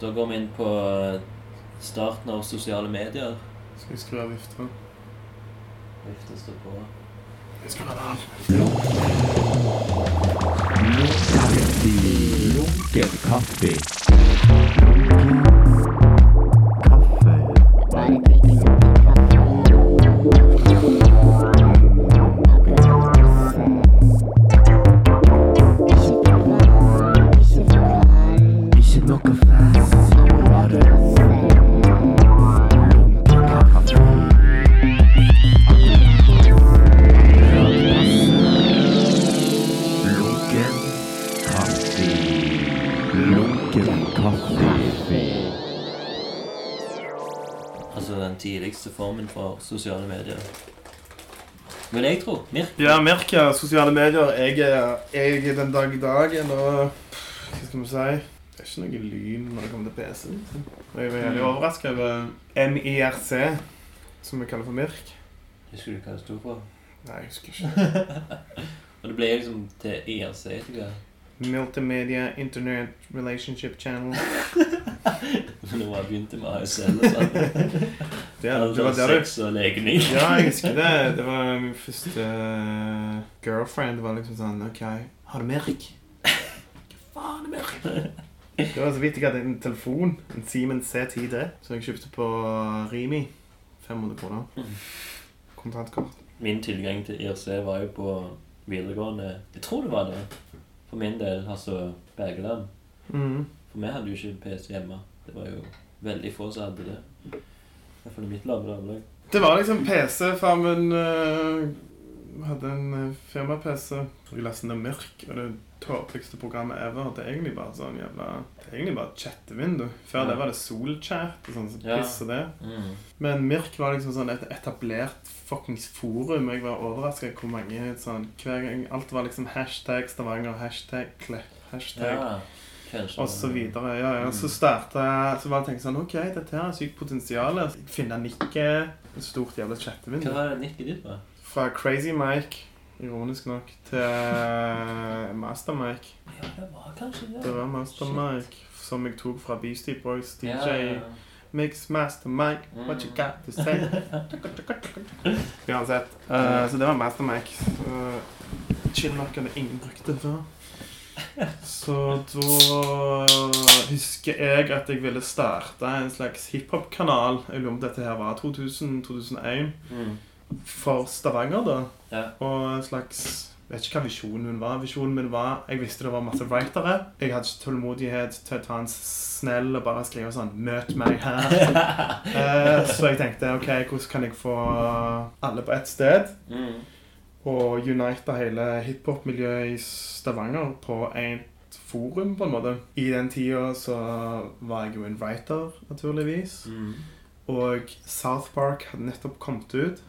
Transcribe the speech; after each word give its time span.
Da 0.00 0.10
går 0.10 0.26
vi 0.26 0.36
inn 0.36 0.48
på 0.56 0.64
eh, 0.64 1.20
starten 1.80 2.30
av 2.30 2.42
sosiale 2.42 2.88
medier. 2.88 3.36
Skal 3.76 3.92
vi 3.92 3.96
skru 4.00 4.20
av 4.20 4.30
vifta? 4.32 4.62
Vifta 6.06 6.36
står 6.36 6.52
på. 6.64 6.70
Jeg 7.62 7.70
skrur 7.70 7.86
den 7.86 7.98
av. 7.98 8.16
Lunken 12.56 13.10
kaffe. 13.28 14.89
Sosiale 49.60 50.08
medier. 50.08 50.40
Vil 51.90 52.06
jeg 52.06 52.20
tro. 52.24 52.36
Mirk. 52.54 52.74
Ja, 52.78 53.00
Mirk, 53.02 53.32
ja, 53.32 53.52
sosiale 53.52 53.92
medier. 53.92 54.30
Jeg 54.38 54.58
er, 54.58 54.98
jeg 55.14 55.48
er 55.48 55.56
den 55.58 55.72
dag 55.74 55.94
i 55.94 56.00
dag 56.00 56.36
nå 56.46 56.58
Hva 56.60 57.62
skal 57.66 57.80
vi 57.80 57.88
si? 57.90 58.04
Det 58.54 58.62
er 58.62 58.68
ikke 58.68 58.84
noe 58.84 59.10
lyn 59.10 59.48
når 59.50 59.64
det 59.64 59.70
kommer 59.72 59.90
til 59.90 59.96
PC. 59.96 60.24
Liksom. 60.30 60.64
Og 60.92 61.00
Jeg 61.00 61.08
er 61.08 61.16
veldig 61.16 61.42
overraska 61.42 61.90
over 61.90 62.26
MIRC, 62.74 63.30
som 64.22 64.40
vi 64.40 64.46
kaller 64.46 64.64
for 64.64 64.76
Mirk. 64.76 65.14
Husker 65.72 65.96
du 65.96 65.98
hva 66.04 66.14
det 66.14 66.22
sto 66.22 66.38
for? 66.42 66.62
Nei, 67.08 67.22
jeg 67.22 67.30
husker 67.30 67.48
ikke. 67.48 68.40
Og 69.02 69.08
det 69.08 69.16
ble 69.16 69.30
liksom 69.40 69.62
til 69.80 70.10
IRC, 70.14 70.46
etter 70.60 70.76
hvert. 70.76 71.06
Multimedia 71.40 72.28
Internet 72.36 73.10
Relationship 73.14 73.78
Channel. 73.80 74.14
Når 75.04 75.96
jeg 75.96 76.06
begynte 76.08 76.36
med 76.40 76.48
ASL 76.62 76.98
og 76.98 77.04
sånn. 77.14 77.30
Det, 78.40 78.48
er- 78.48 78.62
det 78.72 78.84
var 78.84 78.94
der 78.96 79.10
du 79.10 79.14
Sex 79.18 79.34
og 79.44 79.52
legning. 79.52 79.98
Ja, 80.00 80.30
jeg 80.38 80.46
husker 80.50 80.72
det. 80.76 80.92
Det 81.18 81.24
var 81.26 81.58
min 81.60 81.74
første 81.76 82.24
eh, 82.24 83.18
girlfriend. 83.44 83.98
Det 84.00 84.04
var 84.06 84.14
liksom 84.16 84.38
sånn 84.38 84.62
OK, 84.64 84.80
har 85.34 85.44
du 85.44 85.48
Merk? 85.50 85.84
Hva 86.24 87.20
faen 87.20 87.44
er 87.44 87.52
Merk? 87.58 87.74
Det 88.60 88.76
var 88.80 88.90
så 88.96 89.00
vidt 89.02 89.16
jeg 89.20 89.26
hadde 89.28 89.42
en 89.44 89.58
telefon. 89.60 90.16
En 90.36 90.44
Siemens 90.48 90.88
C10D. 90.94 91.44
Som 91.64 91.76
jeg 91.76 91.84
kjøpte 91.90 92.10
på 92.16 92.26
Rimi. 92.92 93.22
500 93.88 94.16
kroner. 94.20 94.66
Kontantkort. 95.60 96.16
Min 96.40 96.62
tilgang 96.64 97.02
til 97.04 97.20
IRC 97.20 97.46
var 97.66 97.82
jo 97.84 97.88
på 97.96 98.10
videregående. 98.70 99.34
Jeg 99.54 99.62
tror 99.68 99.84
det 99.84 99.92
var 99.92 100.08
det. 100.12 100.20
For 100.90 100.96
min 101.00 101.18
del, 101.20 101.44
altså 101.48 101.90
Bergeland. 102.16 102.68
Mhm. 103.12 103.44
For 103.70 103.78
vi 103.82 103.92
hadde 103.94 104.10
jo 104.10 104.18
ikke 104.18 104.40
PC 104.44 104.72
hjemme. 104.74 104.98
Det 105.26 105.34
var 105.36 105.46
jo 105.50 105.62
veldig 106.04 106.34
få 106.34 106.50
som 106.52 106.68
hadde 106.68 106.88
det. 106.90 106.98
I 107.30 108.02
hvert 108.02 108.14
fall 108.16 108.26
i 108.26 108.32
mitt 108.32 108.50
avlag. 108.50 109.00
Det 109.30 109.40
var 109.42 109.56
liksom 109.60 109.84
PC, 109.86 110.32
farmen 110.40 110.90
uh, 110.90 111.68
hadde 112.46 112.70
en 112.70 112.94
eh, 112.94 113.18
firma-PC. 113.30 114.00
Jeg 114.30 114.42
leste 114.42 114.66
ned 114.66 114.80
Mørk, 114.82 115.24
og 115.28 115.36
det 115.38 115.44
tåpeligste 115.84 116.38
programmet 116.40 116.80
ever. 116.82 117.12
Det 117.14 117.24
er 117.24 117.32
egentlig 117.34 117.52
bare 117.56 117.74
sånn 117.76 117.98
jævla 117.98 118.26
Det 118.60 118.66
er 118.68 118.76
egentlig 118.78 118.96
bare 118.98 119.12
et 119.12 119.22
chattevindu. 119.24 119.86
Før 120.10 120.20
Ja. 120.20 120.24
det 120.30 120.38
var 120.38 120.50
det 120.50 120.56
Solchat 120.56 121.48
og 121.48 121.54
sånn 121.54 121.70
så 121.70 121.78
pisser 121.78 122.02
piss 122.02 122.20
og 122.22 122.28
det. 122.28 122.40
Mm. 122.60 122.90
Men 123.18 123.48
Mirk 123.48 123.78
var 123.78 123.94
liksom 123.94 124.14
sånn 124.14 124.30
et 124.30 124.44
etablert 124.50 125.30
fuckings 125.48 125.88
forum. 125.88 126.50
Jeg 126.50 126.62
var 126.62 126.82
overraska 126.84 127.32
hvor 127.32 127.50
mange 127.50 127.94
sånn 127.98 128.28
Hver 128.42 128.62
gang 128.66 128.86
Alt 128.90 129.12
var 129.12 129.24
liksom 129.24 129.46
hashtag 129.54 130.08
Stavanger, 130.10 130.58
hashtag 130.60 131.16
Klepp, 131.18 131.56
hashtag 131.72 132.18
Ja. 132.18 132.40
Og 133.18 133.28
så 133.28 133.48
videre. 133.52 133.92
Ja, 133.98 134.12
ja. 134.24 134.30
Så 134.32 134.48
starta 134.48 134.98
jeg 135.04 135.40
Så 135.42 135.48
tenkte 135.50 135.72
jeg 135.72 135.80
sånn 135.84 135.96
OK, 136.00 136.12
dette 136.34 136.56
her 136.56 136.64
er 136.68 136.72
sykt 136.72 136.96
potensial. 136.98 137.60
Finne 137.86 138.18
nikket. 138.22 138.90
Et 139.16 139.24
stort 139.24 139.56
jævla 139.58 139.74
Hva 139.74 139.82
chattevindu. 139.84 140.32
var 140.34 140.48
det 140.54 140.58
nikket 140.60 140.86
ditt 140.86 141.04
da? 141.04 141.16
Fra 141.42 141.68
Crazy 141.74 142.12
Mike, 142.12 142.56
ironisk 143.02 143.46
nok, 143.46 143.70
til 143.90 143.98
Master 145.34 145.74
Mike. 145.74 146.14
Ja, 146.26 146.48
det 146.56 146.68
var 146.74 146.92
kanskje 146.98 147.26
det. 147.32 147.42
Det 147.44 147.54
var 147.56 147.66
Master 147.66 148.06
Shit. 148.06 148.14
Mike 148.16 148.56
som 148.80 149.06
jeg 149.06 149.16
tok 149.18 149.40
fra 149.40 149.56
Beastie 149.62 149.94
Boys, 150.02 150.34
DJ. 150.42 150.46
Ja, 150.46 150.76
ja. 150.76 151.00
Mix 151.52 151.88
Master 151.90 152.28
Mike, 152.28 152.68
what 152.86 153.02
you 153.02 153.10
Mm. 153.10 153.16
got 153.16 153.34
to 153.44 153.52
say? 153.52 153.80
Uansett. 155.68 156.06
Uh, 156.30 156.68
så 156.70 156.76
det 156.78 156.86
var 156.86 156.94
Master 156.94 157.22
Mike. 157.24 157.50
Uh, 157.86 158.14
Chillmark 158.94 159.34
hadde 159.34 159.50
ingen 159.56 159.78
brukte 159.82 160.16
før. 160.18 160.42
Så 161.64 161.94
da 162.32 163.26
husker 163.90 164.36
jeg 164.38 164.70
at 164.70 164.88
jeg 164.90 165.02
ville 165.02 165.22
starte 165.24 165.86
en 165.86 166.10
slags 166.12 166.48
hiphop-kanal. 166.52 167.42
Jeg 167.48 167.60
lurer 167.62 167.72
om 167.74 167.80
dette 167.82 168.04
her 168.04 168.18
var 168.20 168.36
2000-2001. 168.42 169.70
Mm. 169.90 170.18
For 170.66 171.06
Stavanger, 171.06 171.64
da. 171.64 171.78
Ja. 172.10 172.24
Og 172.42 172.76
en 172.76 172.82
slags 172.82 173.46
Jeg 173.70 173.76
vet 173.76 173.84
ikke 173.86 174.00
hva 174.00 174.06
visjonen 174.08 174.46
min 174.48 174.60
var. 174.60 174.80
Visjonen 174.82 175.14
min 175.14 175.28
var 175.30 175.60
Jeg 175.70 175.78
visste 175.80 176.04
det 176.04 176.10
var 176.12 176.24
masse 176.26 176.44
writere. 176.50 176.96
Jeg 177.20 177.30
hadde 177.30 177.46
ikke 177.46 177.64
tålmodighet 177.64 178.40
til 178.48 178.56
å 178.58 178.64
ta 178.64 178.78
en 178.82 178.88
snell 178.90 179.76
og 179.78 179.84
bare 179.86 180.02
skrive 180.04 180.32
sånn 180.34 180.50
'Møt 180.56 180.96
meg 180.98 181.20
her'. 181.22 182.16
Eh, 182.40 182.86
så 182.86 183.12
jeg 183.12 183.18
tenkte 183.18 183.54
OK, 183.54 183.68
hvordan 183.88 184.10
kan 184.10 184.24
jeg 184.26 184.34
få 184.34 184.56
alle 185.42 185.62
på 185.62 185.72
ett 185.72 185.88
sted? 185.88 186.34
Mm. 186.50 186.82
Og 187.48 187.86
unite 187.88 188.34
hele 188.36 188.66
hiphop-miljøet 188.84 189.70
i 189.72 189.78
Stavanger 189.80 190.74
på 190.84 191.06
ett 191.16 191.78
forum, 191.88 192.34
på 192.36 192.44
en 192.44 192.52
måte. 192.52 192.74
I 193.00 193.06
den 193.14 193.30
tida 193.32 193.70
så 193.74 193.96
var 194.60 194.84
jeg 194.84 194.96
jo 194.96 195.04
en 195.06 195.16
writer, 195.20 195.70
naturligvis. 195.88 196.66
Mm. 196.68 196.94
Og 197.48 197.80
South 198.06 198.52
Park 198.54 198.84
hadde 198.90 199.06
nettopp 199.08 199.38
kommet 199.42 199.72
ut. 199.74 200.02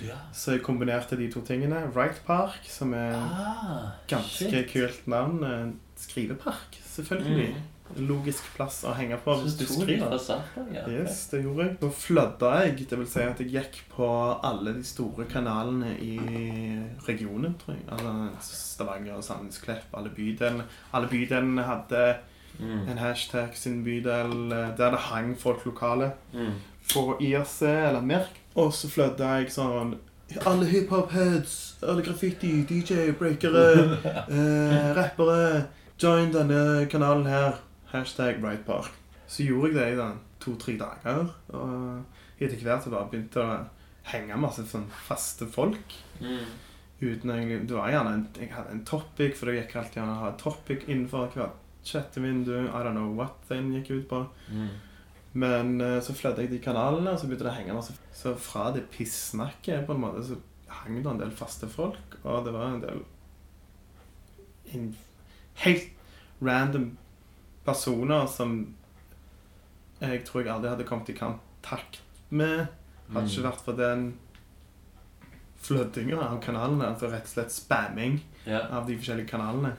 Ja. 0.00 0.16
Så 0.32 0.52
jeg 0.54 0.62
kombinerte 0.62 1.16
de 1.18 1.26
to 1.32 1.40
tingene. 1.44 1.84
Wright 1.94 2.22
Park, 2.26 2.60
som 2.70 2.94
er 2.94 3.14
Ah, 3.18 3.90
ganske 4.08 4.48
shit. 4.50 4.70
kult 4.72 5.06
navn. 5.10 5.76
Skrivepark, 5.98 6.78
selvfølgelig. 6.86 7.48
Mm. 7.48 7.62
Logisk 7.96 8.44
plass 8.56 8.82
å 8.84 8.92
henge 8.94 9.16
på 9.24 9.34
hvis 9.42 9.54
du 9.58 9.64
skriver. 9.66 10.10
ja. 10.74 10.82
Yes, 10.88 11.26
det 11.32 11.42
gjorde 11.44 11.64
jeg. 11.64 11.76
Så 11.80 11.90
flødda 11.90 12.50
jeg. 12.64 12.88
Det 12.90 12.98
vil 12.98 13.06
si 13.06 13.20
at 13.20 13.38
jeg 13.40 13.50
gikk 13.52 13.78
på 13.96 14.08
alle 14.44 14.74
de 14.74 14.82
store 14.84 15.24
kanalene 15.24 15.94
i 16.00 16.18
regionen, 17.08 17.54
tror 17.58 17.74
jeg. 17.74 17.84
Alle 17.96 18.30
Stavanger, 18.40 19.14
og 19.16 19.24
Sandnesklepp, 19.24 19.88
alle 19.94 20.10
bydelene. 20.10 20.64
Alle 20.92 21.08
bydelene 21.08 21.62
hadde 21.64 22.16
Mm. 22.58 22.88
en 22.90 22.98
hashtag 22.98 23.54
sin 23.54 23.84
bydel 23.84 24.50
eh, 24.52 24.70
der 24.76 24.90
det 24.90 24.98
hang 24.98 25.36
folk 25.38 25.64
lokale. 25.66 26.12
Mm. 26.34 26.54
For 26.82 27.16
IRC 27.22 27.62
eller 27.62 28.00
Merk. 28.00 28.40
Og 28.56 28.72
så 28.72 28.88
flødde 28.90 29.22
jeg 29.22 29.52
sånn 29.52 29.94
Alle 30.44 30.66
hiphop-heads, 30.66 31.76
alle 31.86 32.02
graffiti, 32.02 32.64
DJ, 32.68 33.12
breakere, 33.12 33.98
eh, 34.28 34.94
rappere. 34.96 35.66
Join 36.02 36.32
denne 36.32 36.86
kanalen 36.90 37.26
her. 37.26 37.52
Hashtag 37.92 38.40
Bright 38.42 38.64
Park. 38.66 38.92
Så 39.28 39.44
gjorde 39.44 39.72
jeg 39.72 39.76
det 39.76 39.90
i 39.92 39.98
da, 39.98 40.08
to-tre 40.40 40.76
dager. 40.80 41.30
Og 41.52 42.40
etter 42.40 42.62
hvert 42.62 42.84
så 42.84 42.92
bare 42.92 43.10
begynte 43.10 43.44
å 43.44 43.58
henge 44.08 44.40
masse 44.40 44.64
sånn 44.68 44.88
faste 45.06 45.48
folk. 45.52 45.94
Mm. 46.20 46.44
Uten 46.98 47.30
egentlig 47.30 47.60
Det 47.68 47.76
var 47.76 47.92
gjerne 47.92 48.12
en, 48.16 48.26
Jeg 48.40 48.50
hadde 48.50 48.74
en 48.74 48.84
topic, 48.84 49.36
for 49.38 49.46
det 49.46 49.60
gikk 49.60 49.76
alltid 49.78 50.02
an 50.02 50.14
å 50.16 50.20
ha 50.24 50.34
topic 50.40 50.88
innenfor 50.88 51.32
hvert 51.36 51.64
chattevindu. 51.86 52.68
I 52.68 52.82
don't 52.84 52.96
know 52.96 53.14
what 53.16 53.40
den 53.48 53.72
gikk 53.76 53.90
ut 53.90 54.08
på. 54.10 54.24
Mm. 54.50 54.68
Men 55.38 55.80
eh, 55.80 56.00
så 56.02 56.14
flødde 56.16 56.44
jeg 56.44 56.50
de 56.54 56.62
kanalene, 56.64 57.12
og 57.12 57.20
så 57.20 57.28
begynte 57.28 57.46
det 57.46 57.52
å 57.52 57.58
henge 57.58 57.76
masse. 57.76 57.96
Så 58.16 58.34
fra 58.40 58.70
det 58.74 58.88
pissnakket 58.92 59.86
på 59.86 59.94
en 59.94 60.02
måte, 60.02 60.24
så 60.24 60.40
hang 60.80 61.02
det 61.02 61.12
en 61.12 61.20
del 61.20 61.34
faste 61.36 61.68
folk, 61.70 62.18
og 62.24 62.44
det 62.44 62.52
var 62.52 62.72
en 62.72 62.82
del 62.84 63.04
helt 65.62 65.86
random 66.44 66.90
personer 67.68 68.26
som 68.32 68.56
jeg 70.00 70.24
tror 70.28 70.44
jeg 70.44 70.52
aldri 70.54 70.70
hadde 70.72 70.86
kommet 70.88 71.08
i 71.12 71.18
kontakt 71.18 72.00
med. 72.30 72.68
Hadde 73.12 73.30
ikke 73.32 73.46
vært 73.48 73.64
for 73.66 73.78
den 73.78 74.08
fløddinga 75.64 76.20
av 76.22 76.38
kanalene, 76.44 76.86
altså 76.92 77.08
rett 77.10 77.26
og 77.26 77.32
slett 77.32 77.52
spamming 77.54 78.20
Ja. 78.46 78.60
av 78.70 78.86
de 78.86 78.94
forskjellige 78.96 79.28
kanalene. 79.28 79.72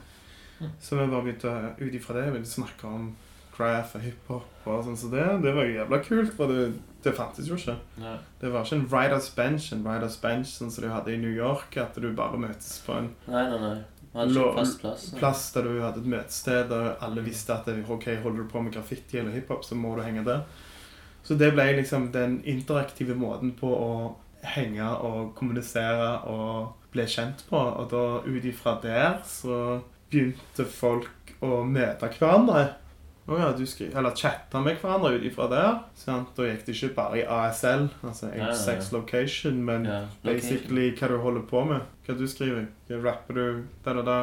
Mm. 0.60 0.70
Så 0.80 0.96
vi 0.98 1.06
bare 1.08 1.22
begynte 1.24 1.74
ut 1.80 1.94
ifra 1.96 2.14
det 2.18 2.32
Vi 2.34 2.44
snakke 2.44 2.84
om 2.86 3.16
craft 3.56 3.96
og 3.96 4.02
hiphop 4.04 4.66
og 4.68 4.84
sånn 4.84 4.96
så 4.96 5.08
det. 5.10 5.24
Det 5.42 5.54
var 5.56 5.64
jævla 5.64 5.98
kult, 6.04 6.34
for 6.36 6.46
det, 6.52 6.74
det 7.02 7.14
fantes 7.16 7.48
jo 7.48 7.56
ikke. 7.56 7.76
Ja. 8.00 8.18
Det 8.40 8.52
var 8.52 8.64
ikke 8.64 8.76
en 8.76 8.86
writers 8.92 9.30
bench, 9.36 9.72
en 9.72 9.82
writers 9.84 10.16
bench 10.20 10.52
sånn 10.52 10.70
som 10.70 10.84
de 10.84 10.90
hadde 10.92 11.14
i 11.14 11.20
New 11.20 11.32
York, 11.32 11.76
at 11.80 11.94
du 11.96 12.10
bare 12.12 12.38
møtes 12.40 12.78
på 12.84 12.92
en 12.98 13.10
Nei, 13.26 13.46
nei, 13.48 13.58
nei. 13.58 13.78
Fast 14.12 14.80
plass. 14.80 15.04
plass 15.18 15.52
der 15.54 15.68
du 15.68 15.76
hadde 15.78 16.02
et 16.02 16.10
møtested 16.10 16.66
der 16.72 16.96
alle 17.04 17.22
visste 17.22 17.54
at 17.54 17.68
ok, 17.68 18.08
holder 18.24 18.42
du 18.42 18.48
på 18.50 18.62
med 18.62 18.74
graffiti 18.74 19.20
eller 19.20 19.36
hiphop, 19.36 19.64
så 19.64 19.78
må 19.78 19.94
du 19.94 20.02
henge 20.02 20.24
der. 20.26 20.42
Så 21.22 21.36
det 21.38 21.52
ble 21.54 21.68
liksom 21.76 22.08
den 22.12 22.40
interaktive 22.48 23.14
måten 23.14 23.52
på 23.54 23.70
å 23.70 23.94
henge 24.42 24.88
og 25.04 25.34
kommunisere 25.36 26.12
og 26.32 26.72
bli 26.90 27.06
kjent 27.06 27.44
på. 27.48 27.60
Og 27.60 27.90
da 27.92 28.04
ut 28.26 28.44
ifra 28.50 28.78
der 28.82 29.20
så 29.28 29.80
begynte 30.10 30.66
folk 30.66 31.34
å 31.44 31.62
møte 31.62 32.10
hverandre. 32.18 32.66
Å 33.30 33.38
ja, 33.38 33.52
du 33.54 33.62
skri 33.66 33.86
eller 33.94 34.10
chatta 34.18 34.58
med 34.64 34.80
hverandre 34.82 35.12
ut 35.20 35.24
ifra 35.28 35.46
der. 35.52 35.78
Sant? 35.94 36.32
Da 36.34 36.48
gikk 36.48 36.64
det 36.66 36.74
ikke 36.74 36.94
bare 36.96 37.20
i 37.20 37.24
ASL, 37.30 37.86
altså 38.02 38.26
Age 38.34 38.56
Sex 38.58 38.90
Location, 38.92 39.60
men 39.64 39.84
Ja, 39.86 40.00
basically 40.26 40.90
hva 40.98 41.08
du 41.12 41.18
holder 41.22 41.46
på 41.46 41.64
med. 41.68 41.80
Hva 42.06 42.16
du 42.18 42.26
skriver. 42.26 42.66
Hva 42.88 42.98
rapper 43.04 43.34
du? 43.38 43.64
Da, 43.84 43.94
da, 44.00 44.02
da. 44.02 44.18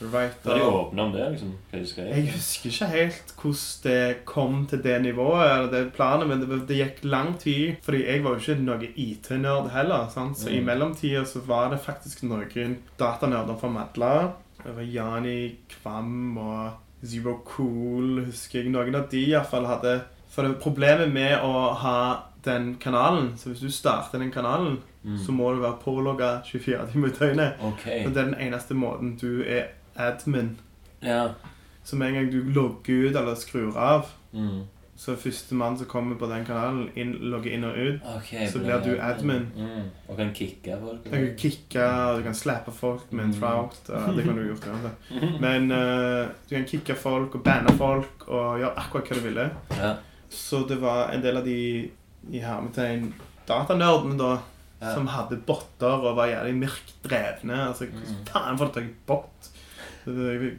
Var 0.00 0.28
de 0.44 0.60
åpne 0.62 1.02
om 1.02 1.12
det, 1.12 1.24
liksom? 1.32 1.52
Hva 1.72 1.78
de 1.82 1.86
skrev? 1.90 2.06
Jeg 2.14 2.28
husker 2.36 2.70
ikke 2.70 2.86
helt 2.92 3.32
hvordan 3.34 3.82
det 3.82 4.24
kom 4.30 4.60
til 4.70 4.82
det 4.84 4.96
nivået, 5.02 5.42
eller 5.50 5.70
det 5.72 5.92
planet, 5.96 6.28
men 6.30 6.40
det, 6.44 6.60
det 6.68 6.76
gikk 6.78 7.00
lang 7.04 7.32
tid. 7.42 7.76
Fordi 7.82 8.04
jeg 8.06 8.22
var 8.24 8.36
jo 8.38 8.44
ikke 8.44 8.62
noe 8.62 8.90
IT-nerd 8.94 9.72
heller. 9.74 10.06
Sant? 10.14 10.38
Så 10.38 10.48
i 10.54 10.60
Mm. 10.60 10.66
mellomtida 10.70 11.24
så 11.26 11.42
var 11.44 11.70
det 11.74 11.80
faktisk 11.82 12.22
noen 12.22 12.76
datanerder 12.98 13.58
fra 13.58 13.68
Madla. 13.68 14.12
Det 14.62 14.76
var 14.76 14.82
Jani 14.82 15.56
Kvam 15.68 16.38
og 16.38 16.70
Zero 17.06 17.36
Cool, 17.44 18.24
husker 18.24 18.58
jeg. 18.62 18.70
Noen 18.70 18.94
av 18.94 19.08
de 19.10 19.20
iallfall 19.30 19.66
hadde 19.66 20.00
For 20.28 20.42
det 20.42 20.58
problemet 20.60 21.12
med 21.12 21.38
å 21.42 21.72
ha 21.74 22.22
den 22.44 22.74
kanalen 22.80 23.32
Så 23.36 23.48
hvis 23.50 23.60
du 23.60 23.70
starter 23.70 24.18
den 24.18 24.30
kanalen, 24.30 24.78
Mm. 25.04 25.16
så 25.26 25.32
må 25.32 25.52
du 25.54 25.60
være 25.62 25.78
pålogga 25.84 26.42
24 26.44 26.86
timer 26.92 27.08
i 27.08 27.10
døgnet. 27.10 27.52
OK. 27.62 27.84
Og 28.06 28.14
det 28.14 28.16
er 28.18 28.24
den 28.24 28.34
eneste 28.48 28.74
måten 28.74 29.16
du 29.20 29.42
er 29.46 29.68
admin. 29.96 30.56
Ja. 31.02 31.28
Så 31.84 31.96
med 31.96 32.08
en 32.08 32.14
gang 32.14 32.32
du 32.32 32.42
logger 32.52 33.08
ut 33.08 33.16
eller 33.16 33.34
skrur 33.34 33.76
av, 33.76 34.06
Mm. 34.34 34.64
Så 34.98 35.14
første 35.14 35.54
mann 35.54 35.76
som 35.78 35.86
kommer 35.86 36.16
på 36.18 36.26
den 36.26 36.42
kanalen, 36.44 36.88
inn, 36.98 37.12
logger 37.30 37.52
inn 37.54 37.64
og 37.68 37.76
ut. 37.78 38.00
okay, 38.16 38.48
Så 38.50 38.58
blir 38.58 38.80
du 38.82 38.96
admin. 39.00 39.44
Mm. 39.54 39.84
Og 40.08 40.16
kan 40.18 40.32
kicke 40.34 40.74
folk? 40.80 41.04
Du 41.04 41.10
kan 41.12 41.28
kicke, 41.38 41.84
du 42.18 42.22
kan 42.24 42.34
slappe 42.34 42.72
folk 42.74 43.12
med 43.12 43.24
en 43.28 43.30
Mm. 43.30 43.38
trout. 43.40 43.78
og 43.94 44.16
det 44.16 44.24
kan 44.24 44.36
du 44.36 44.42
gjort 44.48 44.66
uansett. 44.66 45.12
Men 45.44 45.70
uh, 45.70 46.26
du 46.50 46.56
kan 46.56 46.66
kicke 46.66 46.94
folk 46.98 47.34
og 47.38 47.44
banne 47.46 47.76
folk 47.78 48.26
og 48.26 48.58
gjøre 48.58 48.74
akkurat 48.76 49.08
hva 49.08 49.14
du 49.14 49.24
ville. 49.28 49.50
Ja. 49.78 49.94
Så 50.30 50.64
det 50.68 50.80
var 50.82 51.12
en 51.14 51.22
del 51.22 51.36
av 51.36 51.44
de 51.44 51.90
i 52.32 52.38
hermetegn 52.42 53.12
datanerdene 53.48 54.18
da, 54.18 54.38
Ja. 54.80 54.94
som 54.94 55.06
hadde 55.10 55.36
botter 55.46 55.90
og 56.06 56.16
var 56.16 56.26
jævlig 56.28 56.54
mørkt 56.58 56.92
drevne. 57.02 57.68
Altså, 57.68 57.86
Mm. 57.86 58.02
hvordan 58.02 58.26
faen 58.34 58.58
får 58.58 58.66
du 58.66 58.72
tak 58.72 58.84
i 58.84 58.94
bot? 59.06 59.48
Jeg, 60.06 60.52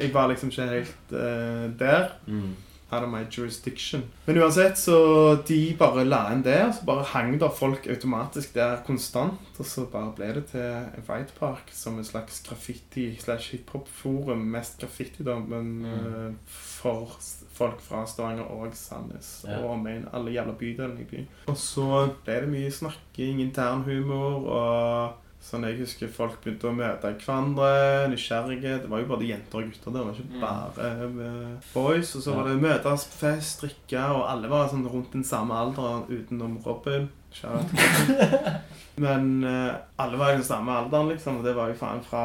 jeg 0.00 0.12
var 0.14 0.28
liksom 0.28 0.48
ikke 0.50 0.68
helt 0.68 1.12
uh, 1.12 1.68
der. 1.78 2.08
Mm. 2.26 2.54
Out 2.92 3.02
of 3.04 3.08
my 3.10 3.24
jurisdiction. 3.30 4.02
Men 4.26 4.38
uansett, 4.38 4.78
så 4.78 5.38
de 5.48 5.74
bare 5.78 6.04
la 6.04 6.22
inn 6.32 6.42
det, 6.42 6.56
og 6.66 6.74
så 6.74 6.84
bare 6.88 7.04
hang 7.04 7.34
der 7.40 7.48
folk 7.50 7.86
automatisk 7.86 8.54
der 8.54 8.78
konstant, 8.86 9.34
og 9.58 9.66
så 9.66 9.84
bare 9.92 10.12
ble 10.16 10.30
det 10.38 10.46
til 10.52 10.60
en 10.60 11.04
White 11.08 11.32
Park 11.38 11.68
som 11.72 11.98
en 11.98 12.04
slags 12.04 12.40
graffiti 12.48 13.16
slash 13.20 13.50
hiphop-forum. 13.52 14.38
Mest 14.54 14.80
graffiti, 14.80 15.22
da, 15.24 15.34
men 15.38 15.68
Mm. 15.82 15.84
uh, 16.28 16.32
for 16.46 17.16
folk 17.52 17.80
fra 17.80 18.06
Stavanger 18.06 18.42
og 18.44 18.68
Sandnes 18.74 19.44
Ja. 19.48 19.58
og 19.58 19.70
omegn. 19.70 20.06
Alle 20.12 20.30
jævla 20.32 20.52
bydelene 20.52 21.00
i 21.00 21.04
byen. 21.04 21.28
Og 21.46 21.56
så 21.56 22.08
ble 22.24 22.40
det 22.40 22.48
mye 22.48 22.70
snakking, 22.70 23.40
internhumor 23.40 24.46
og 24.48 25.12
Sånn 25.40 25.62
jeg 25.64 25.78
husker 25.78 26.08
folk 26.12 26.40
begynte 26.44 26.66
å 26.68 26.74
møte 26.76 27.12
hverandre, 27.22 28.08
nysgjerrige. 28.12 28.82
Det 28.82 28.88
var 28.90 29.00
jo 29.00 29.06
både 29.12 29.28
jenter 29.30 29.58
og 29.62 29.68
gutter. 29.70 29.92
Det 29.94 30.02
var 30.04 30.12
ikke 30.12 30.34
Mm. 30.34 30.40
bare 30.40 30.88
eh, 30.90 31.62
boys. 31.74 32.14
Og 32.16 32.22
så 32.22 32.30
Ja. 32.30 32.36
var 32.42 32.48
det 32.48 32.62
møtes 32.62 33.04
på 33.06 33.16
fest, 33.22 33.62
drikke, 33.62 34.02
og 34.10 34.26
alle 34.28 34.48
var 34.48 34.68
sånn 34.68 34.84
rundt 34.90 35.12
den 35.12 35.24
samme 35.24 35.54
alderen 35.54 36.04
utenom 36.10 36.58
Robin. 36.66 37.08
Men 38.98 39.44
uh, 39.44 39.74
alle 39.98 40.16
var 40.18 40.32
i 40.32 40.36
den 40.40 40.44
samme 40.44 40.72
alderen, 40.74 41.08
liksom. 41.12 41.38
Og 41.38 41.44
det 41.44 41.54
var 41.56 41.68
jo 41.70 41.74
faen 41.78 42.02
fra 42.02 42.22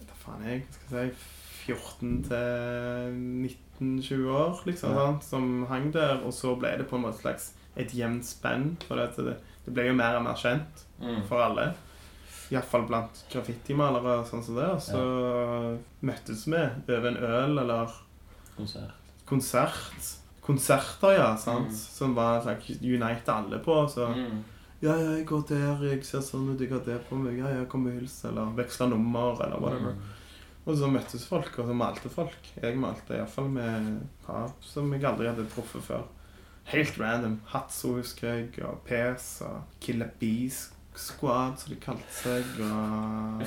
Hva 0.00 0.16
faen 0.24 0.46
jeg 0.48 0.62
skal 0.86 0.98
jeg 1.04 1.12
si 1.14 1.72
14 1.72 2.22
til 2.24 3.50
19-20 3.80 4.30
år, 4.32 4.62
liksom. 4.66 4.90
Ja. 4.96 5.06
sant? 5.06 5.24
Som 5.28 5.66
hang 5.68 5.90
der. 5.92 6.22
Og 6.24 6.32
så 6.32 6.54
ble 6.58 6.72
det 6.80 6.88
på 6.90 6.96
en 6.96 7.04
måte 7.04 7.20
slags 7.20 7.52
et 7.76 7.92
jevnt 7.94 8.24
spenn. 8.26 8.76
For 8.88 8.96
det, 8.96 9.10
det, 9.16 9.36
det 9.66 9.74
ble 9.76 9.90
jo 9.90 9.94
mer 10.00 10.16
og 10.16 10.24
mer 10.24 10.34
kjent 10.40 10.86
Mm. 11.00 11.22
for 11.28 11.40
alle. 11.40 11.70
Iallfall 12.50 12.86
blant 12.88 13.20
graffitimalere 13.32 14.18
og 14.20 14.26
sånn 14.26 14.42
som 14.44 14.56
det. 14.58 14.68
Og 14.74 14.80
så 14.82 15.02
møttes 16.06 16.46
vi 16.50 16.60
over 16.94 17.08
en 17.12 17.16
øl 17.16 17.58
eller 17.62 17.92
Konsert. 18.56 18.96
konsert. 19.26 20.08
Konserter, 20.42 21.12
ja. 21.18 21.36
sant? 21.36 21.68
Mm. 21.70 21.76
Som 21.76 22.14
var 22.16 22.42
like, 22.46 22.78
unite 22.82 23.32
alle 23.32 23.58
på. 23.62 23.76
Så 23.88 24.08
Mm. 24.14 24.42
ja, 24.82 24.94
ja, 24.96 25.10
jeg 25.16 25.26
går 25.26 25.44
der, 25.48 25.84
jeg 25.92 26.04
ser 26.04 26.20
sånn 26.20 26.48
ut, 26.54 26.60
jeg 26.60 26.70
har 26.70 26.80
det 26.84 26.98
på 27.08 27.14
meg. 27.16 27.38
Ja, 27.38 27.48
ja, 27.48 27.64
kom 27.66 27.86
og 27.86 27.92
hils, 27.92 28.24
eller 28.24 28.50
veksla 28.56 28.88
nummer, 28.88 29.36
eller 29.44 29.60
whatever. 29.60 29.92
Mm. 29.92 30.16
Og 30.66 30.76
så 30.76 30.88
møttes 30.90 31.26
folk, 31.26 31.58
og 31.58 31.66
så 31.66 31.74
malte 31.74 32.08
folk. 32.12 32.50
Jeg 32.62 32.76
malte 32.76 33.14
iallfall 33.16 33.48
med 33.48 34.08
par 34.26 34.50
som 34.60 34.90
jeg 34.92 35.04
aldri 35.04 35.26
hadde 35.28 35.46
truffet 35.54 35.82
før. 35.82 36.02
Helt 36.70 36.98
random. 37.00 37.40
Hatso 37.46 37.94
husker 37.96 38.28
jeg, 38.34 38.64
og 38.64 38.82
Pes, 38.84 39.40
og 39.42 39.62
Killer 39.80 40.10
Bees 40.20 40.70
Squad, 40.98 41.58
som 41.58 41.72
de 41.74 41.78
kalte 41.80 42.12
seg. 42.12 42.44
Og 42.66 43.42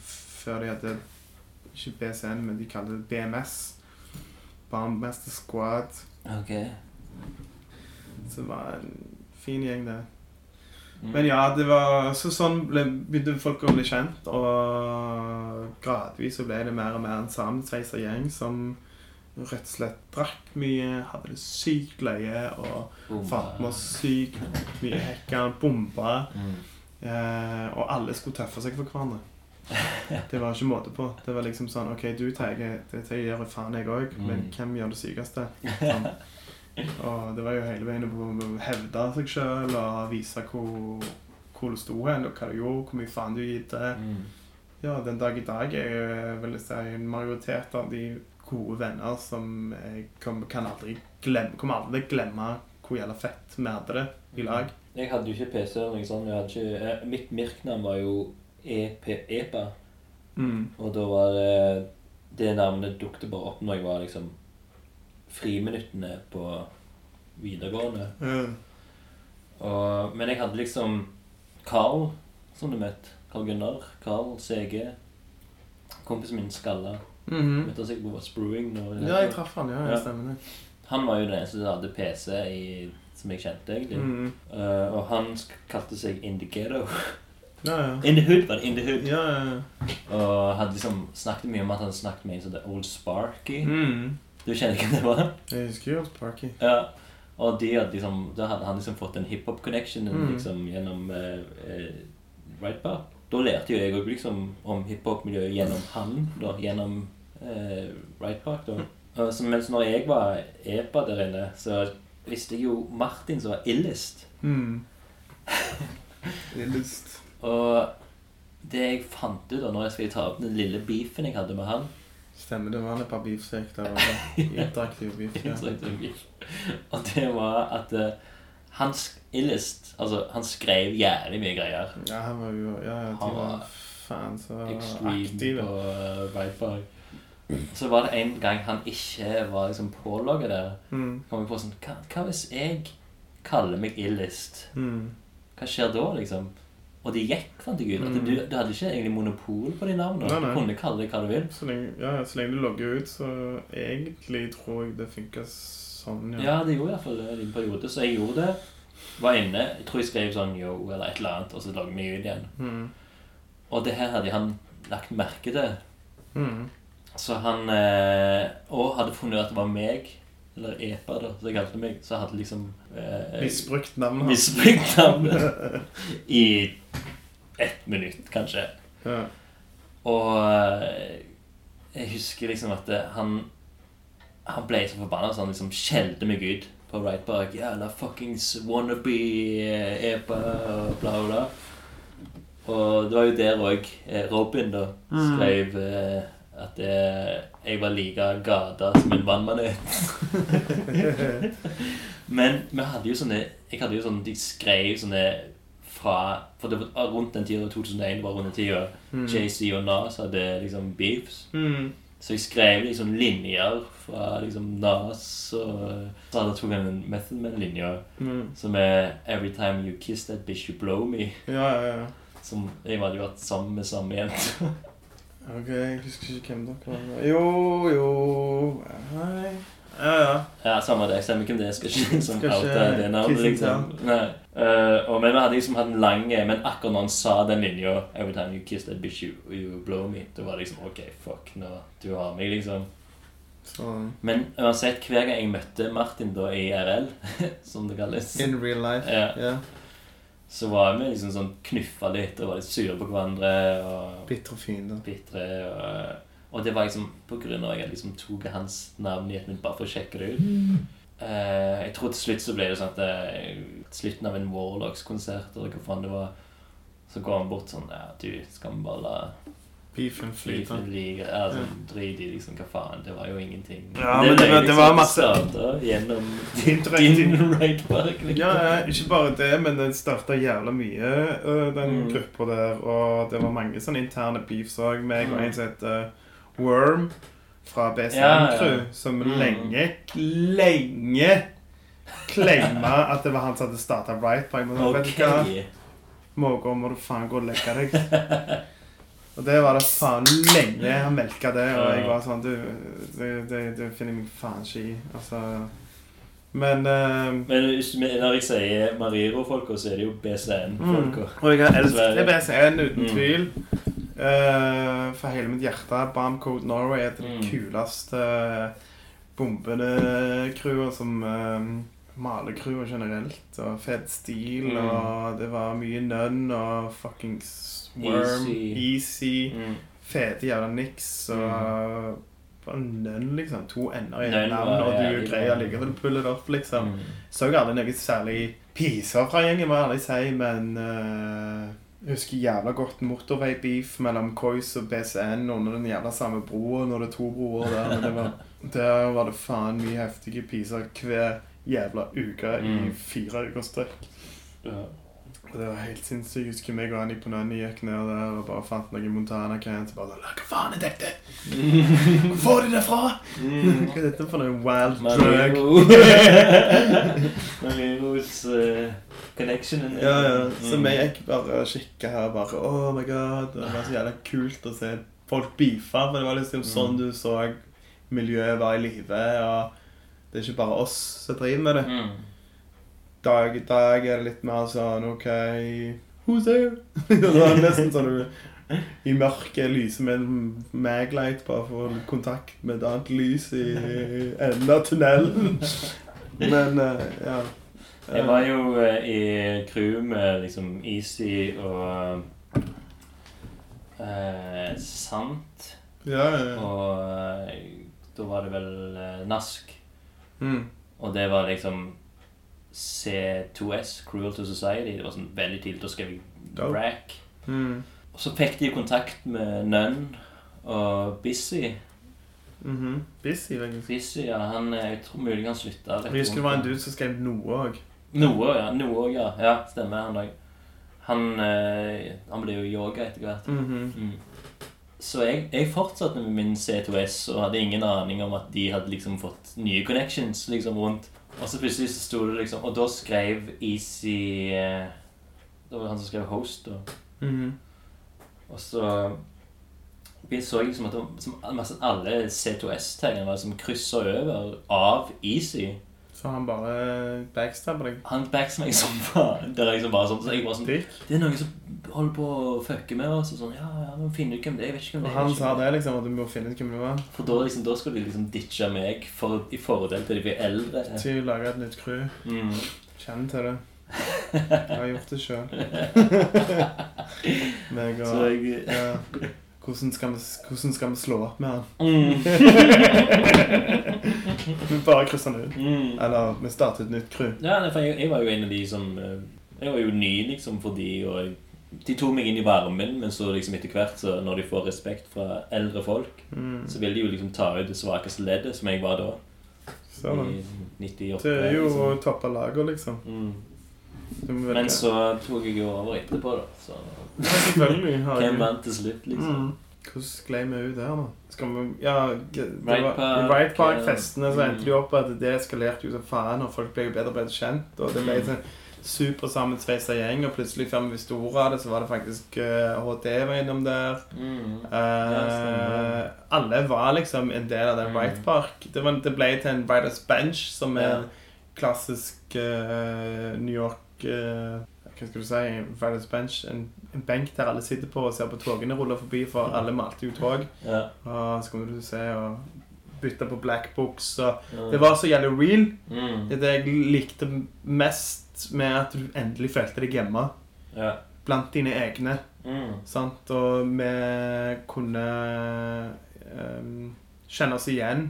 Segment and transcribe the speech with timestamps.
[0.00, 0.96] før de hadde
[1.76, 3.56] ikke BCN, men de kalte det BMS.
[4.70, 6.02] Bombmaster Squad.
[6.38, 6.52] OK.
[8.28, 8.92] Så det var en
[9.40, 10.00] fin gjeng, det.
[11.02, 11.10] Mm.
[11.12, 12.82] Men ja, det var så sånn ble,
[13.12, 18.00] begynte folk å bli kjent, og gradvis så ble det mer og mer en sammensveisa
[18.00, 18.62] gjeng som
[19.36, 23.26] rett og slett drakk mye, hadde det sykt løye og Bomba.
[23.28, 24.40] fant med oss sykt
[24.80, 26.54] mye hekka, bomba, Mm.
[27.02, 29.18] Eh, og alle skulle tøffe seg for hverandre.
[30.30, 31.08] Det var ikke måte på.
[31.26, 32.52] Det var liksom sånn OK, du tar
[32.92, 34.50] det gjør faen jeg òg, men Mm.
[34.54, 35.46] hvem gjør det sykeste?
[35.80, 36.06] Sånn.
[37.08, 38.10] Og det var jo hele veien å
[38.44, 41.02] å hevde seg sjøl og vise hvor,
[41.56, 43.94] hvor du sto hen, og hva du gjorde, hvor mye faen du gitt det.
[43.96, 44.18] Mm.
[44.82, 48.02] Ja, den dag i dag er jo vil jeg si en majoritet av de
[48.46, 52.50] gode venner som jeg kan aldri glemme, kommer aldri til å glemme
[52.86, 54.04] hvor jævla fett vi hadde det
[54.38, 54.68] i lag.
[54.96, 56.26] Jeg hadde jo ikke PC eller noe sånt.
[56.26, 58.12] Jeg hadde ikke, eh, mitt mirknavn var jo
[58.64, 59.66] EP, EPA.
[60.36, 60.70] Mm.
[60.78, 61.86] Og da var det
[62.38, 64.26] Det navnet dukket bare opp når jeg var liksom
[65.32, 66.42] friminuttene på
[67.40, 68.06] videregående.
[68.20, 68.56] Mm.
[69.60, 70.98] Og, men jeg hadde liksom
[71.66, 72.10] Carl,
[72.54, 73.10] som du vet.
[73.32, 73.84] Carl Gunnar.
[74.04, 74.82] Carl CG.
[76.04, 76.96] Kompisen min Skalla.
[77.26, 77.64] Mhm.
[77.66, 78.72] Møtte seg på Sprewing.
[78.74, 79.68] når- ja, jeg traff han.
[79.68, 79.86] Ja.
[79.90, 79.96] ja.
[80.00, 80.36] stemmer det.
[80.86, 83.98] Han var jo den eneste som hadde PC i, som jeg kjente, egentlig.
[83.98, 84.32] Mm.
[84.52, 85.30] Uh, og han
[85.72, 86.82] kalte seg Indicato.
[87.64, 87.94] Ja, ja.
[88.08, 88.64] In the Hood var det.
[88.68, 89.08] In the Hood.
[89.08, 89.96] Ja, ja, ja.
[90.16, 93.62] Og hadde liksom snakket mye om at han snakket med en sånn Old Sparky.
[93.64, 94.18] Mm.
[94.46, 95.22] Du kjenner hvem det var?
[95.50, 96.52] Jeg husker jo Sparky.
[96.62, 96.76] Ja.
[97.36, 100.28] Og de hadde liksom, da hadde han liksom fått en hiphop-connection Mm.
[100.32, 101.90] liksom, gjennom uh, uh,
[102.62, 103.02] Right Bar.
[103.32, 107.00] Da lærte jo jeg òg liksom om hiphop-miljøet gjennom han, da, gjennom
[107.42, 107.88] uh,
[108.22, 108.66] Right Park.
[108.66, 108.72] da.
[108.78, 109.32] Mm.
[109.32, 111.82] så, mens når jeg var EPA der inne, så
[112.26, 114.26] visste jeg jo Martin som var illest.
[114.42, 114.80] Mm.
[116.56, 117.20] Illest.
[117.46, 117.88] Og
[118.70, 121.54] det jeg fant ut da når jeg skulle ta opp den lille beefen jeg hadde
[121.54, 121.86] med han
[122.36, 123.86] Stemmer, det var et par beefsteak der.
[123.88, 124.16] også.
[124.42, 125.36] Interaktiv beef.
[125.44, 125.54] Ja.
[126.90, 128.10] Og det var at uh,
[128.76, 128.92] han
[129.32, 131.94] illest Altså, han skrev jævlig mye greier.
[132.10, 133.64] ja, han var jo Ja, ja, de Han var
[134.06, 135.62] faen så Extreme aktive.
[135.62, 136.76] på uh,
[137.78, 140.70] Så var det en gang han ikke var liksom pålogget der.
[140.90, 141.24] Mm.
[141.30, 142.80] kom jeg på sånn hva, hva hvis jeg
[143.46, 144.66] kaller meg Illist?
[144.74, 145.12] Mm.
[145.56, 146.48] Hva skjer da, liksom?
[147.06, 148.06] Og det gikk, fant jeg ut.
[148.08, 148.24] Mm.
[148.26, 150.26] du, du hadde ikke egentlig monopol på de navnene.
[150.26, 150.50] Nei, nei.
[150.50, 151.44] Du kunne kalle det hva du vil.
[151.54, 153.28] Så lenge, ja, så lenge du logger ut, så
[153.70, 156.40] egentlig tror jeg det funka sånn, ja.
[156.42, 157.90] Ja, det gjorde i hvert fall det i en periode.
[157.92, 158.72] Så jeg gjorde det.
[159.22, 159.62] Var inne.
[159.78, 162.26] Jeg tror jeg skrev sånn yo eller et eller annet, og så logget vi ut
[162.26, 162.48] igjen.
[162.58, 162.82] Mm.
[163.70, 164.50] Og det her hadde han
[164.90, 165.78] lagt merke til.
[166.34, 166.66] Mm.
[167.16, 170.08] Så han eh, Og hadde funnet ut at det var meg,
[170.56, 175.82] eller Epa, da, som jeg kalte meg, så hadde liksom eh, Misbrukt navnet misbrukt navnet
[176.28, 176.44] i
[177.58, 178.66] ett minutt, kanskje.
[179.04, 179.22] Ja.
[180.04, 181.20] Og eh,
[181.96, 183.38] jeg husker liksom at det, han
[184.46, 187.54] Han ble så forbanna så han liksom skjelte meg ut på Rightbark.
[187.56, 189.16] Jævla fuckings wannabe
[189.66, 190.36] eh, Epa
[190.70, 191.40] og bla, bla.
[192.66, 193.88] Og det var jo der òg
[194.30, 196.22] Robin da skrev eh,
[196.58, 199.76] at eh, jeg var like gata som en vannmanet.
[202.28, 205.22] Men vi hadde jo sånne Jeg hadde jo sånn De skrev sånne
[205.96, 206.16] fra
[206.60, 208.86] For det var rundt den tida 2001 var rundt den tida
[209.16, 209.22] Mm.
[209.30, 211.36] JC og Nas hadde liksom beefs.
[211.54, 211.92] Mm.
[212.20, 215.22] Så jeg skrev liksom linjer fra liksom Nas
[215.56, 215.78] og
[216.32, 218.42] Så hadde jeg tatt en Method Man-linje Mm.
[218.58, 221.30] som er Every time you kiss that bitch you blow me.
[221.48, 222.06] Ja, ja, ja.
[222.42, 224.60] Som jeg hadde jo vært sammen med samme jente.
[225.46, 227.24] Ok, jeg husker ikke hvem dere var.
[227.28, 227.42] Jo,
[227.94, 229.52] jo Hei.
[229.98, 230.40] Ja, ja.
[230.64, 231.14] Ja, samme det.
[231.14, 231.66] Jeg stemmer ikke om det.
[231.66, 233.86] Jeg skal ikke liksom ikke oute det navnet, liksom.
[234.04, 234.24] Nei.
[234.56, 237.60] Uh, og, men vi hadde liksom hatt en lang Men akkurat når han sa den
[237.60, 240.26] linja Every time you kiss that bitch, you, you blow me.
[240.36, 242.84] Det var liksom OK, fuck, nå du har meg, liksom.
[243.66, 247.08] Så Men uansett, hver gang jeg møtte Martin da i IRL,
[247.72, 249.10] som det kalles, In real life.
[249.10, 249.30] Ja.
[249.40, 249.56] Ja.
[250.48, 254.56] Så var vi liksom sånn knuffa litt og var litt sure på hverandre og Bitre
[254.60, 255.00] fiender.
[255.04, 255.46] bitre.
[255.66, 259.40] Og, og det var liksom på grunn av at jeg liksom tok hans navn i
[259.40, 260.46] et minutt bare for å sjekke det ut.
[261.16, 263.60] Eh, jeg tror til slutt så ble det sånn at eh,
[263.90, 266.34] slutten av en Warlocks-konsert eller hva faen det var,
[267.08, 269.14] så går han bort sånn Ja, du, skal vi bare la
[269.96, 270.76] Beefen flyter.
[270.84, 273.82] Flyten altså, Ja, drit i liksom Hva faen, det var jo ingenting.
[273.98, 276.22] Ja, men det var- det var masse- gjennom
[276.64, 278.36] Din back, liksom.
[278.36, 281.12] Ja, ja, ikke bare det, men den starta jævla mye,
[281.44, 282.12] øh, den Mm.
[282.12, 282.74] gruppa der.
[282.84, 285.02] Og det var mange sånne interne beefs òg.
[285.02, 285.44] Meg og Mm.
[285.44, 286.04] en som heter
[286.58, 287.10] Worm
[287.64, 288.84] fra Ja, BCM Crew, ja.
[288.92, 289.38] som Mm.
[289.38, 289.90] lenge,
[290.56, 291.42] lenge
[292.28, 294.66] claima at det var han som hadde starta Right Park.
[294.70, 294.92] Okay.
[294.92, 295.40] vet du hva?
[295.40, 295.64] Ok.
[296.36, 297.90] Mågå må du faen gå og legge deg.
[299.36, 300.24] Og det var det faen
[300.54, 302.52] lenge han melka det, og jeg var sånn Du,
[303.18, 304.94] det, det, det finner jeg meg faen ikke i.
[305.14, 305.40] Altså
[306.56, 307.66] Men uh, Men
[308.22, 311.26] når jeg sier Mariro-folka, så er det jo BCN-folka.
[311.42, 313.10] Og jeg har elsket BCN uten Mm.
[313.12, 313.48] tvil.
[314.16, 315.98] Uh, for hele mitt hjerte.
[316.14, 317.42] Bam Code Norway er det Mm.
[317.50, 318.22] kuleste
[319.36, 321.60] bombende crewet som uh,
[322.16, 323.58] maler crewet generelt.
[323.58, 324.88] Og fet stil, Mm.
[324.88, 328.46] og det var mye nønn og fuckings worm.
[328.46, 328.56] Easy.
[328.92, 329.36] Easy.
[329.56, 329.76] Mm.
[330.06, 332.18] Fete jævla niks og
[332.66, 333.64] bare nønn, liksom.
[333.70, 336.92] To ender i et navn, og du ja, greier likevel å pulle det opp, liksom.
[336.94, 337.08] Mm.
[337.30, 338.38] Så jeg aldri noe særlig
[338.76, 341.66] piser fra gjengen, må jeg ærlig si, men uh,
[342.06, 347.02] jeg husker jævla godt motorveibeef mellom Kois og BCN under den jævla samme broa når
[347.02, 347.88] det er to broer der.
[347.94, 348.30] Men det var,
[348.76, 352.92] der var det faen mye heftige piser hver jævla uke i Mm.
[352.94, 354.06] fire uker strekk.
[354.66, 354.84] Ja.
[355.52, 356.36] Det var helt sinnssykt.
[356.46, 359.56] Jeg husker meg og Annie på Nanny gikk ned der og bare fant noen Montana
[359.62, 361.12] Cans og bare Hva faen er dette?
[362.26, 363.00] Hvor får de det fra?
[363.40, 363.86] Mm.
[363.92, 365.22] Hva er dette for noe wild drug?
[365.22, 365.64] Mariro.
[367.64, 368.92] Mariros eh,
[369.38, 369.80] connection.
[369.86, 370.50] in- Ja, ja.
[370.60, 370.84] Så Mm.
[370.84, 373.52] vi gikk bare og kikka her bare Oh my god.
[373.54, 374.98] Det var så jævla kult å se
[375.28, 375.90] folk beefe.
[375.90, 377.52] For det var liksom sånn du så
[378.10, 379.10] miljøet var i live.
[379.10, 379.70] Og
[380.32, 381.84] det er ikke bare oss som driver med det.
[383.26, 385.24] Dag i dag er det litt mer sånn OK
[386.26, 386.76] Who's there?
[387.64, 388.12] nesten sånn
[389.06, 393.44] i mørket lyser med en maglight bare for å få kontakt med et annet lys
[393.54, 393.66] i
[394.42, 395.60] enden av tunnelen.
[396.40, 397.36] Men eh, ja.
[398.06, 399.20] Jeg var jo eh, i
[399.70, 402.24] crew med liksom Easy og
[404.02, 405.70] eh, Sant.
[406.06, 406.56] Ja, ja, ja.
[406.62, 406.90] Og
[407.50, 407.62] eh,
[408.18, 409.70] da var det vel Nask.
[410.42, 410.66] Mm.
[410.98, 411.88] Og det var liksom
[412.76, 414.96] C2S, Cruel to Society.
[414.98, 415.82] Det var sånn veldig tidlig.
[415.82, 416.22] Da skrev jeg.
[416.56, 417.16] Rack.
[417.46, 417.82] Mm.
[418.12, 420.16] Og så fikk de kontakt med Nunn
[420.64, 421.74] og Busy.
[422.66, 423.00] -hmm.
[423.22, 423.88] Busy, faktisk.
[423.88, 426.00] Busy, ja, han eh, Jeg tror mulig han slutta.
[426.04, 427.80] Jeg husker det var en dude som skrev noe òg.
[428.12, 428.70] Noe, ja.
[428.74, 429.30] Noe ja.
[429.40, 429.56] ja.
[429.70, 430.32] Stemmer, han òg.
[431.06, 433.48] Han, eh, han ble jo yoga etter hvert.
[433.48, 433.92] Mhm.
[433.96, 434.12] Mm.
[434.98, 438.90] Så jeg, jeg fortsatte med min C2S og hadde ingen aning om at de hadde
[438.90, 441.10] liksom fått nye connections liksom rundt.
[441.36, 444.86] Og så plutselig så sto det liksom Og da skrev Easy var
[445.68, 446.68] Det var han som skrev Host.
[446.68, 446.80] Og,
[447.20, 447.52] -hmm.
[448.48, 449.10] og så
[450.28, 451.34] vi så liksom at det som,
[451.82, 455.74] alle C2S-taggene var liksom kryssa over av Easy.
[456.16, 457.96] Så han bare backstabber deg.
[458.08, 459.50] Han backstabber meg som faen.
[459.52, 460.70] Det er liksom bare sånn, så jeg bare sånn.
[460.70, 461.50] Det er noen som
[461.92, 463.34] holder på å fucke med oss.
[463.34, 464.70] Og sånn, ja, ja, må finne ut hvem det er.
[464.70, 465.16] Jeg vet ikke hvem det er.
[465.16, 466.96] Og han sa det, liksom, at du må finne ut hvem det var.
[467.18, 470.36] For da, liksom, da skal de liksom ditche meg for, i fordel til de blir
[470.48, 470.80] eldre.
[471.04, 472.02] Til å lage et nytt crew.
[472.24, 472.52] Mm.
[473.04, 473.56] Kjenn til det.
[474.32, 475.46] Jeg har gjort det sjøl.
[477.76, 478.96] Meg Så og jeg ja.
[479.62, 481.62] hvordan, skal vi, hvordan skal vi slå opp med han?
[481.78, 481.86] mm.
[484.70, 485.56] Vi bare kryssa den ut.
[485.56, 485.98] Mm.
[485.98, 487.32] Eller vi startet et nytt crew.
[487.42, 489.16] Ja, for jeg, jeg var jo en av de som eh,
[489.60, 491.34] Jeg var jo ny liksom for de, og jeg,
[491.86, 494.66] de tok meg inn i varmen, men så liksom etter hvert, så når de får
[494.68, 496.64] respekt fra eldre folk, Mm.
[496.68, 499.10] så vil de jo liksom ta ut det svakeste leddet, som jeg var da.
[499.96, 500.24] Sånn.
[500.34, 500.42] I
[500.82, 501.22] 98.
[501.22, 501.98] Det er jo liksom.
[502.04, 502.98] toppa laget, liksom.
[503.06, 503.32] mm.
[504.28, 504.90] Men så
[505.26, 506.44] tok jeg jo over etterpå, da.
[506.60, 506.76] Så
[508.20, 509.36] hvem vant til slutt, liksom?
[509.46, 509.52] Mm.
[509.86, 511.06] Hvordan sklei vi ut der, da?
[511.30, 511.96] Skal vi, ja,
[512.34, 514.44] det var, Right Park-festene så mm.
[514.50, 517.12] endte de opp på at det eskalerte jo som faen, og folk ble jo bedre
[517.12, 517.78] og bedre kjent.
[517.78, 518.30] Og det ble Mm.
[518.36, 518.46] en
[518.86, 522.76] supersammensveisa gjeng, og plutselig før vi visste ordet av det, så var det faktisk uh,
[522.86, 523.96] HD var innom der.
[524.14, 524.60] Mm.
[524.64, 526.10] Uh, stemmer.
[526.30, 527.96] alle var liksom en del av den Mm.
[527.98, 528.66] Right Park.
[528.74, 530.96] Det, var, det ble til en Writers Bench, som er Ja.
[530.98, 531.04] en
[531.56, 534.60] klassisk uh, New York eh,
[534.96, 535.60] Hva skal du si?
[535.80, 536.44] Writers Bench.
[536.50, 539.72] En, en benk der alle sitter på og ser på togene rulle forbi, for alle
[539.76, 540.46] malte jo tog.
[540.64, 540.86] Ja.
[541.04, 542.38] Og så kommer du se og
[543.02, 544.14] bytte på black books.
[544.24, 544.40] Og
[544.72, 545.66] det var så jævlig real.
[545.90, 546.28] mm.
[546.30, 547.28] Det er det jeg likte
[547.64, 550.28] mest med at du endelig følte deg hjemme
[550.76, 550.94] Ja.
[551.24, 552.18] blant dine egne.
[552.44, 552.80] Mm.
[552.84, 553.30] Sant?
[553.30, 553.90] Og vi
[554.70, 555.06] kunne
[556.32, 556.94] um,
[557.28, 558.08] kjenne oss igjen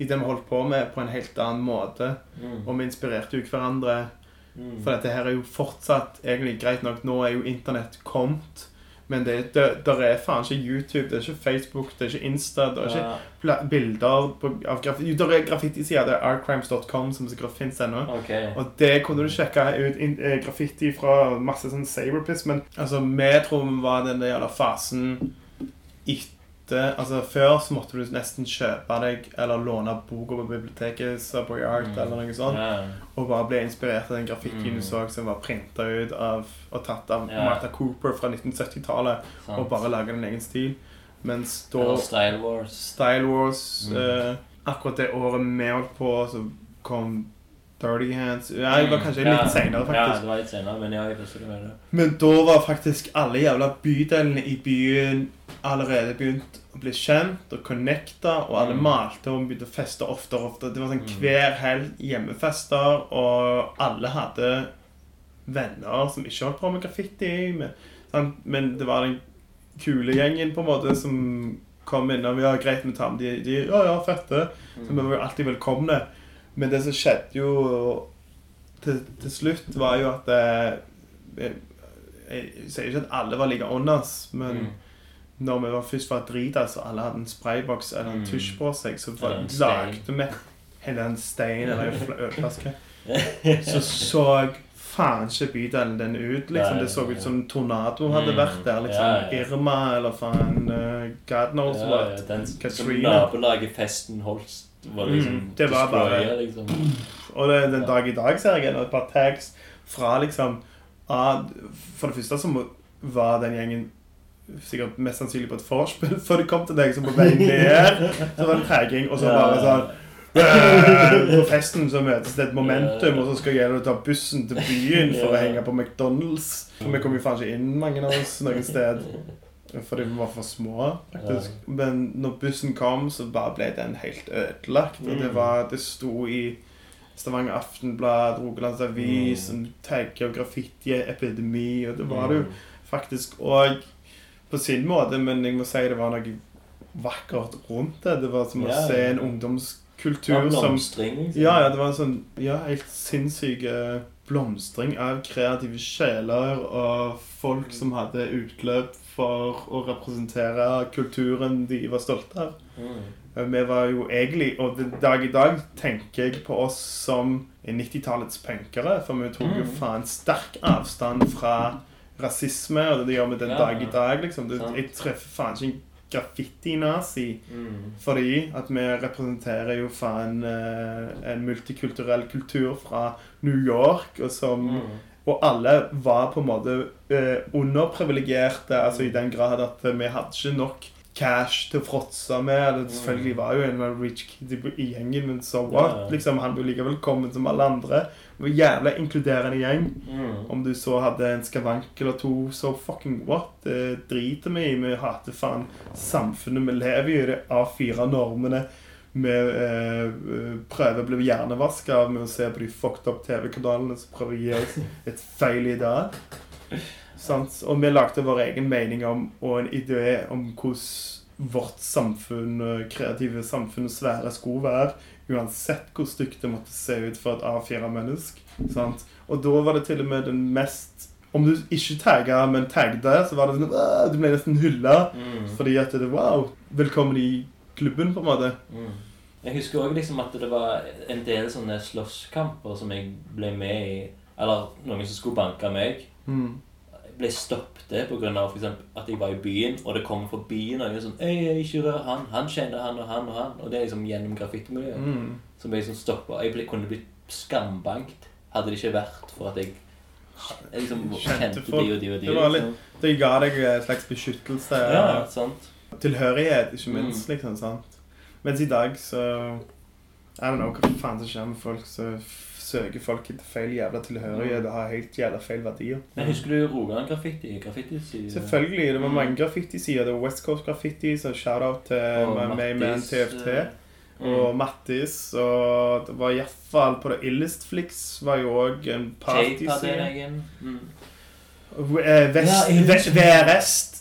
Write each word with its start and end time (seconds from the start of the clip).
i 0.00 0.06
det 0.08 0.16
vi 0.16 0.24
holdt 0.24 0.46
på 0.48 0.62
med, 0.68 0.92
på 0.94 1.02
en 1.02 1.10
helt 1.12 1.38
annen 1.38 1.62
måte. 1.64 2.14
Mm. 2.40 2.62
Og 2.66 2.78
vi 2.78 2.86
inspirerte 2.88 3.36
jo 3.36 3.44
hverandre. 3.50 3.98
Mm. 4.56 4.80
For 4.82 4.90
dette 4.96 5.12
her 5.14 5.26
er 5.30 5.36
jo 5.38 5.42
fortsatt 5.46 6.20
egentlig 6.24 6.58
greit 6.60 6.82
nok. 6.82 7.04
Nå 7.04 7.22
er 7.24 7.36
jo 7.36 7.42
internett 7.42 7.98
kommet. 8.04 8.66
Men 9.10 9.24
det, 9.26 9.54
det, 9.54 9.62
der 9.86 10.00
er 10.06 10.18
faen 10.22 10.44
ikke 10.44 10.62
YouTube, 10.70 11.08
det 11.10 11.16
er 11.18 11.24
ikke 11.24 11.42
Facebook, 11.42 11.88
det 11.98 12.04
er 12.06 12.12
ikke 12.14 12.26
Insta. 12.28 12.68
Det 12.74 12.78
er 12.78 12.88
ikke 12.88 13.06
Ja. 13.42 13.56
bilder 13.70 14.28
på, 14.40 14.50
av 14.68 14.82
graffiti. 14.84 15.10
Jo, 15.10 15.26
det 15.26 15.38
er 15.40 15.46
graffitisider. 15.48 16.04
Det 16.06 16.14
er 16.14 16.26
artcrimes.com, 16.28 17.12
som 17.12 17.28
sikkert 17.28 17.56
fins 17.58 17.80
ennå. 17.80 18.04
Okay. 18.20 18.52
Og 18.56 18.70
det 18.78 19.02
kunne 19.04 19.22
du 19.22 19.28
sjekke 19.28 19.64
ut 19.88 19.96
in, 19.96 20.18
eh, 20.22 20.38
graffiti 20.44 20.92
fra 20.92 21.38
masse 21.38 21.70
sånn 21.72 21.86
saberpiss, 21.86 22.46
men 22.46 22.62
altså, 22.76 23.00
vi 23.00 23.32
tror 23.48 23.64
vi 23.66 23.82
var 23.82 24.04
den 24.06 24.20
jævla 24.22 24.48
fasen 24.48 25.34
etter 26.06 26.36
Altså, 26.76 27.20
før 27.22 27.58
så 27.58 27.74
måtte 27.74 27.92
du 27.98 28.04
nesten 28.12 28.44
kjøpe 28.44 29.00
deg 29.00 29.28
eller 29.38 29.56
låne 29.64 29.94
boka 30.10 30.36
på 30.36 30.46
biblioteket, 30.48 31.20
Subway 31.20 31.62
Art 31.64 31.86
Mm. 31.88 31.98
eller 31.98 32.16
noe 32.22 32.34
sånt, 32.34 32.56
yeah. 32.58 32.84
og 33.16 33.28
bare 33.28 33.48
bli 33.48 33.58
inspirert 33.64 34.10
av 34.10 34.16
den 34.16 34.26
grafikken 34.26 34.64
Mm. 34.70 34.74
du 34.76 34.80
så 34.82 35.08
som 35.10 35.26
var 35.26 35.34
printa 35.40 35.82
ut 35.82 36.12
av 36.12 36.46
og 36.72 36.84
tatt 36.84 37.10
av 37.10 37.28
yeah. 37.30 37.44
Martha 37.44 37.68
Cooper 37.68 38.12
fra 38.20 38.28
1970-tallet, 38.28 39.18
og 39.48 39.68
bare 39.68 39.88
lage 39.90 40.12
din 40.12 40.24
egen 40.24 40.40
stil. 40.40 40.74
Mens 41.22 41.68
da 41.72 41.78
Eller 41.80 41.96
Style 41.96 42.38
Wars. 42.42 42.72
Style 42.72 43.26
Wars 43.26 43.88
Mm. 43.90 43.96
eh, 43.96 44.36
Akkurat 44.66 44.96
det 44.96 45.10
året 45.14 45.40
vi 45.58 45.68
holdt 45.68 45.96
på, 45.98 46.26
så 46.30 46.50
kom 46.82 47.26
Dirty 47.80 48.12
Hands 48.12 48.50
Ja, 48.50 48.76
jeg 48.76 48.90
var 48.90 48.98
kanskje 48.98 49.24
Ja. 49.24 49.30
litt 49.30 49.40
faktisk. 49.40 49.94
Ja, 49.94 50.18
det 50.20 50.26
var 50.28 50.36
litt 50.36 50.48
senere, 50.50 50.78
men 50.80 50.92
ja, 50.92 51.08
jeg 51.08 51.16
husker 51.16 51.40
det. 51.40 51.70
Men 51.90 52.16
da 52.18 52.26
var 52.44 52.60
faktisk 52.60 53.08
alle 53.14 53.38
jævla 53.40 53.74
bydelene 53.82 54.44
i 54.44 54.56
byen 54.64 55.28
allerede 55.64 56.14
begynt 56.14 56.59
å 56.74 56.78
bli 56.80 56.92
kjent 56.94 57.52
og 57.52 57.62
connecta, 57.66 58.48
og 58.48 58.56
alle 58.60 58.74
Mm. 58.76 58.82
malte 58.82 59.30
og 59.30 59.48
begynte 59.48 59.66
å 59.66 59.74
feste 59.74 60.06
oftere 60.06 60.40
og 60.40 60.52
oftere. 60.52 60.72
Det 60.74 60.80
var 60.80 60.88
sånn 60.94 61.00
Mm. 61.06 61.20
hver 61.20 61.52
helg 61.58 61.90
hjemmefester, 61.98 63.12
og 63.12 63.74
alle 63.78 64.08
hadde 64.08 64.68
venner 65.48 66.08
som 66.08 66.24
ikke 66.24 66.44
holdt 66.46 66.60
på 66.60 66.72
med 66.72 66.82
graffiti. 66.82 67.52
Men, 67.56 67.70
sant? 68.12 68.36
men 68.44 68.76
det 68.78 68.86
var 68.86 69.02
den 69.06 69.20
kule 69.80 70.12
gjengen 70.14 70.52
på 70.54 70.60
en 70.60 70.66
måte 70.66 70.94
som 70.96 71.60
kom 71.84 72.10
innom. 72.10 72.38
Ja, 72.40 72.56
greit, 72.56 72.84
vi 72.84 72.92
tar 72.92 73.10
med 73.10 73.18
de, 73.20 73.40
de 73.42 73.66
Ja, 73.66 73.84
ja, 73.84 74.00
fette. 74.04 74.48
Så 74.76 74.88
vi 74.90 74.94
var 75.02 75.16
jo 75.16 75.20
alltid 75.22 75.46
velkomne. 75.46 76.06
Men 76.56 76.70
det 76.70 76.82
som 76.82 76.92
skjedde 76.92 77.32
jo 77.34 78.06
til, 78.82 79.00
til 79.20 79.30
slutt, 79.30 79.74
var 79.76 79.98
jo 79.98 80.08
at 80.12 80.28
eh, 80.28 80.78
jeg, 81.36 81.54
jeg 82.30 82.70
sier 82.70 82.88
ikke 82.90 83.02
at 83.04 83.12
alle 83.20 83.36
var 83.40 83.46
like 83.50 83.64
on 83.66 83.84
men 84.32 84.56
Mm. 84.56 84.66
Når 85.40 85.58
vi 85.64 85.70
var 85.72 85.82
først 85.82 86.10
var 86.10 86.20
drita, 86.28 86.60
og 86.76 86.88
alle 86.90 87.02
hadde 87.02 87.16
en 87.22 87.26
sprayboks 87.26 87.92
eller 87.92 88.10
en 88.12 88.18
Mm. 88.20 88.26
tusj 88.26 88.58
på 88.58 88.72
seg, 88.74 88.98
så 89.00 89.10
var, 89.20 89.28
det 89.48 89.58
lagde 89.60 90.16
vi 90.16 90.24
hele 90.80 91.00
en 91.06 91.16
stein 91.16 91.68
eller 91.68 91.84
en 91.90 91.98
fl- 92.00 92.20
ølflaske. 92.26 92.72
Så 93.64 93.80
så 93.80 94.24
faen 94.76 95.28
ikke 95.30 95.52
bydelen 95.52 95.98
den 95.98 96.16
ut. 96.16 96.50
liksom. 96.50 96.78
Det 96.78 96.90
så 96.90 97.06
ut 97.10 97.22
som 97.22 97.48
tornado 97.48 98.08
hadde 98.12 98.32
Mm. 98.32 98.36
vært 98.36 98.64
der. 98.64 98.80
liksom. 98.80 99.54
Irma 99.54 99.96
eller 99.96 100.12
faen 100.12 100.68
uh, 100.70 101.08
God 101.26 101.52
knows 101.52 101.76
what. 101.78 102.28
Katrina. 102.60 103.08
nabolaget-festen 103.10 104.20
Holst 104.20 104.66
var 104.94 105.06
liksom 105.06 105.32
Mm, 105.32 105.50
det 105.56 105.70
var 105.70 105.86
bare- 105.90 106.36
liksom. 106.46 106.66
Og 107.34 107.48
det, 107.48 107.72
den 107.72 107.82
dag 107.86 108.08
i 108.08 108.12
dag 108.14 108.40
ser 108.40 108.56
jeg 108.56 108.74
et 108.74 108.90
par 108.90 109.08
tags 109.12 109.54
fra 109.86 110.18
liksom 110.20 110.62
For 111.96 112.06
det 112.06 112.16
første 112.16 112.38
så 112.38 112.64
var 113.02 113.40
den 113.40 113.52
gjengen 113.54 113.90
sikkert 114.62 114.98
mest 114.98 115.18
sannsynlig 115.22 115.48
på 115.48 115.54
et 115.54 115.64
vorspiel 115.70 116.20
før 116.20 116.36
de 116.42 116.44
kom 116.50 116.66
til 116.66 116.76
deg, 116.76 116.94
som 116.94 117.04
på 117.04 117.10
vei 117.16 117.34
ned 117.38 118.04
så 118.36 118.46
var 118.46 118.54
det 118.56 118.66
preging, 118.68 119.10
og 119.10 119.18
så 119.18 119.26
bare 119.34 119.60
sånn 119.64 119.90
«Øh, 120.30 121.40
På 121.40 121.44
festen 121.50 121.88
så 121.90 122.00
møtes 122.06 122.36
det 122.38 122.44
et 122.48 122.54
momentum, 122.54 123.16
og 123.18 123.26
så 123.32 123.38
skal 123.40 123.56
jeg 123.56 123.80
ta 123.82 123.96
bussen 124.06 124.44
til 124.46 124.60
byen 124.62 125.10
for 125.18 125.32
å 125.34 125.40
henge 125.40 125.62
på 125.66 125.72
McDonald's. 125.74 126.68
For 126.78 126.92
vi 126.94 127.00
kom 127.02 127.16
jo 127.16 127.22
faen 127.24 127.40
ikke 127.40 127.56
inn, 127.56 127.64
mange 127.82 127.98
av 128.04 128.14
oss, 128.14 128.36
noe 128.46 128.62
sted. 128.62 129.02
Fordi 129.88 130.04
vi 130.06 130.14
var 130.20 130.30
for 130.30 130.46
små, 130.46 130.86
faktisk. 131.12 131.50
Men 131.66 132.12
når 132.22 132.36
bussen 132.44 132.76
kom, 132.78 133.08
så 133.10 133.26
bare 133.34 133.56
ble 133.58 133.72
den 133.76 133.96
helt 134.04 134.30
ødelagt. 134.30 135.00
Og 135.02 135.10
det 135.18 135.30
Mm. 135.32 135.34
var 135.34 135.66
Det 135.68 135.80
sto 135.80 136.26
i 136.26 136.56
Stavanger 137.16 137.52
Aftenblad, 137.58 138.38
Rogalands 138.38 138.80
Avis, 138.80 139.50
Mm. 139.50 139.66
tagge 139.82 140.26
og 140.28 140.34
graffiti-epidemi, 140.34 141.88
og 141.90 141.96
det 141.98 142.08
var 142.08 142.28
det 142.28 142.36
jo 142.36 142.42
Mm. 142.42 142.52
faktisk 142.92 143.34
òg 143.40 143.82
på 144.50 144.58
sin 144.58 144.86
måte, 144.86 145.18
men 145.18 145.44
jeg 145.44 145.54
må 145.58 145.64
si 145.68 145.78
det 145.88 145.96
var 145.98 146.10
noe 146.10 146.36
vakkert 147.02 147.54
rundt 147.70 148.00
det. 148.02 148.16
Det 148.24 148.30
var 148.32 148.48
som 148.50 148.64
å 148.64 148.68
Ja, 148.68 148.86
se 148.88 149.00
en 149.12 149.20
ungdomskultur 149.20 150.34
ungdomskultur 150.40 150.50
som 150.50 150.74
liksom. 150.74 151.40
ja, 151.40 151.60
ja, 151.60 151.68
det 151.68 151.78
var 151.78 151.86
en 151.92 151.94
sånn 151.98 152.16
ja, 152.40 152.56
helt 152.66 152.86
sinnssyk 152.88 153.62
eh, 153.68 154.00
blomstring 154.30 154.96
av 154.98 155.20
kreative 155.26 155.78
sjeler 155.78 156.58
og 156.64 157.18
folk 157.40 157.72
som 157.74 157.92
hadde 157.92 158.26
utløp 158.30 158.94
for 159.14 159.64
å 159.68 159.84
representere 159.88 160.86
kulturen 160.94 161.66
de 161.70 161.82
var 161.90 161.98
stolte 162.02 162.38
av. 162.48 162.52
Mm. 162.78 163.00
Eh, 163.36 163.44
Vi 163.44 163.62
var 163.68 163.90
jo 163.90 164.08
egentlig, 164.10 164.56
og 164.58 164.76
den 164.78 164.94
dag 165.02 165.22
i 165.24 165.30
dag 165.34 165.60
tenker 165.76 166.24
jeg 166.30 166.44
på 166.46 166.56
oss 166.64 166.78
som 166.80 167.46
90-tallets 167.66 168.38
punkere, 168.42 169.00
for 169.06 169.14
vi 169.14 169.28
tok 169.34 169.52
jo 169.58 169.64
Mm. 169.66 169.76
faen 169.78 170.06
sterk 170.06 170.56
avstand 170.62 171.28
fra 171.30 171.80
rasisme, 172.22 172.86
og 172.92 173.06
det 173.06 173.18
gjør 173.18 173.30
med 173.32 173.42
den 173.42 173.54
Ja, 173.54 173.60
dag 173.64 173.82
i 173.82 173.90
dag, 173.92 174.24
liksom. 174.24 174.48
Det, 174.50 174.60
jeg 174.76 174.90
treffer 174.96 175.36
faen 175.36 175.58
ikke 175.58 175.70
en 175.70 175.82
graffiti-nazi. 176.10 177.28
Mm. 177.50 177.92
Fordi 178.02 178.32
at 178.58 178.70
vi 178.70 178.86
representerer 179.04 179.78
jo 179.78 179.90
faen 179.94 180.42
eh, 180.46 181.12
en 181.32 181.46
multikulturell 181.46 182.26
kultur 182.32 182.74
fra 182.82 183.04
New 183.46 183.60
York, 183.66 184.18
og 184.20 184.30
som 184.30 184.66
Mm. 184.70 184.98
Og 185.28 185.38
alle 185.44 185.74
var 185.92 186.30
på 186.32 186.40
en 186.40 186.48
måte 186.48 186.76
eh, 187.12 187.42
underprivilegerte, 187.54 188.74
altså 188.74 189.04
i 189.04 189.12
den 189.12 189.30
grad 189.30 189.60
at 189.60 189.84
vi 189.84 190.08
hadde 190.08 190.32
ikke 190.34 190.56
nok 190.56 190.86
cash 191.14 191.70
til 191.70 191.80
å 191.80 191.84
fråtse 191.84 192.38
med. 192.42 192.60
Eller, 192.68 192.84
selvfølgelig 192.88 193.36
var 193.36 193.54
jo 193.54 193.62
en 193.62 194.00
rich 194.00 194.26
kid 194.28 194.52
i- 194.52 194.74
i 194.82 194.86
gjengen, 194.94 195.26
men 195.26 195.40
so 195.42 195.62
what? 195.66 196.10
Liksom, 196.12 196.38
han 196.38 196.54
var 196.56 196.62
like 196.64 196.82
velkommen 196.82 197.32
som 197.32 197.46
alle 197.46 197.64
andre. 197.64 198.06
Det 198.38 198.44
var 198.46 198.48
jævla 198.48 198.92
inkluderende 198.98 199.58
gjeng. 199.60 199.88
Mm. 200.08 200.50
Om 200.50 200.62
du 200.64 200.74
så 200.74 201.00
hadde 201.00 201.26
en 201.34 201.42
skavank 201.42 202.00
eller 202.00 202.12
to, 202.12 202.50
so 202.52 202.72
fucking 202.72 203.26
what? 203.26 203.48
Det 203.64 204.08
driter 204.08 204.50
vi 204.50 204.60
i. 204.70 204.74
Vi 204.74 204.94
hater 204.96 205.32
faen 205.32 205.66
samfunnet 205.94 206.66
vi 206.66 206.72
lever 206.72 207.08
i. 207.08 207.26
Det 207.26 207.42
A4-normene. 207.50 208.66
Vi 209.12 209.28
eh, 209.28 210.12
prøver 210.70 211.02
å 211.02 211.06
bli 211.08 211.24
hjernevaska 211.26 211.96
av 212.04 212.12
med 212.12 212.22
å 212.22 212.28
se 212.30 212.46
på 212.50 212.60
de 212.62 212.68
fucked 212.68 213.08
up 213.10 213.24
TV-kanalene 213.26 213.96
som 213.98 214.12
prøver 214.16 214.36
å 214.36 214.38
gi 214.38 214.52
oss 214.54 214.76
et 215.10 215.18
feil 215.40 215.66
ideal. 215.66 216.10
Sant? 217.20 217.62
Og 217.68 217.80
vi 217.82 217.90
lagde 217.92 218.24
vår 218.24 218.46
egen 218.48 218.68
mening 218.70 219.04
om, 219.06 219.26
og 219.44 219.58
en 219.60 219.72
idé 219.76 220.22
om 220.32 220.50
hvordan 220.56 221.20
vårt 221.40 221.78
samfunn, 221.80 222.60
eh, 222.60 222.88
kreative 222.92 223.42
samfunn 223.42 223.84
og 223.88 223.90
svære 223.90 224.32
skulle 224.32 224.62
være. 224.62 224.92
Uansett 225.30 225.92
hvor 225.94 226.08
stygt 226.08 226.42
det 226.42 226.50
måtte 226.50 226.72
se 226.72 226.98
ut 227.06 227.16
for 227.16 227.38
et 227.38 227.44
A4-menneske. 227.46 228.42
Sant? 228.74 229.06
Og 229.28 229.40
da 229.42 229.62
var 229.64 229.78
det 229.78 229.86
til 229.86 230.00
og 230.00 230.10
med 230.10 230.24
den 230.24 230.52
mest 230.52 231.08
Om 231.32 231.44
du 231.46 231.52
ikke 231.70 231.94
tagga, 232.02 232.46
men 232.50 232.64
tagde, 232.66 233.12
så 233.28 233.36
var 233.38 233.46
det 233.46 233.60
sånn 233.60 233.70
«Åh, 233.70 234.08
Du 234.10 234.16
ble 234.18 234.32
nesten 234.32 234.56
hylla. 234.58 235.12
Mm. 235.14 235.44
Fordi 235.54 235.76
at 235.78 235.92
det 235.94 236.08
Wow! 236.10 236.48
Velkommen 236.74 237.16
i 237.16 237.46
klubben, 237.76 238.10
på 238.12 238.18
en 238.18 238.26
måte. 238.26 238.48
Mm. 238.74 238.88
Jeg 239.44 239.54
husker 239.54 239.78
òg 239.78 239.94
liksom 239.94 240.18
at 240.18 240.34
det 240.34 240.48
var 240.50 240.82
en 241.08 241.22
del 241.24 241.46
sånne 241.46 241.78
slåsskamper 241.78 242.74
som 242.76 242.90
jeg 242.90 243.12
ble 243.36 243.52
med 243.56 243.86
i. 243.92 244.10
Eller 244.42 244.66
noen 244.84 245.06
som 245.06 245.14
skulle 245.14 245.38
banke 245.38 245.70
meg. 245.70 246.02
Mm. 246.26 246.58
Jeg 247.20 247.26
ble 247.26 247.30
stoppet 247.36 248.08
pga. 248.08 248.72
at 248.96 249.08
jeg 249.08 249.18
var 249.20 249.28
i 249.28 249.34
byen, 249.42 249.76
og 249.84 249.94
det 249.94 250.04
kom 250.06 250.22
forbi 250.30 250.76
noen 250.78 250.96
sånn 251.02 251.18
Øy, 251.20 251.60
ikke 251.60 251.82
rør 251.84 252.02
han. 252.06 252.22
Han 252.32 252.46
kjenner 252.48 252.80
han 252.80 252.98
og 252.98 253.06
han 253.08 253.28
og 253.28 253.34
han. 253.34 253.52
Og 253.60 253.70
det 253.70 253.76
er 253.80 253.84
liksom 253.84 254.06
gjennom 254.08 254.36
graffitimiljøet. 254.38 254.96
Mm. 255.04 255.34
Som 255.58 255.70
ble 255.70 255.80
liksom 255.82 255.94
stoppa. 255.98 256.40
Jeg 256.42 256.54
ble, 256.54 256.64
kunne 256.70 256.88
blitt 256.88 257.04
skambankt 257.28 258.28
hadde 258.54 258.70
det 258.72 258.78
ikke 258.80 258.92
vært 258.96 259.30
for 259.36 259.50
at 259.50 259.56
jeg, 259.60 259.74
jeg 260.72 260.80
liksom 260.80 261.02
Kjente 261.20 261.60
de 261.66 261.76
og 261.76 262.00
de 262.00 262.08
og 262.14 262.20
de. 262.20 262.26
Det 262.26 262.34
var 262.36 262.48
litt- 262.48 262.62
liksom. 262.64 262.76
Det 263.02 263.18
ga 263.20 263.38
deg 263.44 263.58
en 263.64 263.82
slags 263.82 264.06
beskyttelse. 264.08 264.80
Ja, 264.94 265.26
sant. 265.28 265.68
Tilhørighet, 266.00 266.72
ikke 266.72 266.90
Mm. 266.90 267.04
minst. 267.04 267.28
liksom, 267.28 267.56
sant? 267.56 267.84
Mens 268.42 268.60
i 268.60 268.66
dag 268.66 268.96
så 268.96 269.58
I 270.40 270.46
don't 270.46 270.56
know 270.56 270.72
hva 270.72 270.88
faen 270.98 271.18
som 271.18 271.26
skjer 271.28 271.46
med 271.46 271.56
folk. 271.58 271.80
Så 271.84 272.14
f- 272.16 272.46
søker 272.70 273.00
folk 273.04 273.30
etter 273.30 273.44
feil 273.52 273.74
jævla 273.76 274.00
tilhørighet 274.06 274.66
og 274.66 274.72
har 274.72 274.88
helt 274.94 275.18
jævla 275.18 275.38
feil 275.42 275.64
verdier. 275.64 275.98
Men 276.16 276.26
husker 276.30 276.50
du 276.54 276.66
Rogaland 276.74 277.08
Graffiti? 277.08 277.58
Graffiti 277.64 278.00
Selvfølgelig. 278.30 278.86
Det 278.94 279.00
var 279.02 279.08
Mm. 279.08 279.14
mange 279.14 279.36
graffiti-sider. 279.36 280.04
Det 280.04 280.12
var 280.14 280.20
West 280.20 280.44
Coast 280.44 280.64
Graffiti, 280.66 281.16
så 281.16 281.32
shout-out 281.34 281.84
til 281.86 281.96
Og 282.00 282.56
Mayman 282.56 282.78
Mattis, 282.78 283.08
TFT. 283.10 283.48
eh, 283.58 283.66
Og 284.20 284.56
Mattis. 284.56 285.34
Og 285.34 286.06
det 286.06 286.18
var 286.18 286.30
iallfall 286.30 286.94
på 287.02 287.08
det 287.08 287.18
Illestflix 287.22 288.22
var 288.22 288.36
jo 288.38 288.50
òg 288.68 288.88
en 288.94 289.14
partyside. 289.20 290.32
Mm. 290.60 290.78
Eh, 291.78 292.34
Vest, 292.34 292.68
Ja, 292.68 292.74
jeg 292.74 292.86
Ve- 293.14 293.54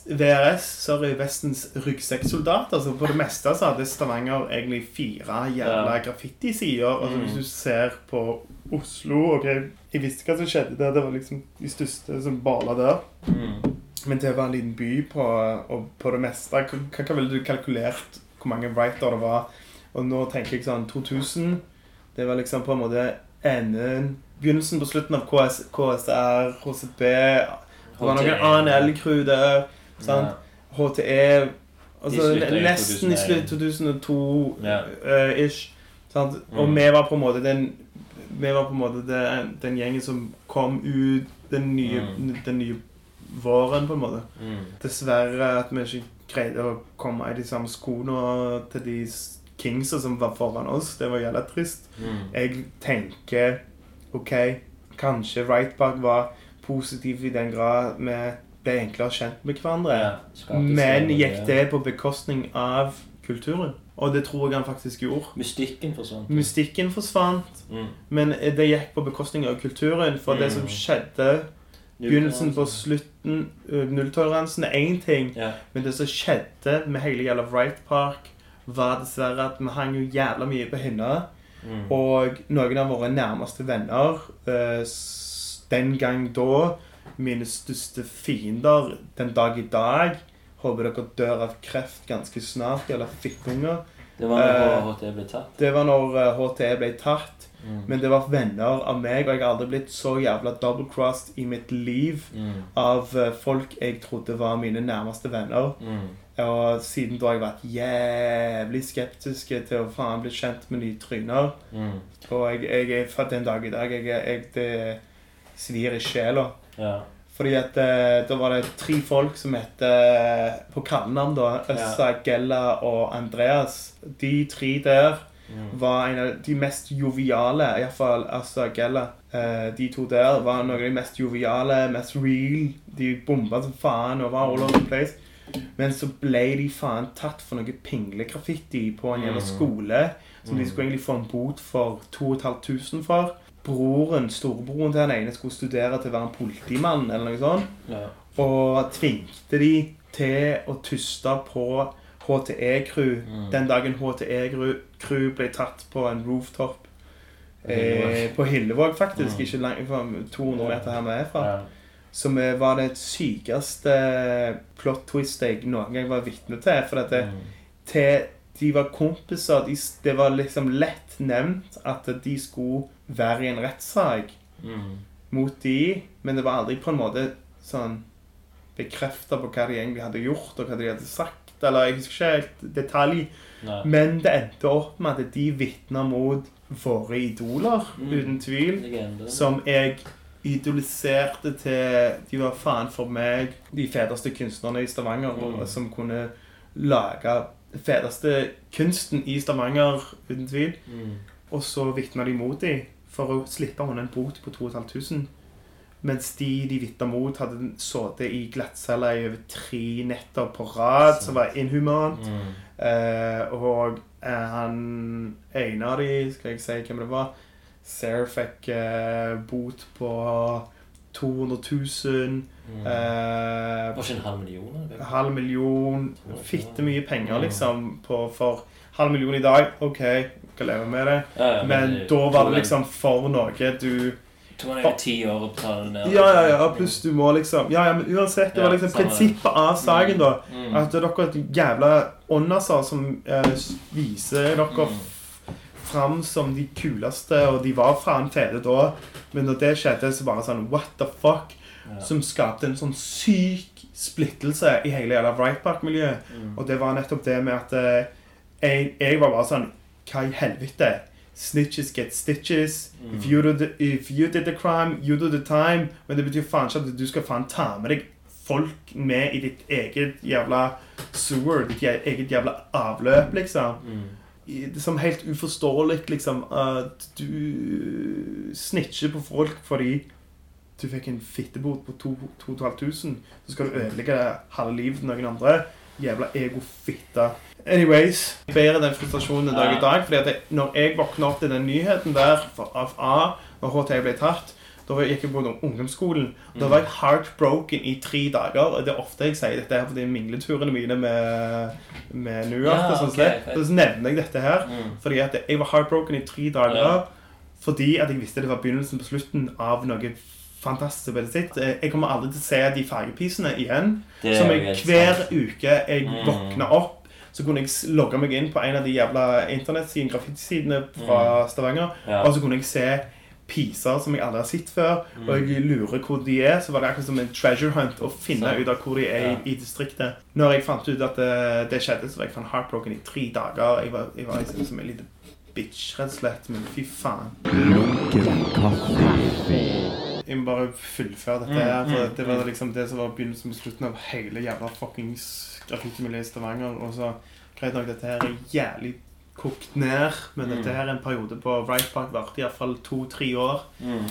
VRS, 0.08 0.62
sorry, 0.86 1.14
Vestens 1.20 1.68
ryggsekksoldat. 1.86 2.74
Altså 2.74 2.94
på 2.98 3.08
det 3.08 3.16
meste 3.20 3.52
så 3.56 3.72
hadde 3.72 3.86
Stavanger 3.86 4.48
egentlig 4.50 4.84
fire 4.96 5.46
jævla 5.56 5.96
Ja. 5.96 6.02
graffiti-sider. 6.04 6.88
Altså 7.02 7.18
Mm. 7.18 7.24
Hvis 7.26 7.36
du 7.38 7.44
ser 7.44 7.90
på 8.10 8.42
Oslo 8.72 9.36
ok, 9.36 9.46
Jeg 9.94 10.02
visste 10.02 10.24
hva 10.26 10.38
som 10.38 10.46
skjedde 10.46 10.78
der. 10.78 10.92
Det 10.94 11.04
var 11.04 11.12
liksom 11.12 11.44
de 11.60 11.70
største 11.70 12.22
som 12.24 12.42
bala 12.42 12.74
der. 12.78 13.00
Mm. 13.28 13.76
Men 14.06 14.18
det 14.18 14.36
var 14.38 14.46
en 14.46 14.52
liten 14.52 14.74
by 14.76 15.02
på, 15.10 15.86
på 16.00 16.12
det 16.12 16.20
meste 16.20 16.52
Hva, 16.56 17.04
hva 17.04 17.16
ville 17.16 17.30
du 17.30 17.44
kalkulert 17.44 18.20
hvor 18.40 18.48
mange 18.48 18.70
writer 18.74 19.10
det 19.12 19.20
var? 19.22 19.50
Og 19.94 20.06
nå 20.06 20.32
tenker 20.32 20.52
jeg 20.58 20.64
sånn 20.64 20.86
2000. 20.88 21.58
Det 22.16 22.26
var 22.28 22.36
liksom 22.36 22.62
på 22.64 22.72
en 22.72 22.80
måte 22.80 23.14
enden 23.44 24.18
Begynnelsen 24.42 24.80
på 24.80 24.86
slutten 24.88 25.16
av 25.16 25.26
KS, 25.28 25.66
KSR, 25.74 26.54
HCB 26.64 27.00
Det 27.02 28.00
var 28.00 28.16
noen 28.16 28.40
ANL-crew 28.40 29.26
der. 29.26 29.66
Sant? 30.00 30.28
HTE 30.78 31.50
Altså 32.04 32.32
i 32.32 32.62
nesten 32.64 33.12
i 33.12 33.16
2001. 33.16 33.18
slutt 33.26 33.48
2002 33.50 34.58
Ja. 34.64 34.80
eh, 35.06 35.46
ish. 35.46 35.74
Sant? 36.14 36.36
Og 36.52 36.70
Mm. 36.70 36.76
vi 36.76 36.92
var 36.92 37.08
på 37.10 37.16
en 37.16 37.22
måte 37.22 37.44
den 37.44 37.76
Vi 38.40 38.48
var 38.54 38.64
på 38.66 38.72
en 38.72 38.78
måte 38.80 39.02
den, 39.08 39.58
den 39.62 39.78
gjengen 39.78 40.02
som 40.02 40.34
kom 40.48 40.82
ut 40.86 41.24
den 41.52 41.76
nye, 41.76 42.02
Mm. 42.18 42.36
den 42.46 42.58
nye 42.60 42.76
våren, 43.44 43.88
på 43.88 43.94
en 43.94 44.00
måte. 44.00 44.22
Mm. 44.42 44.56
Dessverre 44.84 45.60
at 45.60 45.66
vi 45.72 45.80
ikke 45.82 46.04
greide 46.34 46.64
å 46.64 46.78
komme 46.98 47.26
i 47.32 47.34
de 47.34 47.44
samme 47.44 47.68
skoene 47.68 48.62
til 48.72 48.82
de 48.86 49.08
kingsa 49.58 50.00
som 50.00 50.20
var 50.20 50.36
foran 50.36 50.68
oss. 50.68 50.96
Det 50.98 51.10
var 51.12 51.18
jævla 51.20 51.42
trist. 51.54 51.90
Mm. 52.00 52.34
Jeg 52.34 52.66
tenker 52.82 53.58
OK, 54.14 54.32
kanskje 54.98 55.48
Right 55.50 55.78
Park 55.78 56.02
var 56.02 56.32
positiv 56.62 57.26
i 57.26 57.30
den 57.30 57.52
grad 57.52 57.96
vi 58.00 58.32
ble 58.64 58.80
enklere 58.80 59.10
kjent 59.12 59.46
med 59.46 59.56
hverandre. 59.62 60.00
Ja, 60.50 60.60
Men 60.60 61.08
gikk 61.10 61.46
det 61.48 61.70
på 61.72 61.80
bekostning 61.84 62.50
av 62.54 62.96
kulturen? 63.26 63.74
Og 63.98 64.14
det 64.14 64.24
tror 64.26 64.48
jeg 64.50 64.56
han 64.56 64.64
faktisk 64.66 65.02
gjorde. 65.04 65.26
Mystikken 65.36 65.94
forsvant. 65.96 66.30
Mystikken 66.30 66.92
forsvant, 66.92 67.64
Mm. 67.70 67.88
men 68.10 68.30
det 68.30 68.68
gikk 68.70 68.94
på 68.96 69.04
bekostning 69.06 69.46
av 69.48 69.60
kulturen. 69.60 70.18
For 70.20 70.36
det 70.36 70.52
som 70.52 70.62
Mm. 70.62 70.68
skjedde 70.70 71.40
Begynnelsen 72.02 72.54
på 72.56 72.66
slutten 72.66 73.50
Nulltoleransen 73.70 74.64
er 74.64 74.72
én 74.72 75.02
ting, 75.02 75.34
Ja. 75.36 75.52
men 75.74 75.84
det 75.84 75.94
som 75.94 76.06
skjedde 76.06 76.88
med 76.88 77.02
hele 77.02 77.24
jævla 77.24 77.44
Wright 77.52 77.86
Park, 77.90 78.30
var 78.66 79.00
dessverre 79.00 79.40
at 79.52 79.60
vi 79.60 79.68
hang 79.68 79.96
jo 79.96 80.08
jævla 80.08 80.46
mye 80.46 80.70
på 80.70 80.78
hinna. 80.78 81.24
Mm. 81.68 81.92
Og 81.92 82.38
noen 82.50 82.78
av 82.78 82.88
våre 82.88 83.10
nærmeste 83.10 83.66
venner 83.68 84.18
den 85.72 85.98
gang 85.98 86.28
da 86.34 86.76
Mine 87.18 87.46
største 87.46 88.04
fiender 88.04 88.98
den 89.18 89.34
dag 89.34 89.58
i 89.60 89.68
dag 89.72 90.18
Håper 90.60 90.90
dere 90.90 91.06
dør 91.16 91.46
av 91.46 91.54
kreft 91.64 92.04
ganske 92.08 92.42
snart, 92.44 92.90
eller 92.92 93.08
fittunger. 93.24 93.78
Det 94.20 94.28
var 94.28 94.42
når 94.44 94.66
uh, 94.68 94.88
HT 94.90 95.04
ble 95.16 95.24
tatt. 95.32 95.54
Det 95.56 95.70
var 95.72 95.86
når 95.88 96.18
uh, 96.18 96.34
HTE 96.36 96.74
ble 96.82 96.90
tatt. 97.00 97.46
Mm. 97.64 97.78
Men 97.88 98.02
det 98.02 98.10
var 98.12 98.28
venner 98.32 98.84
av 98.88 99.00
meg, 99.00 99.24
og 99.28 99.32
jeg 99.32 99.40
har 99.40 99.54
aldri 99.54 99.68
blitt 99.72 99.94
så 99.96 100.18
jævla 100.20 100.58
double-crossed 100.60 101.40
i 101.40 101.46
mitt 101.48 101.72
liv 101.72 102.26
Mm. 102.36 102.60
av 102.76 103.16
uh, 103.16 103.32
folk 103.32 103.78
jeg 103.80 104.02
trodde 104.04 104.36
var 104.40 104.60
mine 104.60 104.84
nærmeste 104.84 105.32
venner. 105.32 105.72
Mm. 105.80 106.10
Og 106.44 106.82
siden 106.84 107.20
da 107.20 107.28
har 107.28 107.38
jeg 107.38 107.42
vært 107.46 107.66
jævlig 107.80 108.84
skeptisk 108.84 109.48
til 109.48 109.80
å 109.80 109.90
faen 109.96 110.22
bli 110.24 110.32
kjent 110.32 110.68
med 110.72 110.84
nye 110.84 111.00
tryner. 111.00 111.54
Mm. 111.72 112.00
Og 112.32 112.46
jeg, 112.52 112.68
jeg 112.68 113.00
er 113.00 113.08
fra 113.12 113.30
den 113.32 113.48
dag 113.48 113.64
i 113.66 113.72
dag 113.72 113.92
jeg, 113.92 114.06
jeg, 114.12 114.46
Det 114.56 115.00
svir 115.56 115.96
i 115.96 116.00
sjela. 116.04 116.50
Ja. 116.80 117.00
Fordi 117.40 117.54
at 117.56 117.78
eh, 117.78 118.28
da 118.28 118.36
var 118.36 118.50
det 118.56 118.66
tre 118.78 118.98
folk 119.02 119.38
som 119.40 119.54
het 119.56 119.82
eh, 119.82 120.58
På 120.74 120.82
kallenavn, 120.84 121.36
da. 121.38 121.62
Øssa, 121.72 122.10
Gella 122.26 122.80
og 122.84 123.14
Andreas. 123.16 123.94
De 124.22 124.46
tre 124.52 124.80
der 124.84 125.18
Mm. 125.50 125.80
var 125.82 126.08
en 126.08 126.20
av 126.20 126.34
de 126.46 126.54
mest 126.56 126.92
joviale, 126.92 127.66
iallfall 127.80 128.28
altså 128.30 128.68
Gella. 128.76 129.08
Eh, 129.34 129.72
de 129.78 129.88
to 129.90 130.04
der 130.06 130.40
var 130.46 130.60
noen 130.62 130.76
av 130.76 130.80
de 130.84 130.92
mest 130.94 131.18
joviale, 131.20 131.90
mest 131.92 132.14
real. 132.16 132.68
De 132.98 133.16
bomba 133.26 133.60
som 133.64 133.74
faen 133.74 134.22
og 134.22 134.32
var 134.32 134.44
all 134.52 134.60
over 134.62 134.68
the 134.78 134.86
place. 134.86 135.16
Men 135.78 135.90
så 135.92 136.06
ble 136.22 136.44
de 136.60 136.68
faen 136.70 137.08
tatt 137.16 137.42
for 137.42 137.56
noe 137.58 137.74
pinglegraffiti 137.84 138.92
på 139.02 139.16
en 139.16 139.22
jævla 139.26 139.42
Mm. 139.42 139.48
skole. 139.48 140.10
Som 140.44 140.58
de 140.58 140.64
Mm. 140.64 140.70
skulle 140.70 140.84
egentlig 140.88 141.06
få 141.06 141.16
en 141.16 141.26
bot 141.32 141.60
for 141.60 142.00
2500 142.12 143.04
for. 143.04 143.36
Broren, 143.70 144.30
storebroren 144.34 144.92
til 144.92 145.02
den 145.02 145.12
ene 145.16 145.32
skulle 145.36 145.54
studere 145.54 146.02
til 146.02 146.10
å 146.12 146.16
være 146.18 146.28
en 146.28 146.36
politimann 146.38 147.08
eller 147.12 147.30
noe 147.32 147.40
sånt. 147.40 147.66
Ja. 147.90 148.04
Og 148.42 148.92
tvingte 148.96 149.60
de 149.62 149.72
til 150.16 150.58
å 150.68 150.76
tuste 150.84 151.38
på 151.54 151.66
HTE-crew 152.28 153.22
Mm. 153.26 153.52
den 153.52 153.68
dagen 153.68 153.94
HTE-crew 154.00 155.36
ble 155.36 155.48
tatt 155.54 155.86
på 155.94 156.08
en 156.12 156.24
rooftop 156.28 156.86
Eh, 157.70 158.30
på 158.36 158.44
Hillevåg, 158.48 158.94
faktisk. 158.98 159.36
Mm. 159.36 159.42
Ikke 159.46 159.58
langt 159.62 159.88
fra 159.88 159.98
200 160.32 160.68
meter 160.70 160.92
her 160.92 161.02
vi 161.02 161.10
er 161.12 161.26
fra. 161.32 161.42
Ja. 161.46 161.58
Som 162.12 162.36
var 162.60 162.76
det 162.80 162.94
sykeste 162.98 163.92
plot 164.80 165.04
twist 165.12 165.42
jeg 165.44 165.66
noen 165.68 165.94
gang 165.94 166.08
var 166.10 166.22
vitne 166.26 166.58
til. 166.64 166.84
For 166.90 166.98
at 167.04 167.10
det, 167.12 167.26
Mm. 167.26 167.40
til 167.86 168.22
de 168.60 168.72
var 168.76 168.90
kompiser 168.92 169.66
de, 169.66 169.76
Det 170.04 170.14
var 170.18 170.30
liksom 170.36 170.70
lett 170.72 171.20
nevnt 171.20 171.78
at 171.86 172.06
de 172.24 172.38
skulle 172.40 172.88
være 173.08 173.44
i 173.44 173.48
en 173.54 173.62
rettssak 173.64 174.32
Mm. 174.64 174.98
mot 175.32 175.62
de, 175.64 176.02
men 176.24 176.36
det 176.36 176.44
var 176.44 176.60
aldri 176.60 176.76
på 176.76 176.90
en 176.92 176.98
måte 177.00 177.32
sånn 177.64 178.02
bekrefta 178.78 179.38
på 179.40 179.48
hva 179.54 179.68
de 179.68 179.78
egentlig 179.78 180.02
hadde 180.04 180.20
gjort, 180.24 180.60
og 180.60 180.68
hva 180.68 180.78
de 180.78 180.88
hadde 180.90 181.06
sagt. 181.08 181.52
Eller 181.64 181.86
jeg 181.90 181.96
husker 181.96 182.14
ikke 182.14 182.36
helt 182.36 182.76
detalj. 182.76 183.28
Nei. 183.64 183.82
Men 183.86 184.20
det 184.24 184.32
endte 184.32 184.70
opp 184.72 185.00
med 185.00 185.20
at 185.20 185.32
de 185.34 185.52
vitna 185.52 186.04
mot 186.08 186.46
våre 186.84 187.18
idoler, 187.20 187.86
Mm. 187.98 188.12
uten 188.14 188.40
tvil. 188.40 188.82
Legende. 188.82 189.30
Som 189.32 189.62
jeg 189.66 189.98
idoliserte 190.44 191.54
til 191.58 192.14
De 192.32 192.38
var 192.42 192.56
faen 192.56 192.90
for 192.92 193.10
meg 193.10 193.54
de 193.76 193.88
feteste 193.88 194.32
kunstnerne 194.36 194.84
i 194.84 194.88
Stavanger, 194.88 195.34
Mm. 195.36 195.66
som 195.68 195.90
kunne 195.90 196.30
lage 196.76 197.46
feteste 197.74 198.36
kunsten 198.76 199.24
i 199.26 199.40
Stavanger, 199.42 200.02
uten 200.30 200.48
tvil. 200.48 200.78
Mm. 200.88 201.18
Og 201.52 201.64
så 201.66 201.90
vitna 201.98 202.26
de 202.26 202.34
mot 202.38 202.62
dem 202.62 202.86
for 203.10 203.34
å 203.34 203.44
slippe 203.50 203.84
unna 203.84 204.06
en 204.06 204.14
bot 204.14 204.40
på 204.44 204.54
2500. 204.54 205.28
Mens 206.02 206.32
de 206.40 206.48
de 206.70 206.78
vitna 206.80 207.10
mot, 207.10 207.36
hadde 207.42 207.74
sittet 207.82 208.32
i 208.32 208.46
glattcelle 208.54 209.10
i 209.18 209.26
over 209.28 209.42
tre 209.52 209.84
netter 210.08 210.48
på 210.56 210.64
rad, 210.78 211.18
som 211.24 211.36
var 211.36 211.58
inhumant. 211.60 212.24
Mm. 212.24 212.54
Eh, 212.88 213.54
og 213.54 214.00
eh, 214.24 214.48
han 214.54 214.78
ene 215.52 215.90
av 215.90 216.00
de, 216.00 216.30
skal 216.32 216.54
jeg 216.54 216.64
si 216.64 216.78
hvem 216.88 217.04
det 217.04 217.10
var 217.12 217.34
Sarah 217.90 218.30
fikk 218.30 218.70
eh, 218.72 219.34
bot 219.50 219.84
på 219.98 220.10
200 221.14 221.58
000. 221.72 222.44
Mm. 222.70 222.86
Eh, 222.88 223.96
Var 223.96 224.04
ikke 224.04 224.14
en 224.16 224.22
halv 224.26 224.40
million? 224.44 224.90
eller? 224.92 225.04
halv 225.06 225.32
million. 225.34 226.16
Fitte 226.44 226.82
mye 226.86 227.02
penger, 227.02 227.40
liksom, 227.40 228.00
på, 228.08 228.30
for 228.38 228.60
halv 228.98 229.12
million 229.12 229.36
i 229.36 229.40
dag. 229.42 229.66
OK, 229.80 229.98
kan 230.58 230.68
leve 230.68 230.86
med 230.86 231.08
det. 231.08 231.22
Ja, 231.38 231.48
ja, 231.58 231.64
Men 231.64 231.94
det 231.94 232.10
da 232.10 232.30
var 232.30 232.50
det 232.50 232.60
liksom 232.60 232.86
for 232.86 233.30
noe 233.30 233.52
du 233.82 234.12
tok 234.60 234.76
over 234.76 234.96
ti 235.00 235.14
år 235.26 235.46
å 235.46 235.50
betale 235.56 235.84
det 235.86 235.92
ned. 235.94 236.14
Ja, 236.14 236.26
ja, 236.36 236.48
ja. 236.50 236.66
Pluss 236.76 237.02
du 237.02 237.12
må 237.16 237.32
liksom 237.32 237.70
Ja, 237.72 237.86
ja, 237.88 237.94
men 237.94 238.06
uansett. 238.18 238.54
Det 238.56 238.62
var 238.62 238.72
liksom 238.76 238.92
prinsippet 238.92 239.46
av 239.56 239.76
saken, 239.80 240.18
da. 240.20 240.34
Mm. 240.54 240.76
At 240.76 240.92
dere 240.92 241.10
er 241.16 241.30
et 241.30 241.56
jævla 241.56 241.92
åndaser 242.30 242.84
som 242.84 243.06
eh, 243.26 243.54
viser 243.96 244.56
dere 244.56 244.68
Mm. 244.90 245.00
fram 245.90 246.20
som 246.24 246.52
de 246.56 246.68
kuleste, 246.76 247.40
og 247.50 247.64
de 247.64 247.72
var 247.74 247.96
faen 248.04 248.28
fete 248.30 248.60
da. 248.62 248.92
Men 249.34 249.46
når 249.46 249.60
det 249.62 249.74
skjedde, 249.78 250.12
så 250.14 250.28
bare 250.28 250.46
sånn 250.46 250.68
What 250.74 250.96
the 251.02 251.08
fuck? 251.22 251.56
Ja. 251.90 252.00
Som 252.06 252.22
skapte 252.26 252.68
en 252.68 252.78
sånn 252.78 252.94
syk 252.98 253.86
splittelse 253.98 254.80
i 254.86 254.94
hele 254.94 255.16
jævla 255.16 255.34
Wright 255.38 255.62
Park-miljøet. 255.64 256.26
Mm. 256.36 256.56
Og 256.58 256.68
det 256.70 256.80
var 256.82 256.96
nettopp 256.98 257.24
det 257.26 257.40
med 257.44 257.56
at 257.56 257.76
eh, 257.78 258.10
jeg, 258.62 258.94
jeg 259.00 259.22
var 259.22 259.34
bare 259.34 259.48
sånn 259.50 259.70
Hva 260.10 260.26
i 260.26 260.34
helvete? 260.34 260.94
Snitches 261.40 261.94
get 261.96 262.14
stitches. 262.14 262.92
If, 263.14 263.26
you 263.26 263.42
the, 263.42 263.72
if 263.80 264.12
you 264.12 264.28
did 264.28 264.44
the 264.44 264.52
crime, 264.52 264.98
you 265.02 265.16
do 265.16 265.30
the 265.30 265.40
time. 265.40 265.90
Men 266.08 266.18
det 266.18 266.26
betyr 266.26 266.44
faen 266.44 266.68
ikke 266.68 266.82
at 266.82 266.98
du 267.00 267.06
skal 267.08 267.24
faen 267.24 267.46
ta 267.48 267.78
med 267.80 267.94
deg 267.94 268.08
folk 268.50 268.96
med 268.96 269.36
i 269.38 269.40
ditt 269.44 269.62
eget 269.70 270.24
jævla 270.26 270.64
sewer, 271.14 271.68
ditt 271.70 271.84
eget 271.86 272.32
jævla 272.32 272.56
avløp, 272.76 273.34
liksom. 273.38 273.78
Mm. 273.86 274.08
Som 274.80 274.98
helt 274.98 275.24
uforståelig, 275.30 276.00
liksom, 276.10 276.44
at 276.52 277.08
du 277.20 278.54
snitcher 278.58 279.12
på 279.14 279.22
folk 279.22 279.58
fordi 279.68 280.00
du 280.82 280.88
fikk 280.88 281.08
en 281.12 281.20
fittebot 281.22 281.82
på 281.86 281.92
to- 282.00 282.30
2500. 282.46 283.18
Så 283.46 283.52
skal 283.52 283.66
du 283.70 283.76
ødelegge 283.82 284.16
halve 284.56 284.76
livet 284.78 285.02
til 285.02 285.10
noen 285.12 285.26
andre. 285.34 285.58
Jævla 286.00 286.30
ego-fitte. 286.40 287.26
Anyways, 287.68 288.22
jeg 288.48 288.56
bærer 288.56 288.80
den 288.80 288.94
frustrasjonen 288.96 289.52
dag 289.54 289.74
i 289.76 289.82
dag. 289.82 290.04
fordi 290.06 290.16
at 290.22 290.26
jeg, 290.26 290.36
når 290.50 290.72
jeg 290.76 290.94
våkna 290.98 291.26
opp 291.28 291.40
til 291.42 291.50
den 291.52 291.66
nyheten 291.68 292.14
der 292.16 292.38
for- 292.56 292.72
av 292.76 292.94
A, 292.98 293.36
når 293.62 293.70
HT 293.76 294.02
ble 294.02 294.14
tatt, 294.14 294.54
da 294.90 294.96
var- 294.98 295.06
gikk 295.06 295.22
jeg 295.24 295.32
på 295.32 295.44
ungdomsskolen. 295.64 296.34
og 296.56 296.60
Da 296.60 296.68
var 296.68 296.78
jeg 296.80 296.88
heartbroken 297.00 297.80
i 297.86 298.00
tre 298.02 298.30
dager. 298.34 298.60
og 298.76 298.86
Det 298.86 298.94
er 298.94 299.00
ofte 299.00 299.24
jeg 299.30 299.38
sier 299.38 299.56
dette 299.56 299.72
her 299.78 299.86
fordi 299.86 300.06
mingleturene 300.06 300.72
mine 300.74 300.96
med, 300.98 301.70
med 302.12 302.50
New 302.50 302.60
York. 302.60 302.76
Ja, 302.80 302.90
og 302.92 302.98
sånn 302.98 303.14
okay, 303.14 303.40
så 303.56 303.72
nevner 303.72 304.10
jeg 304.10 304.18
dette 304.18 304.42
her. 304.42 304.66
Mm. 304.68 304.98
Fordi 305.02 305.20
at 305.20 305.36
jeg 305.48 305.60
var 305.60 305.66
heartbroken 305.72 306.16
i 306.16 306.26
tre 306.26 306.50
dager. 306.50 306.76
Ja. 306.82 307.04
Fordi 307.62 307.98
at 308.02 308.10
jeg 308.10 308.20
visste 308.20 308.42
det 308.42 308.50
var 308.50 308.62
begynnelsen 308.64 309.00
på 309.00 309.06
slutten 309.06 309.50
av 309.60 309.86
noe 309.86 310.12
fantastisk 310.62 311.32
sitt. 311.32 311.56
Jeg 311.82 311.92
kommer 311.92 312.08
aldri 312.12 312.32
til 312.34 312.40
å 312.42 312.48
se 312.50 312.62
de 312.76 312.84
fargepisene 312.84 313.54
igjen. 313.62 314.02
Som 314.22 314.50
jeg 314.52 314.76
hver 314.86 315.14
sant. 315.16 315.30
uke 315.32 315.88
jeg 315.88 316.08
Mm. 316.08 316.26
våkna 316.26 316.72
opp, 316.72 317.08
så 317.32 317.44
kunne 317.46 317.62
jeg 317.62 317.70
logge 317.96 318.18
meg 318.20 318.34
inn 318.34 318.52
på 318.52 318.60
en 318.64 318.76
av 318.76 318.84
de 318.84 318.92
jævla 318.94 319.48
internettsidene, 319.50 320.10
graffitisidene 320.12 320.84
fra 321.06 321.48
Stavanger, 321.48 321.92
Mm. 322.06 322.10
Ja. 322.12 322.24
og 322.24 322.34
så 322.34 322.42
kunne 322.42 322.56
jeg 322.56 322.66
se 322.66 323.00
piser 323.50 324.00
som 324.00 324.16
jeg 324.16 324.24
aldri 324.24 324.40
har 324.42 324.48
sett 324.48 324.70
før, 324.70 325.04
og 325.28 325.28
Mm. 325.36 325.50
jeg 325.50 325.62
lurer 325.66 326.00
hvor 326.06 326.24
de 326.26 326.38
er, 326.42 326.60
så 326.62 326.72
var 326.72 326.80
det 326.82 326.90
akkurat 326.90 327.06
som 327.10 327.20
en 327.20 327.30
treasure 327.34 327.72
hunt 327.76 328.00
å 328.02 328.10
finne 328.14 328.54
så. 328.54 328.62
ut 328.62 328.68
av 328.68 328.78
hvor 328.84 328.96
de 328.96 329.08
er 329.08 329.22
Ja. 329.32 329.36
i, 329.46 329.52
i 329.52 329.56
distriktet. 329.56 330.16
Når 330.36 330.52
jeg 330.54 330.64
fant 330.64 330.88
ut 330.88 331.02
at 331.02 331.16
det, 331.16 331.70
det 331.72 331.82
skjedde, 331.82 332.10
så 332.10 332.18
var 332.18 332.26
jeg 332.30 332.34
fan 332.34 332.50
heartbroken 332.54 332.92
i 332.94 333.00
tre 333.04 333.32
dager. 333.36 333.82
Jeg 333.84 333.92
var, 333.92 334.08
jeg 334.16 334.28
var 334.28 334.38
liksom 334.44 334.66
som 334.66 334.80
en 334.80 334.88
liten 334.88 335.08
bitch, 335.56 335.98
rett 336.00 336.08
og 336.14 336.20
slett, 336.20 336.50
men 336.50 336.62
fy 336.76 336.84
faen. 336.86 337.32
Lunken 337.44 338.46
kaffe. 338.56 340.26
Jeg 340.30 340.38
må 340.38 340.46
bare 340.46 340.68
fullføre 340.78 341.40
dette 341.42 341.56
Mm, 341.56 341.60
her, 341.60 341.86
for 341.90 342.08
mm, 342.08 342.16
det 342.16 342.28
var 342.28 342.36
mm. 342.44 342.48
liksom 342.48 342.74
det 342.74 342.90
som 342.90 342.98
var 343.00 343.10
begynnelsen 343.18 343.52
på 343.52 343.58
slutten 343.58 343.88
av 343.88 343.96
hele 344.12 344.44
jævla 344.46 344.70
fuckings 344.78 345.24
graffitimiljøet 345.70 346.26
i 346.26 346.30
Stavanger. 346.30 346.76
Og 346.86 346.94
så 346.94 347.14
greit 347.60 347.74
nok, 347.74 347.88
dette 347.88 348.06
her 348.06 348.22
er 348.22 348.36
jævlig 348.54 348.94
kokt 349.40 349.76
ned, 349.76 350.14
men 350.36 350.50
Mm. 350.50 350.56
dette 350.58 350.74
her 350.76 350.86
er 350.88 350.90
en 350.92 351.04
periode 351.04 351.40
på 351.42 351.54
Right 351.68 351.90
Park 351.94 352.12
varte 352.14 352.38
iallfall 352.42 352.78
to-tre 352.84 353.32
år 353.36 353.62
Mm. 353.82 354.06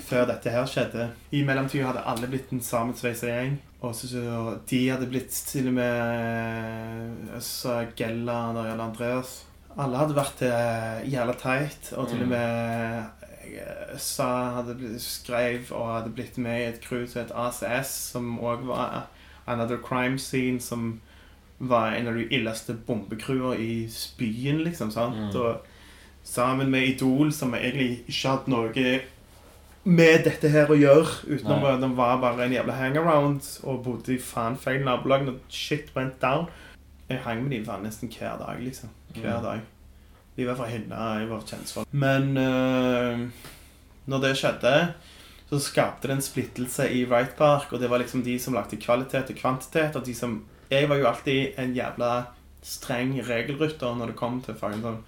før 0.00 0.26
dette 0.26 0.50
her 0.50 0.64
skjedde. 0.66 1.10
I 1.32 1.42
mellomtida 1.44 1.86
hadde 1.92 2.04
alle 2.06 2.26
blitt 2.26 2.52
en 2.52 2.60
sammensveisa 2.60 3.26
gjeng. 3.26 3.58
Og 3.82 3.94
så, 3.94 4.08
så 4.08 4.58
de 4.66 4.88
hadde 4.88 5.06
blitt 5.10 5.30
til 5.30 5.68
og 5.68 5.74
med 5.74 7.36
Øssa, 7.36 7.84
Gellan 7.96 8.56
og 8.56 8.66
Andreas. 8.80 9.44
Alle 9.76 9.98
hadde 9.98 10.14
vært 10.16 10.42
eh, 10.46 11.04
jævla 11.10 11.34
teit, 11.40 11.92
og 11.98 12.08
til 12.08 12.22
og 12.22 12.28
Mm. 12.28 12.28
med 12.28 13.06
eh, 13.42 13.94
Øssa 13.94 14.28
hadde 14.56 14.74
blitt, 14.78 15.00
skrev 15.02 15.72
og 15.72 15.94
hadde 16.02 16.14
blitt 16.14 16.38
med 16.38 16.60
i 16.60 16.68
et 16.72 16.80
crew 16.82 17.06
som 17.06 17.22
het 17.22 17.32
ACS, 17.34 17.90
som 18.12 18.38
òg 18.38 18.64
var 18.66 19.06
Another 19.46 19.76
Crime 19.78 20.18
Scene, 20.18 20.60
som 20.60 21.00
var 21.58 21.92
en 21.94 22.08
av 22.08 22.14
de 22.18 22.26
illeste 22.34 22.74
bombecrewer 22.86 23.54
i 23.60 23.88
byen, 24.18 24.62
liksom. 24.64 24.90
sant? 24.90 25.16
Mm. 25.16 25.40
Og 25.40 25.56
sammen 26.24 26.70
med 26.70 26.88
Idol, 26.88 27.32
som 27.32 27.54
egentlig 27.54 28.04
ikke 28.08 28.28
hadde 28.28 28.50
noe 28.50 29.00
med 29.84 30.24
dette 30.24 30.48
her 30.48 30.70
å 30.72 30.76
gjøre. 30.78 31.10
Utenom 31.28 31.64
at 31.68 31.80
de 31.82 31.90
var 31.96 32.20
bare 32.22 32.46
en 32.46 32.52
jævla 32.56 32.72
hangaround 32.78 33.44
og 33.68 33.82
bodde 33.84 34.14
i 34.14 34.18
faen 34.18 34.56
feil 34.56 34.84
nabolag 34.84 35.26
når 35.26 35.38
shit 35.52 35.90
went 35.96 36.16
down. 36.22 36.46
Jeg 37.08 37.20
hang 37.26 37.42
med 37.44 37.66
dem 37.66 37.82
nesten 37.84 38.08
hver 38.08 38.38
dag, 38.40 38.60
liksom. 38.64 38.88
Hver 39.14 39.36
Mm. 39.36 39.42
dag. 39.42 39.60
De 40.36 40.46
var 40.46 40.56
fra 40.56 40.66
Hinna, 40.66 41.18
jeg 41.20 41.28
var 41.30 41.40
kjentfolk. 41.46 41.86
Men 41.92 42.36
uh, 42.36 43.28
når 44.06 44.20
det 44.20 44.36
skjedde, 44.36 44.94
så 45.50 45.60
skapte 45.60 46.08
det 46.08 46.16
en 46.16 46.22
splittelse 46.24 46.88
i 46.90 47.04
Wright 47.04 47.36
Park, 47.36 47.72
og 47.72 47.80
det 47.80 47.90
var 47.90 47.98
liksom 47.98 48.24
de 48.24 48.38
som 48.38 48.54
lagde 48.54 48.76
kvalitet 48.80 49.30
og 49.30 49.36
kvantitet, 49.36 49.94
og 49.96 50.04
de 50.06 50.14
som 50.14 50.40
Jeg 50.74 50.88
var 50.90 51.00
jo 51.00 51.08
alltid 51.10 51.58
en 51.62 51.74
jævla 51.76 52.12
streng 52.64 53.12
regelrytter 53.26 53.96
når 53.98 54.12
det 54.12 54.16
kom 54.18 54.40
til 54.44 54.56
fucking 54.58 54.82
sånn 54.84 55.02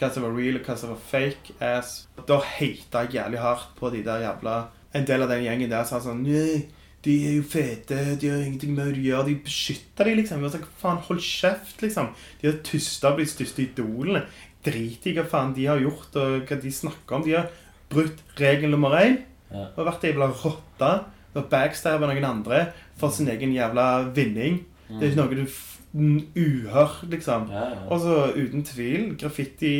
hva 0.00 0.08
som 0.08 0.24
var 0.24 0.32
real, 0.32 0.56
og 0.56 0.64
hva 0.64 0.74
som 0.80 0.92
var 0.94 1.00
fake 1.10 1.54
ass. 1.60 2.06
Da 2.28 2.38
hata 2.40 3.02
jeg 3.04 3.18
jævlig 3.18 3.40
hardt 3.42 3.74
på 3.76 3.90
de 3.92 4.02
der 4.06 4.22
jævla 4.24 4.58
En 4.96 5.04
del 5.06 5.22
av 5.22 5.28
den 5.30 5.44
gjengen 5.44 5.70
der 5.70 5.84
sa 5.86 6.00
sånn 6.02 6.22
Nei, 6.24 6.64
de 7.04 7.12
er 7.28 7.34
jo 7.36 7.42
fete, 7.46 7.98
de 8.20 8.28
har 8.28 8.40
ingenting 8.42 8.72
med 8.74 8.88
å 8.90 8.96
gjøre. 8.96 9.26
De 9.28 9.36
beskytter 9.44 10.08
de, 10.08 10.14
liksom. 10.18 10.40
Jeg 10.40 10.46
var 10.48 10.54
sånn, 10.56 10.64
faen, 10.80 10.98
hold 11.06 11.20
kjeft, 11.24 11.76
liksom. 11.84 12.08
De 12.40 12.48
har 12.48 12.58
tysta 12.66 13.12
på 13.14 13.22
de 13.22 13.28
største 13.30 13.62
idolene. 13.62 14.24
Drit 14.66 15.06
i 15.06 15.14
hva 15.16 15.24
faen 15.30 15.54
de 15.56 15.68
har 15.70 15.78
gjort, 15.80 16.18
og 16.20 16.48
hva 16.50 16.58
de 16.60 16.72
snakker 16.74 17.16
om. 17.16 17.22
De 17.24 17.36
har 17.38 17.46
brutt 17.92 18.18
regel 18.40 18.74
nummer 18.74 18.96
én 18.98 19.20
Ja. 19.50 19.68
og 19.76 19.86
vært 19.86 20.04
ei 20.04 20.12
jævla 20.12 20.28
rotte 20.42 20.90
og 21.34 21.48
backstabba 21.50 22.06
noen 22.10 22.24
andre 22.24 22.72
for 22.98 23.10
sin 23.14 23.28
egen 23.32 23.54
jævla 23.54 24.12
vinning. 24.14 24.60
Det 24.98 25.06
er 25.06 25.12
ikke 25.12 25.22
noe 25.22 25.38
du 25.38 25.44
uhør, 26.36 27.00
liksom. 27.10 27.48
Ja, 27.50 27.64
ja. 27.74 27.84
Og 27.90 28.00
så 28.02 28.16
uten 28.36 28.62
tvil, 28.66 29.16
graffiti 29.18 29.74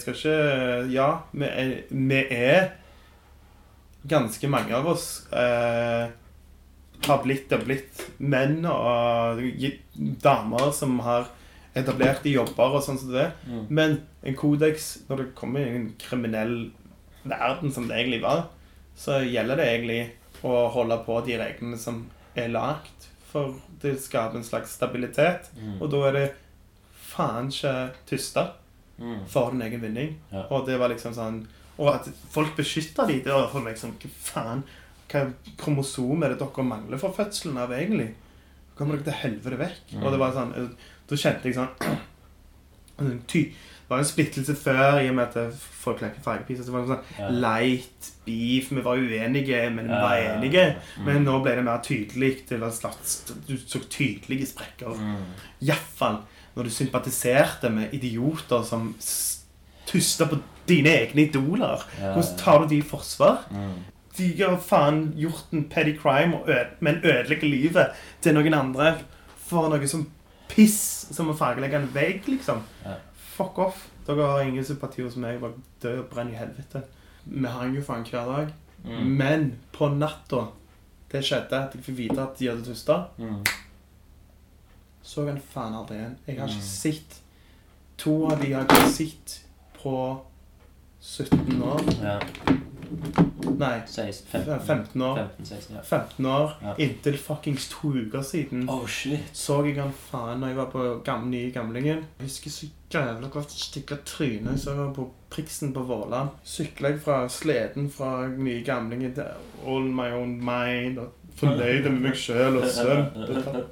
skal 0.00 0.16
ikke 0.16 0.38
Ja, 0.92 1.08
vi 1.32 1.46
er, 1.46 1.74
vi 1.90 2.22
er 2.34 2.70
Ganske 4.08 4.48
mange 4.48 4.74
av 4.74 4.86
oss 4.88 5.26
eh, 5.34 6.08
har 7.06 7.18
blitt 7.22 7.52
og 7.52 7.64
blitt 7.66 8.04
menn 8.18 8.62
og 8.70 9.42
damer 10.22 10.70
som 10.74 10.96
har 11.04 11.26
etablerte 11.76 12.30
jobber 12.32 12.78
og 12.78 12.84
sånn 12.84 12.98
som 13.00 13.12
det. 13.12 13.26
Mm. 13.46 13.64
Men 13.68 13.96
en 14.26 14.38
kodeks, 14.38 14.86
når 15.10 15.22
det 15.22 15.26
kommer 15.38 15.66
i 15.66 15.74
en 15.76 15.90
kriminell 16.00 16.56
verden 17.28 17.74
som 17.74 17.88
det 17.90 17.98
egentlig 17.98 18.22
var, 18.24 18.46
så 18.98 19.20
gjelder 19.22 19.60
det 19.60 19.68
egentlig 19.74 20.00
å 20.46 20.68
holde 20.74 20.98
på 21.06 21.20
de 21.26 21.36
reglene 21.40 21.78
som 21.80 22.04
er 22.38 22.50
lagt, 22.54 23.07
for 23.28 23.54
det 23.82 23.96
skaper 24.00 24.36
en 24.40 24.44
slags 24.46 24.72
stabilitet. 24.78 25.50
Mm. 25.58 25.76
Og 25.82 25.90
da 25.92 26.02
er 26.08 26.12
det 26.18 26.26
faen 27.14 27.48
ikke 27.52 27.74
tysta 28.08 28.50
Mm. 28.98 29.20
for 29.30 29.52
din 29.52 29.62
egen 29.62 29.80
vinning. 29.80 30.16
Ja. 30.32 30.40
Og 30.50 30.64
det 30.66 30.74
var 30.80 30.88
liksom 30.90 31.12
sånn 31.14 31.36
Og 31.78 31.86
at 31.94 32.08
folk 32.34 32.56
beskytter 32.56 33.06
de, 33.06 33.20
det 33.22 33.30
var 33.32 33.44
for 33.52 33.60
meg 33.62 33.76
som 33.78 33.92
Hva 33.92 34.08
faen? 34.10 34.64
Hva 35.08 35.20
kromosom 35.56 36.24
er 36.26 36.32
det 36.34 36.40
dere 36.40 36.64
mangler 36.66 36.98
for 36.98 37.14
fødselen 37.14 37.56
av, 37.62 37.70
egentlig? 37.70 38.08
Kommer 38.76 38.96
dere 38.98 39.04
til 39.04 39.20
helvete 39.22 39.58
vekk? 39.60 39.92
Mm. 39.94 40.02
Og 40.02 40.10
det 40.10 40.18
var 40.18 40.32
sånn 40.34 40.50
eh, 40.58 40.68
Da 41.06 41.14
kjente 41.22 41.44
jeg 41.46 41.54
sånn 41.54 41.98
en 42.98 43.22
ty, 43.30 43.44
var 43.88 43.98
en 43.98 44.04
splittelse 44.04 44.54
før, 44.54 44.98
i 45.00 45.08
og 45.08 45.14
med 45.16 45.36
at 45.36 45.52
folk 45.80 46.00
leker 46.02 46.20
fargepiser. 46.24 46.62
Så 46.62 46.70
det 46.70 46.74
var 46.74 46.82
en 46.82 46.88
sånn 46.88 47.18
Ja. 47.18 47.28
light 47.30 48.10
beef. 48.26 48.70
Vi 48.70 48.82
var 48.84 48.96
uenige, 49.00 49.70
men 49.74 49.86
vi 49.88 49.92
Ja, 49.94 50.00
var 50.02 50.16
enige. 50.16 50.76
Mm. 50.98 51.04
Men 51.04 51.24
nå 51.24 51.42
ble 51.42 51.54
det 51.56 51.64
mer 51.64 51.78
tydelig. 51.82 52.46
Det 52.48 52.60
var 52.60 52.70
slags, 52.70 53.22
Du 53.48 53.56
så 53.56 53.80
tydelige 53.88 54.46
sprekker. 54.46 54.94
Mm. 54.94 55.24
Iallfall 55.62 56.18
når 56.56 56.64
du 56.64 56.70
sympatiserte 56.70 57.70
med 57.70 57.94
idioter 57.94 58.62
som 58.64 58.94
tusta 59.86 60.26
på 60.26 60.38
dine 60.68 60.88
egne 60.90 61.28
idoler. 61.28 61.80
Ja, 62.00 62.12
Hvordan 62.12 62.36
tar 62.38 62.58
du 62.60 62.66
de 62.68 62.78
i 62.78 62.82
forsvar? 62.82 63.38
Mm. 63.50 63.74
De 64.18 64.42
har 64.42 64.56
faen 64.58 65.12
gjort 65.16 65.52
en 65.52 65.64
petty 65.70 65.96
crime, 65.96 66.34
men 66.80 66.96
ødelegger 67.04 67.48
livet 67.48 67.92
til 68.20 68.34
noen 68.34 68.54
andre 68.54 68.96
for 69.48 69.68
noe 69.70 69.86
som 69.88 70.06
piss 70.48 71.06
som 71.14 71.30
å 71.30 71.36
fargelegge 71.38 71.74
en 71.74 71.88
vegg, 71.94 72.22
liksom. 72.26 72.60
Ja. 72.84 72.96
Fuck 73.38 73.58
off. 73.62 73.84
Dere 74.06 74.26
har 74.26 74.42
ingen 74.42 74.64
sympati 74.66 75.02
hos 75.06 75.16
meg. 75.20 75.38
Bare 75.42 75.54
dø 75.82 75.92
og 76.02 76.08
brenn 76.10 76.32
i 76.32 76.36
helvete. 76.38 76.82
Vi 77.28 77.46
hang 77.54 77.74
jo 77.76 77.82
faen 77.86 78.04
hver 78.08 78.26
dag. 78.32 78.52
Mm. 78.84 79.06
Men 79.18 79.48
på 79.74 79.88
natta 79.94 80.44
det 81.12 81.22
skjedde 81.24 81.56
at 81.58 81.74
jeg 81.74 81.84
fikk 81.86 81.96
vite 82.02 82.20
at 82.22 82.36
de 82.38 82.48
hadde 82.50 82.64
tusta, 82.66 82.98
Mm. 83.18 83.40
så 85.02 85.24
han 85.26 85.40
faen 85.40 85.74
aldri 85.74 85.96
igjen. 85.96 86.16
Jeg 86.26 86.38
har 86.38 86.46
Mm. 86.48 86.54
ikke 86.54 86.62
sett 86.68 87.20
To 87.98 88.26
av 88.30 88.38
de 88.40 88.52
har 88.52 88.64
jeg 88.64 88.68
ikke 88.68 88.90
sett 88.92 89.40
på 89.82 90.20
17 91.00 91.62
år. 91.62 91.80
Ja. 92.02 92.20
Nei, 93.58 93.80
16, 93.86 94.26
15, 94.30 94.60
15 94.60 95.02
år. 95.02 95.16
15, 95.16 95.44
16, 95.46 95.74
ja. 95.76 95.82
15 95.82 96.26
år. 96.26 96.52
Ja. 96.62 96.74
Inntil 96.78 97.18
fuckings 97.18 97.68
to 97.68 97.88
uker 97.88 98.22
siden 98.22 98.68
Oh, 98.70 98.86
shit. 98.86 99.18
så 99.32 99.64
jeg 99.66 99.74
han 99.82 99.92
faen 99.92 100.38
når 100.40 100.46
jeg 100.52 100.56
var 100.56 100.70
på 100.70 101.02
gamle, 101.04 101.30
nye 101.30 101.50
gamlingen. 101.50 102.04
Jeg 102.18 102.28
husker 102.28 102.50
så 102.50 102.66
jævla 102.94 103.28
godt 103.28 103.50
stygge 103.52 103.98
trynet. 104.04 104.60
Så 104.60 104.74
på 104.96 105.10
Priksen 105.30 105.72
på 105.74 105.82
Våland. 105.82 106.28
Sykla 106.44 106.88
jeg 106.94 107.00
fra 107.04 107.28
sleden 107.28 107.90
fra 107.90 108.26
nye 108.28 108.64
gamlingen 108.64 109.14
til 109.14 109.24
All 109.66 109.90
My 109.92 110.10
Own 110.16 110.38
Mind. 110.44 110.98
Og 110.98 111.12
fornøyd 111.38 111.84
med 111.90 112.00
meg 112.08 112.16
sjøl 112.18 112.56
og 112.58 112.64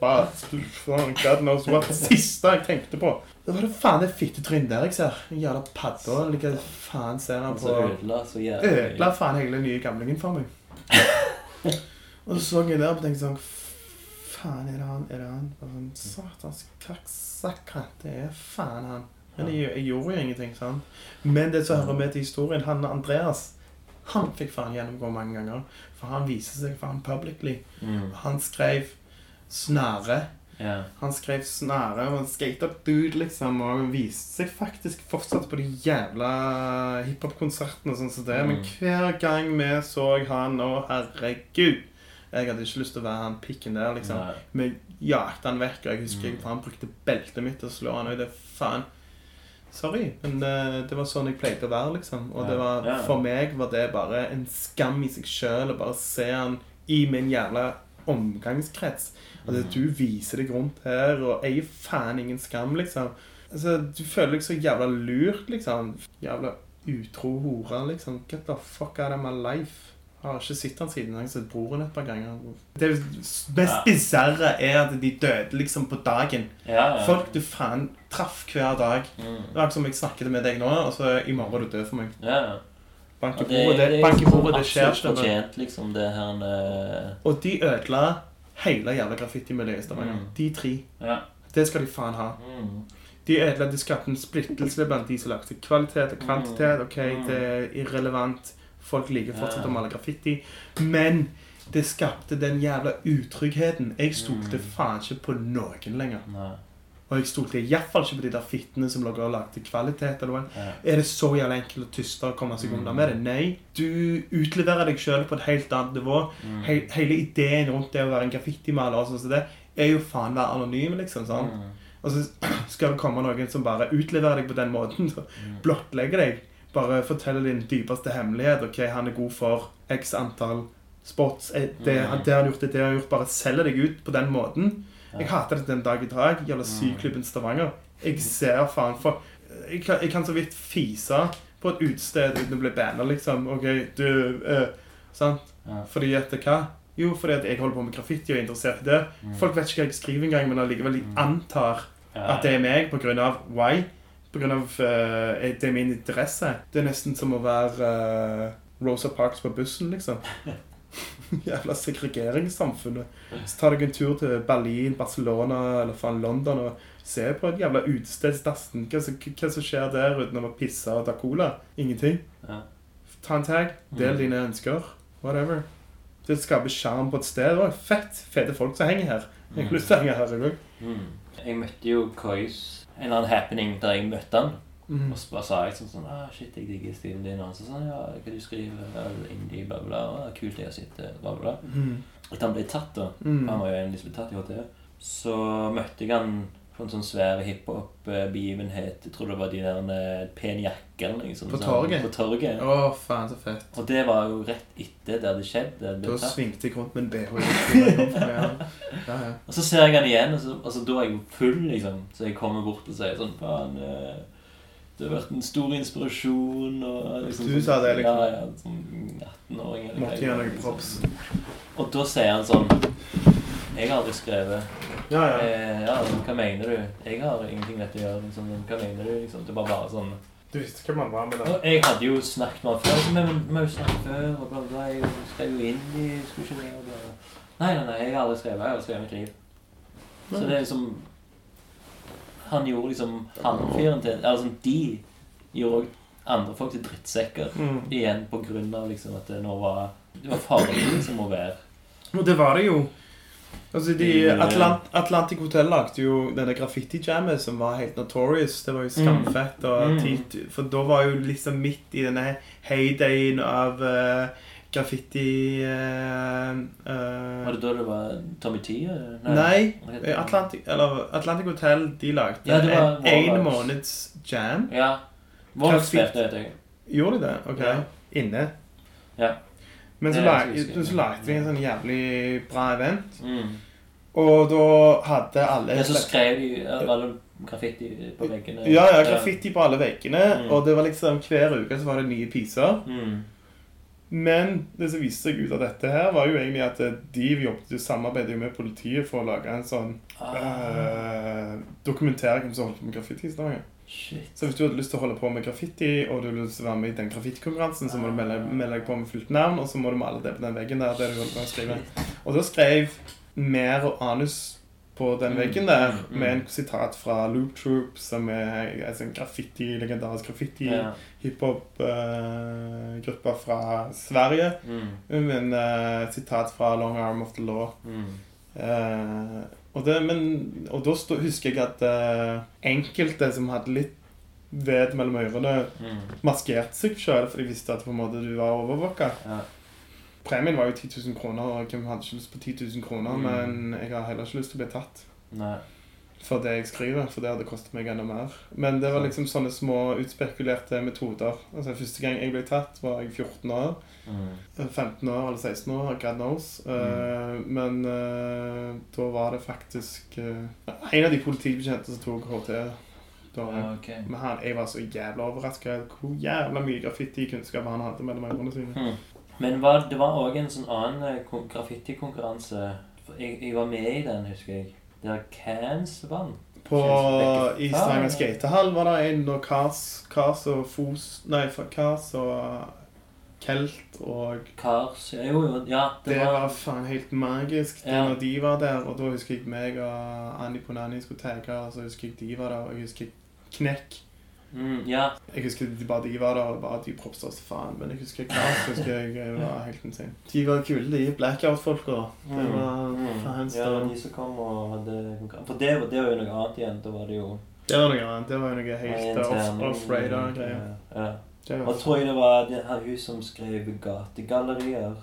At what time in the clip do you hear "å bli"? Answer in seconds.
142.59-142.71, 344.61-344.73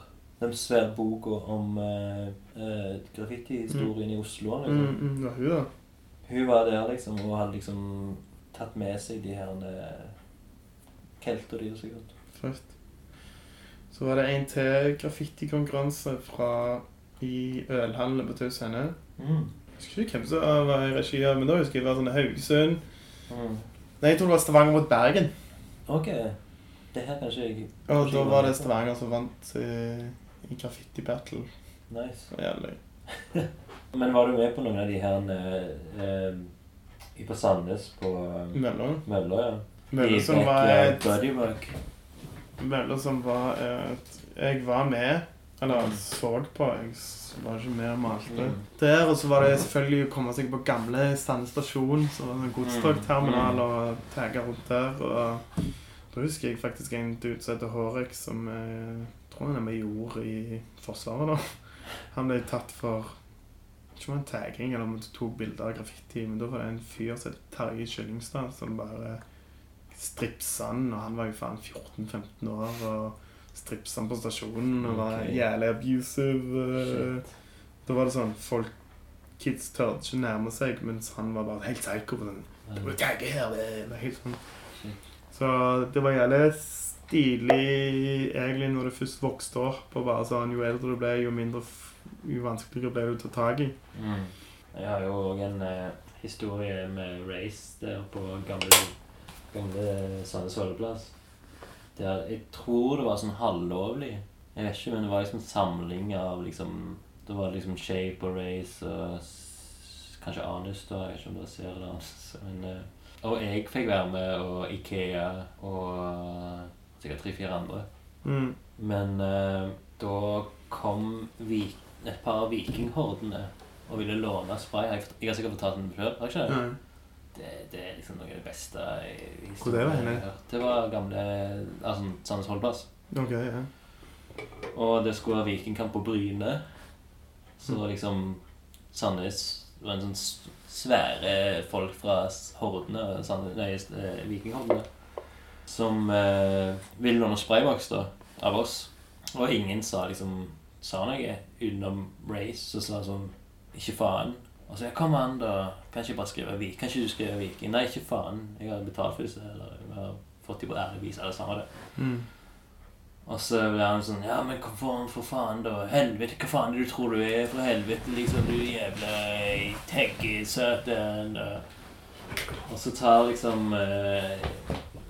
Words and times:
Den 0.42 0.52
svære 0.54 0.92
boka 0.96 1.30
om 1.30 1.78
Graffiti-historien 1.78 3.04
graffitihistorien 3.16 4.10
i 4.10 4.18
Oslo. 4.18 4.58
mm, 4.58 4.64
Liksom. 4.64 4.96
mm, 5.02 5.16
det 5.16 5.24
var 5.24 5.32
hun, 5.38 5.50
da. 5.50 5.64
Hun 6.30 6.48
var 6.48 6.66
der 6.66 6.92
liksom 6.92 7.20
og 7.32 7.38
hadde 7.38 7.52
liksom 7.54 8.18
tatt 8.54 8.76
med 8.80 9.00
seg 9.02 9.24
de 9.24 9.36
her 9.36 9.50
og 11.54 11.62
de 11.64 11.72
sikkert. 11.80 12.16
Først. 12.40 12.64
Så 13.94 14.06
var 14.06 14.16
det 14.16 14.30
en 14.30 14.46
til 14.50 14.96
graffitikonkurranse 15.02 16.18
fra 16.26 16.82
i 17.22 17.64
ølhandelen 17.70 18.28
på 18.28 18.38
Taus 18.38 18.60
Henne. 18.60 18.94
Mm. 19.18 19.28
Jeg 19.28 19.78
husker 19.78 20.02
ikke 20.02 20.18
hvem 20.18 20.26
som 20.28 20.68
var 20.68 20.88
i 20.88 20.96
regi 20.96 21.22
av, 21.24 21.38
men 21.40 21.48
da 21.48 21.60
husker 21.60 21.80
jeg 21.80 21.86
det 21.86 21.90
var 21.92 22.00
sånn 22.00 22.14
Haugesund. 22.16 22.80
Mm. 23.30 23.58
Nei, 24.02 24.10
jeg 24.10 24.18
tror 24.20 24.28
det 24.28 24.36
var 24.36 24.42
Stavanger 24.44 24.76
mot 24.76 24.90
Bergen. 24.90 25.30
Ok. 25.88 26.10
Det 26.94 27.04
her 27.08 27.20
kanskje 27.20 27.46
jeg 27.48 27.68
Og 27.88 28.12
da 28.14 28.24
var 28.30 28.48
det. 28.48 28.56
Stavanger 28.58 28.98
som 28.98 29.12
vant 29.14 29.54
uh, 29.56 30.04
i 30.50 30.58
graffiti 30.60 31.06
battle. 31.06 31.44
Nice. 31.94 32.28
Det 32.30 32.38
var 32.38 32.44
jævlig. 32.50 32.74
Men 34.00 34.14
var 34.14 34.28
du 34.28 34.38
med 34.38 34.56
på 34.56 34.66
noen 34.66 34.80
av 34.82 34.90
de 34.90 35.00
her 35.00 35.18
uh, 35.30 36.04
eh, 36.04 36.36
i 36.36 36.63
på 37.28 37.36
Sandnes 37.38 37.90
på 38.02 38.10
eh, 38.26 38.56
Møller. 38.62 38.96
Møller, 39.08 39.44
ja? 39.46 39.52
Møller 39.94 40.18
I 40.18 40.22
som 40.26 40.40
var 40.48 40.68
et 40.74 41.04
Buddywork. 41.04 41.68
Møller 42.64 42.98
som 42.98 43.22
var 43.26 43.58
et 43.62 44.20
Jeg 44.36 44.64
var 44.66 44.84
med, 44.90 45.22
eller 45.62 45.90
så 45.96 46.32
på. 46.58 46.66
Jeg 46.66 47.44
var 47.46 47.58
ikke 47.60 47.70
med 47.78 47.90
og 47.92 48.00
malte. 48.00 48.34
Mm. 48.50 48.56
Der, 48.80 49.06
og 49.06 49.16
så 49.18 49.28
var 49.30 49.44
det 49.46 49.60
selvfølgelig 49.62 50.08
å 50.08 50.12
komme 50.14 50.34
seg 50.34 50.50
på 50.52 50.60
gamle 50.66 51.12
Sandnes 51.18 51.54
stasjon, 51.54 52.08
så 52.14 52.26
var 52.30 52.42
en 52.42 52.54
godstogterminal, 52.56 53.56
Mm. 53.56 53.62
og 53.62 53.98
tagge 54.16 54.42
rundt 54.42 54.68
der. 54.70 54.90
Og 55.02 55.64
da 56.16 56.22
husker 56.22 56.50
jeg 56.50 56.60
faktisk 56.62 56.94
en 56.94 57.16
dude 57.16 57.42
som 57.42 57.56
heter 57.56 57.68
Hårek, 57.74 58.14
som 58.14 58.48
jeg 58.48 59.06
tror 59.34 59.48
han 59.48 59.56
er 59.56 59.66
major 59.66 60.18
i 60.22 60.60
Forsvaret 60.82 61.28
da. 61.34 61.38
Han 62.16 62.28
ble 62.30 62.42
tatt 62.50 62.72
for 62.72 63.06
ikke 64.00 64.12
om 64.12 64.18
en 64.18 64.26
tagging 64.28 64.74
eller 64.74 64.86
om 64.86 64.98
du 65.00 65.08
tok 65.16 65.38
bilder 65.40 65.70
av 65.70 65.78
graffiti, 65.78 66.26
men 66.28 66.40
da 66.42 66.50
var 66.52 66.64
det 66.64 66.72
en 66.74 66.82
fyr 66.94 67.16
som 67.16 67.32
het 67.32 67.42
Terje 67.54 67.88
Kyllingstad, 67.96 68.54
som 68.56 68.78
bare 68.78 69.18
stripsa 69.98 70.72
han, 70.72 70.88
og 70.94 71.02
han 71.06 71.18
var 71.20 71.30
jo 71.30 71.38
faen 71.38 71.60
14-15 71.62 72.52
år, 72.54 72.84
og 72.90 73.58
stripsa 73.58 74.02
han 74.02 74.10
på 74.12 74.20
stasjonen, 74.20 74.86
og 74.90 74.98
var 74.98 75.20
okay. 75.20 75.36
jævlig 75.38 75.70
abusive. 75.70 76.66
Shit. 76.90 77.36
Da 77.88 77.98
var 77.98 78.08
det 78.08 78.16
sånn 78.16 78.34
folk 78.40 78.72
kids 79.44 79.70
tørde 79.76 80.00
ikke 80.00 80.22
nærme 80.24 80.52
seg, 80.56 80.80
mens 80.88 81.12
han 81.18 81.34
var 81.36 81.48
bare 81.48 81.68
helt 81.68 81.84
psycho 81.84 82.20
på 82.20 82.30
den. 82.30 82.44
Du 82.72 82.84
må 82.86 82.96
tagge 82.98 83.28
her, 83.28 83.52
det 83.52 84.00
helt 84.02 84.22
sånn. 84.22 84.38
Så 85.34 85.48
det 85.94 86.04
var 86.06 86.16
jævlig 86.16 86.54
stilig 86.54 88.32
egentlig 88.32 88.70
når 88.74 88.90
du 88.90 88.96
først 88.96 89.24
vokste 89.24 89.60
opp. 89.60 89.96
og 89.96 90.06
bare 90.08 90.26
sånn, 90.26 90.54
Jo 90.56 90.64
eldre 90.66 90.94
du 90.94 91.00
ble, 91.00 91.16
jo 91.24 91.32
mindre 91.32 91.62
f- 92.06 92.30
jo 92.30 92.44
vanskeligere 92.44 92.94
ble 92.94 93.06
det 93.08 93.16
å 93.16 93.22
ta 93.24 93.30
tak 93.36 93.60
i. 93.66 93.70
Mm. 94.00 94.26
Jeg 94.78 94.88
har 94.90 95.02
jo 95.06 95.14
òg 95.34 95.42
en 95.46 95.62
eh, 95.62 95.90
historie 96.22 96.88
med 96.90 97.28
race 97.30 97.78
der 97.82 98.02
på 98.12 98.20
gamle, 98.48 98.80
gamle 99.54 99.88
Sandnes 100.26 100.56
holdeplass. 100.58 101.10
Der 101.98 102.24
jeg 102.30 102.42
tror 102.52 102.98
det 102.98 103.06
var 103.06 103.18
sånn 103.22 103.36
halvlovlig. 103.38 104.14
Jeg 104.56 104.66
vet 104.66 104.78
ikke, 104.80 104.92
men 104.96 105.04
det 105.04 105.12
var 105.12 105.22
liksom 105.26 105.40
en 105.40 105.46
samling 105.50 106.16
av 106.18 106.44
liksom 106.46 106.98
Det 107.28 107.36
var 107.38 107.52
liksom 107.54 107.78
Shape 107.78 108.26
og 108.28 108.36
Race 108.38 108.84
og 108.86 109.20
kanskje 110.24 110.44
Anus, 110.44 110.82
da. 110.90 110.96
Jeg 111.08 111.14
vet 111.14 111.20
ikke 111.22 111.30
om 111.30 111.36
dere 111.38 111.48
ser 111.48 111.78
det. 111.80 111.90
altså, 111.96 112.38
Men, 112.44 112.64
eh, 112.72 112.82
og 113.24 113.42
jeg 113.42 113.68
fikk 113.72 113.88
være 113.88 114.10
med, 114.12 114.40
og 114.40 114.72
Ikea 114.72 115.30
og 115.64 116.60
sikkert 117.00 117.22
tre-fire 117.24 117.54
andre. 117.62 117.84
Mm. 118.26 118.50
Men 118.80 119.20
eh, 119.22 119.70
da 120.02 120.18
kom 120.70 121.30
vik 121.40 121.76
et 122.08 122.20
par 122.24 122.44
av 122.46 122.50
vikinghordene 122.52 123.44
og 123.90 124.00
ville 124.00 124.16
låne 124.22 124.58
spray. 124.60 124.88
Jeg, 124.92 125.04
jeg 125.22 125.30
har 125.30 125.36
sikkert 125.36 125.54
fortalt 125.60 125.76
den 125.78 125.92
før. 125.96 126.16
har 126.20 126.28
jeg 126.28 126.30
ikke 126.30 126.48
det? 126.50 126.78
Det, 127.36 127.52
det 127.72 127.80
er 127.82 127.96
liksom 127.98 128.18
noe 128.20 128.28
av 128.30 128.36
det 128.36 128.44
beste 128.46 128.84
i 129.10 129.50
Hvor 129.58 129.72
det 129.74 129.86
var 129.88 129.96
henne? 129.96 130.12
jeg 130.12 130.20
har 130.22 130.26
hørt. 130.30 130.44
Det 130.52 130.60
var 130.62 130.90
gamle 130.94 131.24
altså, 131.84 132.12
Sandnes 132.24 132.48
Holdplass. 132.48 132.84
Ok, 133.18 133.32
ja. 133.32 133.64
Og 134.78 135.04
det 135.06 135.16
skulle 135.16 135.38
være 135.42 135.52
vikingkamp 135.52 135.94
på 135.94 136.04
Bryne. 136.06 136.62
Så 137.60 137.74
Mm. 137.76 137.88
liksom 137.90 138.36
Sandnes 138.92 139.66
var 139.82 139.94
en 139.94 140.02
sånn 140.02 140.16
s- 140.16 140.48
svære 140.70 141.64
folk 141.70 141.94
fra 141.96 142.26
s- 142.28 142.54
hordene, 142.58 143.24
Sandnes, 143.24 143.56
nei, 143.58 143.74
s- 143.76 143.92
eh, 143.92 144.24
vikinghordene, 144.28 144.84
som 145.66 146.10
eh, 146.10 146.76
ville 147.00 147.20
låne 147.20 147.38
sprayboks 147.38 147.90
da, 147.90 148.06
av 148.42 148.56
oss. 148.56 148.90
Og 149.36 149.50
ingen 149.54 149.82
sa 149.84 150.08
liksom 150.08 150.48
sa 150.82 151.06
noe 151.06 151.36
utenom 151.68 152.06
Race, 152.30 152.64
så 152.70 152.82
sa 152.82 153.00
han 153.00 153.08
sånn 153.08 153.30
Ikke 153.74 153.96
faen. 153.98 154.36
Og 154.70 154.78
så 154.78 154.86
jeg 154.86 154.94
kom 154.98 155.16
an, 155.18 155.40
da. 155.42 155.70
Kan 155.94 156.02
ikke 156.02 156.16
bare 156.18 156.30
skrive 156.30 156.60
Vik? 156.60 156.78
Kan 156.80 156.90
ikke 156.90 157.02
du 157.04 157.10
skrive 157.10 157.40
Viking? 157.40 157.72
Nei, 157.74 157.84
ikke 157.88 158.06
faen. 158.06 158.40
Jeg 158.60 158.72
har 158.72 158.86
betalt 158.86 159.16
for 159.16 159.26
disse. 159.26 159.42
Eller 159.54 159.76
jeg 159.88 159.96
har 159.98 160.16
fått 160.46 160.62
de 160.62 160.70
på 160.70 160.78
ærevis. 160.78 161.02
vis. 161.02 161.18
Eller 161.18 161.32
samme 161.32 161.60
det. 161.60 161.66
Mm. 161.98 162.22
Og 163.26 163.40
så 163.40 163.60
ble 163.72 163.86
han 163.86 164.02
sånn 164.04 164.26
Ja, 164.26 164.42
men 164.44 164.58
hva 164.64 164.72
faen, 164.80 165.06
for 165.10 165.24
faen, 165.24 165.62
da? 165.64 165.86
Helvete, 165.92 166.36
hva 166.42 166.50
faen 166.52 166.74
er 166.74 166.82
det 166.82 166.88
du 166.88 166.92
tror 166.92 167.14
du 167.14 167.22
er? 167.24 167.46
For 167.52 167.64
helvete, 167.64 168.16
liksom, 168.18 168.50
du 168.50 168.58
jævla 168.58 169.14
teggesøten. 169.88 171.38
Og 172.72 172.80
så 172.80 172.92
tar 172.98 173.28
liksom 173.30 173.76
uh, 173.78 174.34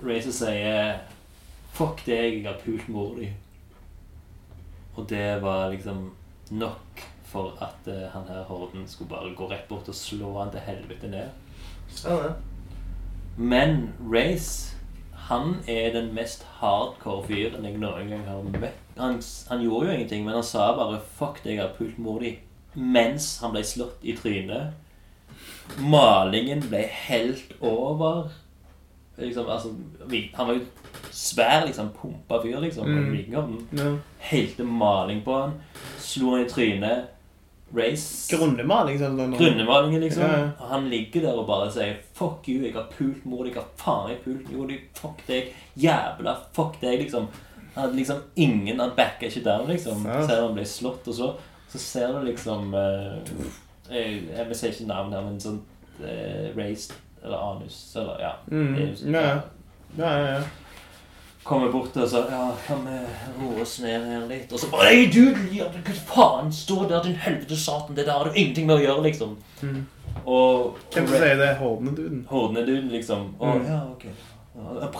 Race 0.04 0.28
og 0.28 0.36
sier 0.36 1.00
Fuck 1.74 2.04
deg, 2.06 2.44
jeg 2.44 2.46
har 2.46 2.60
pult 2.62 2.86
mor 2.92 3.16
di. 3.18 3.32
Og 4.94 5.08
det 5.10 5.42
var 5.42 5.72
liksom 5.72 6.04
nok 6.58 7.02
for 7.34 7.58
at 7.64 7.88
eh, 7.90 8.06
han 8.12 8.28
her 8.28 8.44
horden 8.48 8.86
skulle 8.88 9.10
bare 9.10 9.34
gå 9.34 9.48
rett 9.50 9.68
bort 9.68 9.88
og 9.90 9.98
slå 9.98 10.32
han 10.38 10.52
til 10.54 10.62
helvete 10.66 11.10
ned. 11.10 11.28
Men 13.36 13.92
Race, 14.12 14.76
han 15.26 15.56
er 15.68 15.92
den 15.92 16.12
mest 16.14 16.46
hardcore 16.60 17.26
fyren 17.26 17.66
jeg 17.66 17.78
noen 17.82 18.12
gang 18.12 18.26
har 18.28 18.42
møtt. 18.46 18.80
Han, 18.98 19.18
han 19.48 19.62
gjorde 19.64 19.88
jo 19.88 19.96
ingenting, 19.96 20.24
men 20.24 20.34
han 20.38 20.46
sa 20.46 20.68
bare 20.76 21.00
'fuck 21.00 21.42
deg, 21.44 21.56
jeg 21.56 21.62
har 21.62 21.74
pult 21.78 21.98
mor 21.98 22.20
di' 22.22 22.38
mens 22.74 23.38
han 23.42 23.54
ble 23.54 23.62
slått 23.66 24.02
i 24.02 24.14
trynet. 24.18 24.74
Malingen 25.78 26.62
ble 26.68 26.82
helt 27.06 27.54
over. 27.60 28.30
Liksom, 29.16 29.48
altså, 29.48 29.74
han 30.34 30.46
var 30.46 30.54
jo 30.54 30.64
svær, 31.14 31.64
liksom. 31.66 31.90
Pumpa 32.00 32.40
fyr, 32.42 32.58
liksom. 32.64 32.88
Mm. 32.90 33.10
Vikingorden. 33.14 33.68
Ja. 33.78 33.90
Helte 34.30 34.64
maling 34.66 35.22
på 35.26 35.36
han. 35.40 35.52
Slo 36.02 36.34
han 36.36 36.44
i 36.46 36.48
trynet. 36.50 37.10
Race 37.74 38.28
Grunnemaling, 38.36 38.98
sånn. 39.00 39.16
sånn- 39.18 39.32
Grunnemalingen, 39.38 40.00
liksom. 40.04 40.22
Ja, 40.22 40.36
ja. 40.38 40.50
Og 40.60 40.68
Han 40.70 40.84
ligger 40.90 41.22
der 41.24 41.38
og 41.40 41.46
bare 41.48 41.70
sier 41.72 41.96
'fuck 42.14 42.46
you, 42.48 42.62
jeg 42.62 42.74
har 42.74 42.86
pult 42.98 43.24
mor 43.26 43.44
jeg 43.46 43.54
har 43.54 43.64
faen 43.76 44.10
jeg 44.10 44.18
pult 44.24 44.52
mor 44.52 44.66
di, 44.68 44.78
fuck 44.94 45.26
deg, 45.26 45.48
jævla 45.76 46.36
fuck 46.52 46.76
deg', 46.80 47.00
liksom. 47.02 47.26
Han 47.74 47.84
hadde 47.84 47.96
liksom 47.96 48.20
ingen 48.36 48.78
Han 48.80 48.92
backa 48.96 49.26
ikke 49.26 49.42
down, 49.44 49.66
liksom. 49.68 50.04
Ja. 50.06 50.20
Selv 50.26 50.38
om 50.42 50.46
han 50.46 50.54
ble 50.54 50.64
slått, 50.64 51.08
og 51.08 51.14
så, 51.14 51.34
så 51.68 51.78
ser 51.78 52.12
du 52.12 52.24
liksom 52.26 52.74
eh, 52.74 53.18
jeg, 53.90 54.22
jeg 54.36 54.46
vil 54.46 54.54
si 54.54 54.66
ikke 54.68 54.86
navn 54.86 55.12
her, 55.12 55.22
men 55.22 55.40
sånn 55.40 55.60
eh, 56.04 56.54
Raised 56.56 56.92
eller 57.24 57.38
Anus, 57.38 57.96
eller 57.96 58.20
ja. 58.20 58.32
Mm. 58.50 58.74
det 58.76 58.82
er 58.82 58.86
jo- 58.86 59.10
Ja, 59.12 59.20
ja. 59.20 59.40
Ja, 59.98 60.18
ja, 60.18 60.32
ja. 60.38 60.42
Kommer 61.44 61.68
bort 61.72 61.96
og 62.00 62.08
sier 62.08 62.30
Ja, 62.32 62.44
kan 62.66 62.84
vi 62.86 62.98
roe 63.40 63.62
oss 63.62 63.74
ned 63.84 64.06
her 64.08 64.22
litt? 64.30 64.52
Og 64.52 64.60
så 64.62 64.70
bare 64.72 64.92
ei, 64.94 65.06
du, 65.12 65.34
ja, 65.52 65.66
hva 65.68 65.96
faen! 66.08 66.52
Stå 66.52 66.84
der, 66.88 67.02
din 67.04 67.18
helvete 67.20 67.56
satan! 67.60 67.96
Det 67.96 68.06
der 68.06 68.16
har 68.16 68.24
du 68.30 68.38
ingenting 68.38 68.66
med 68.70 68.78
å 68.78 68.84
gjøre, 68.84 69.02
liksom. 69.10 69.34
Mm. 69.62 69.82
Og 70.24 70.78
Hvem 70.94 71.08
som 71.10 71.18
sier 71.20 71.36
det? 71.40 71.50
Hordene-duden? 71.60 72.22
Hordene-duden, 72.30 72.88
liksom. 72.94 73.34
Og, 73.38 73.58
Mm. 73.60 73.66
ja, 73.68 73.82
ok. 73.92 74.06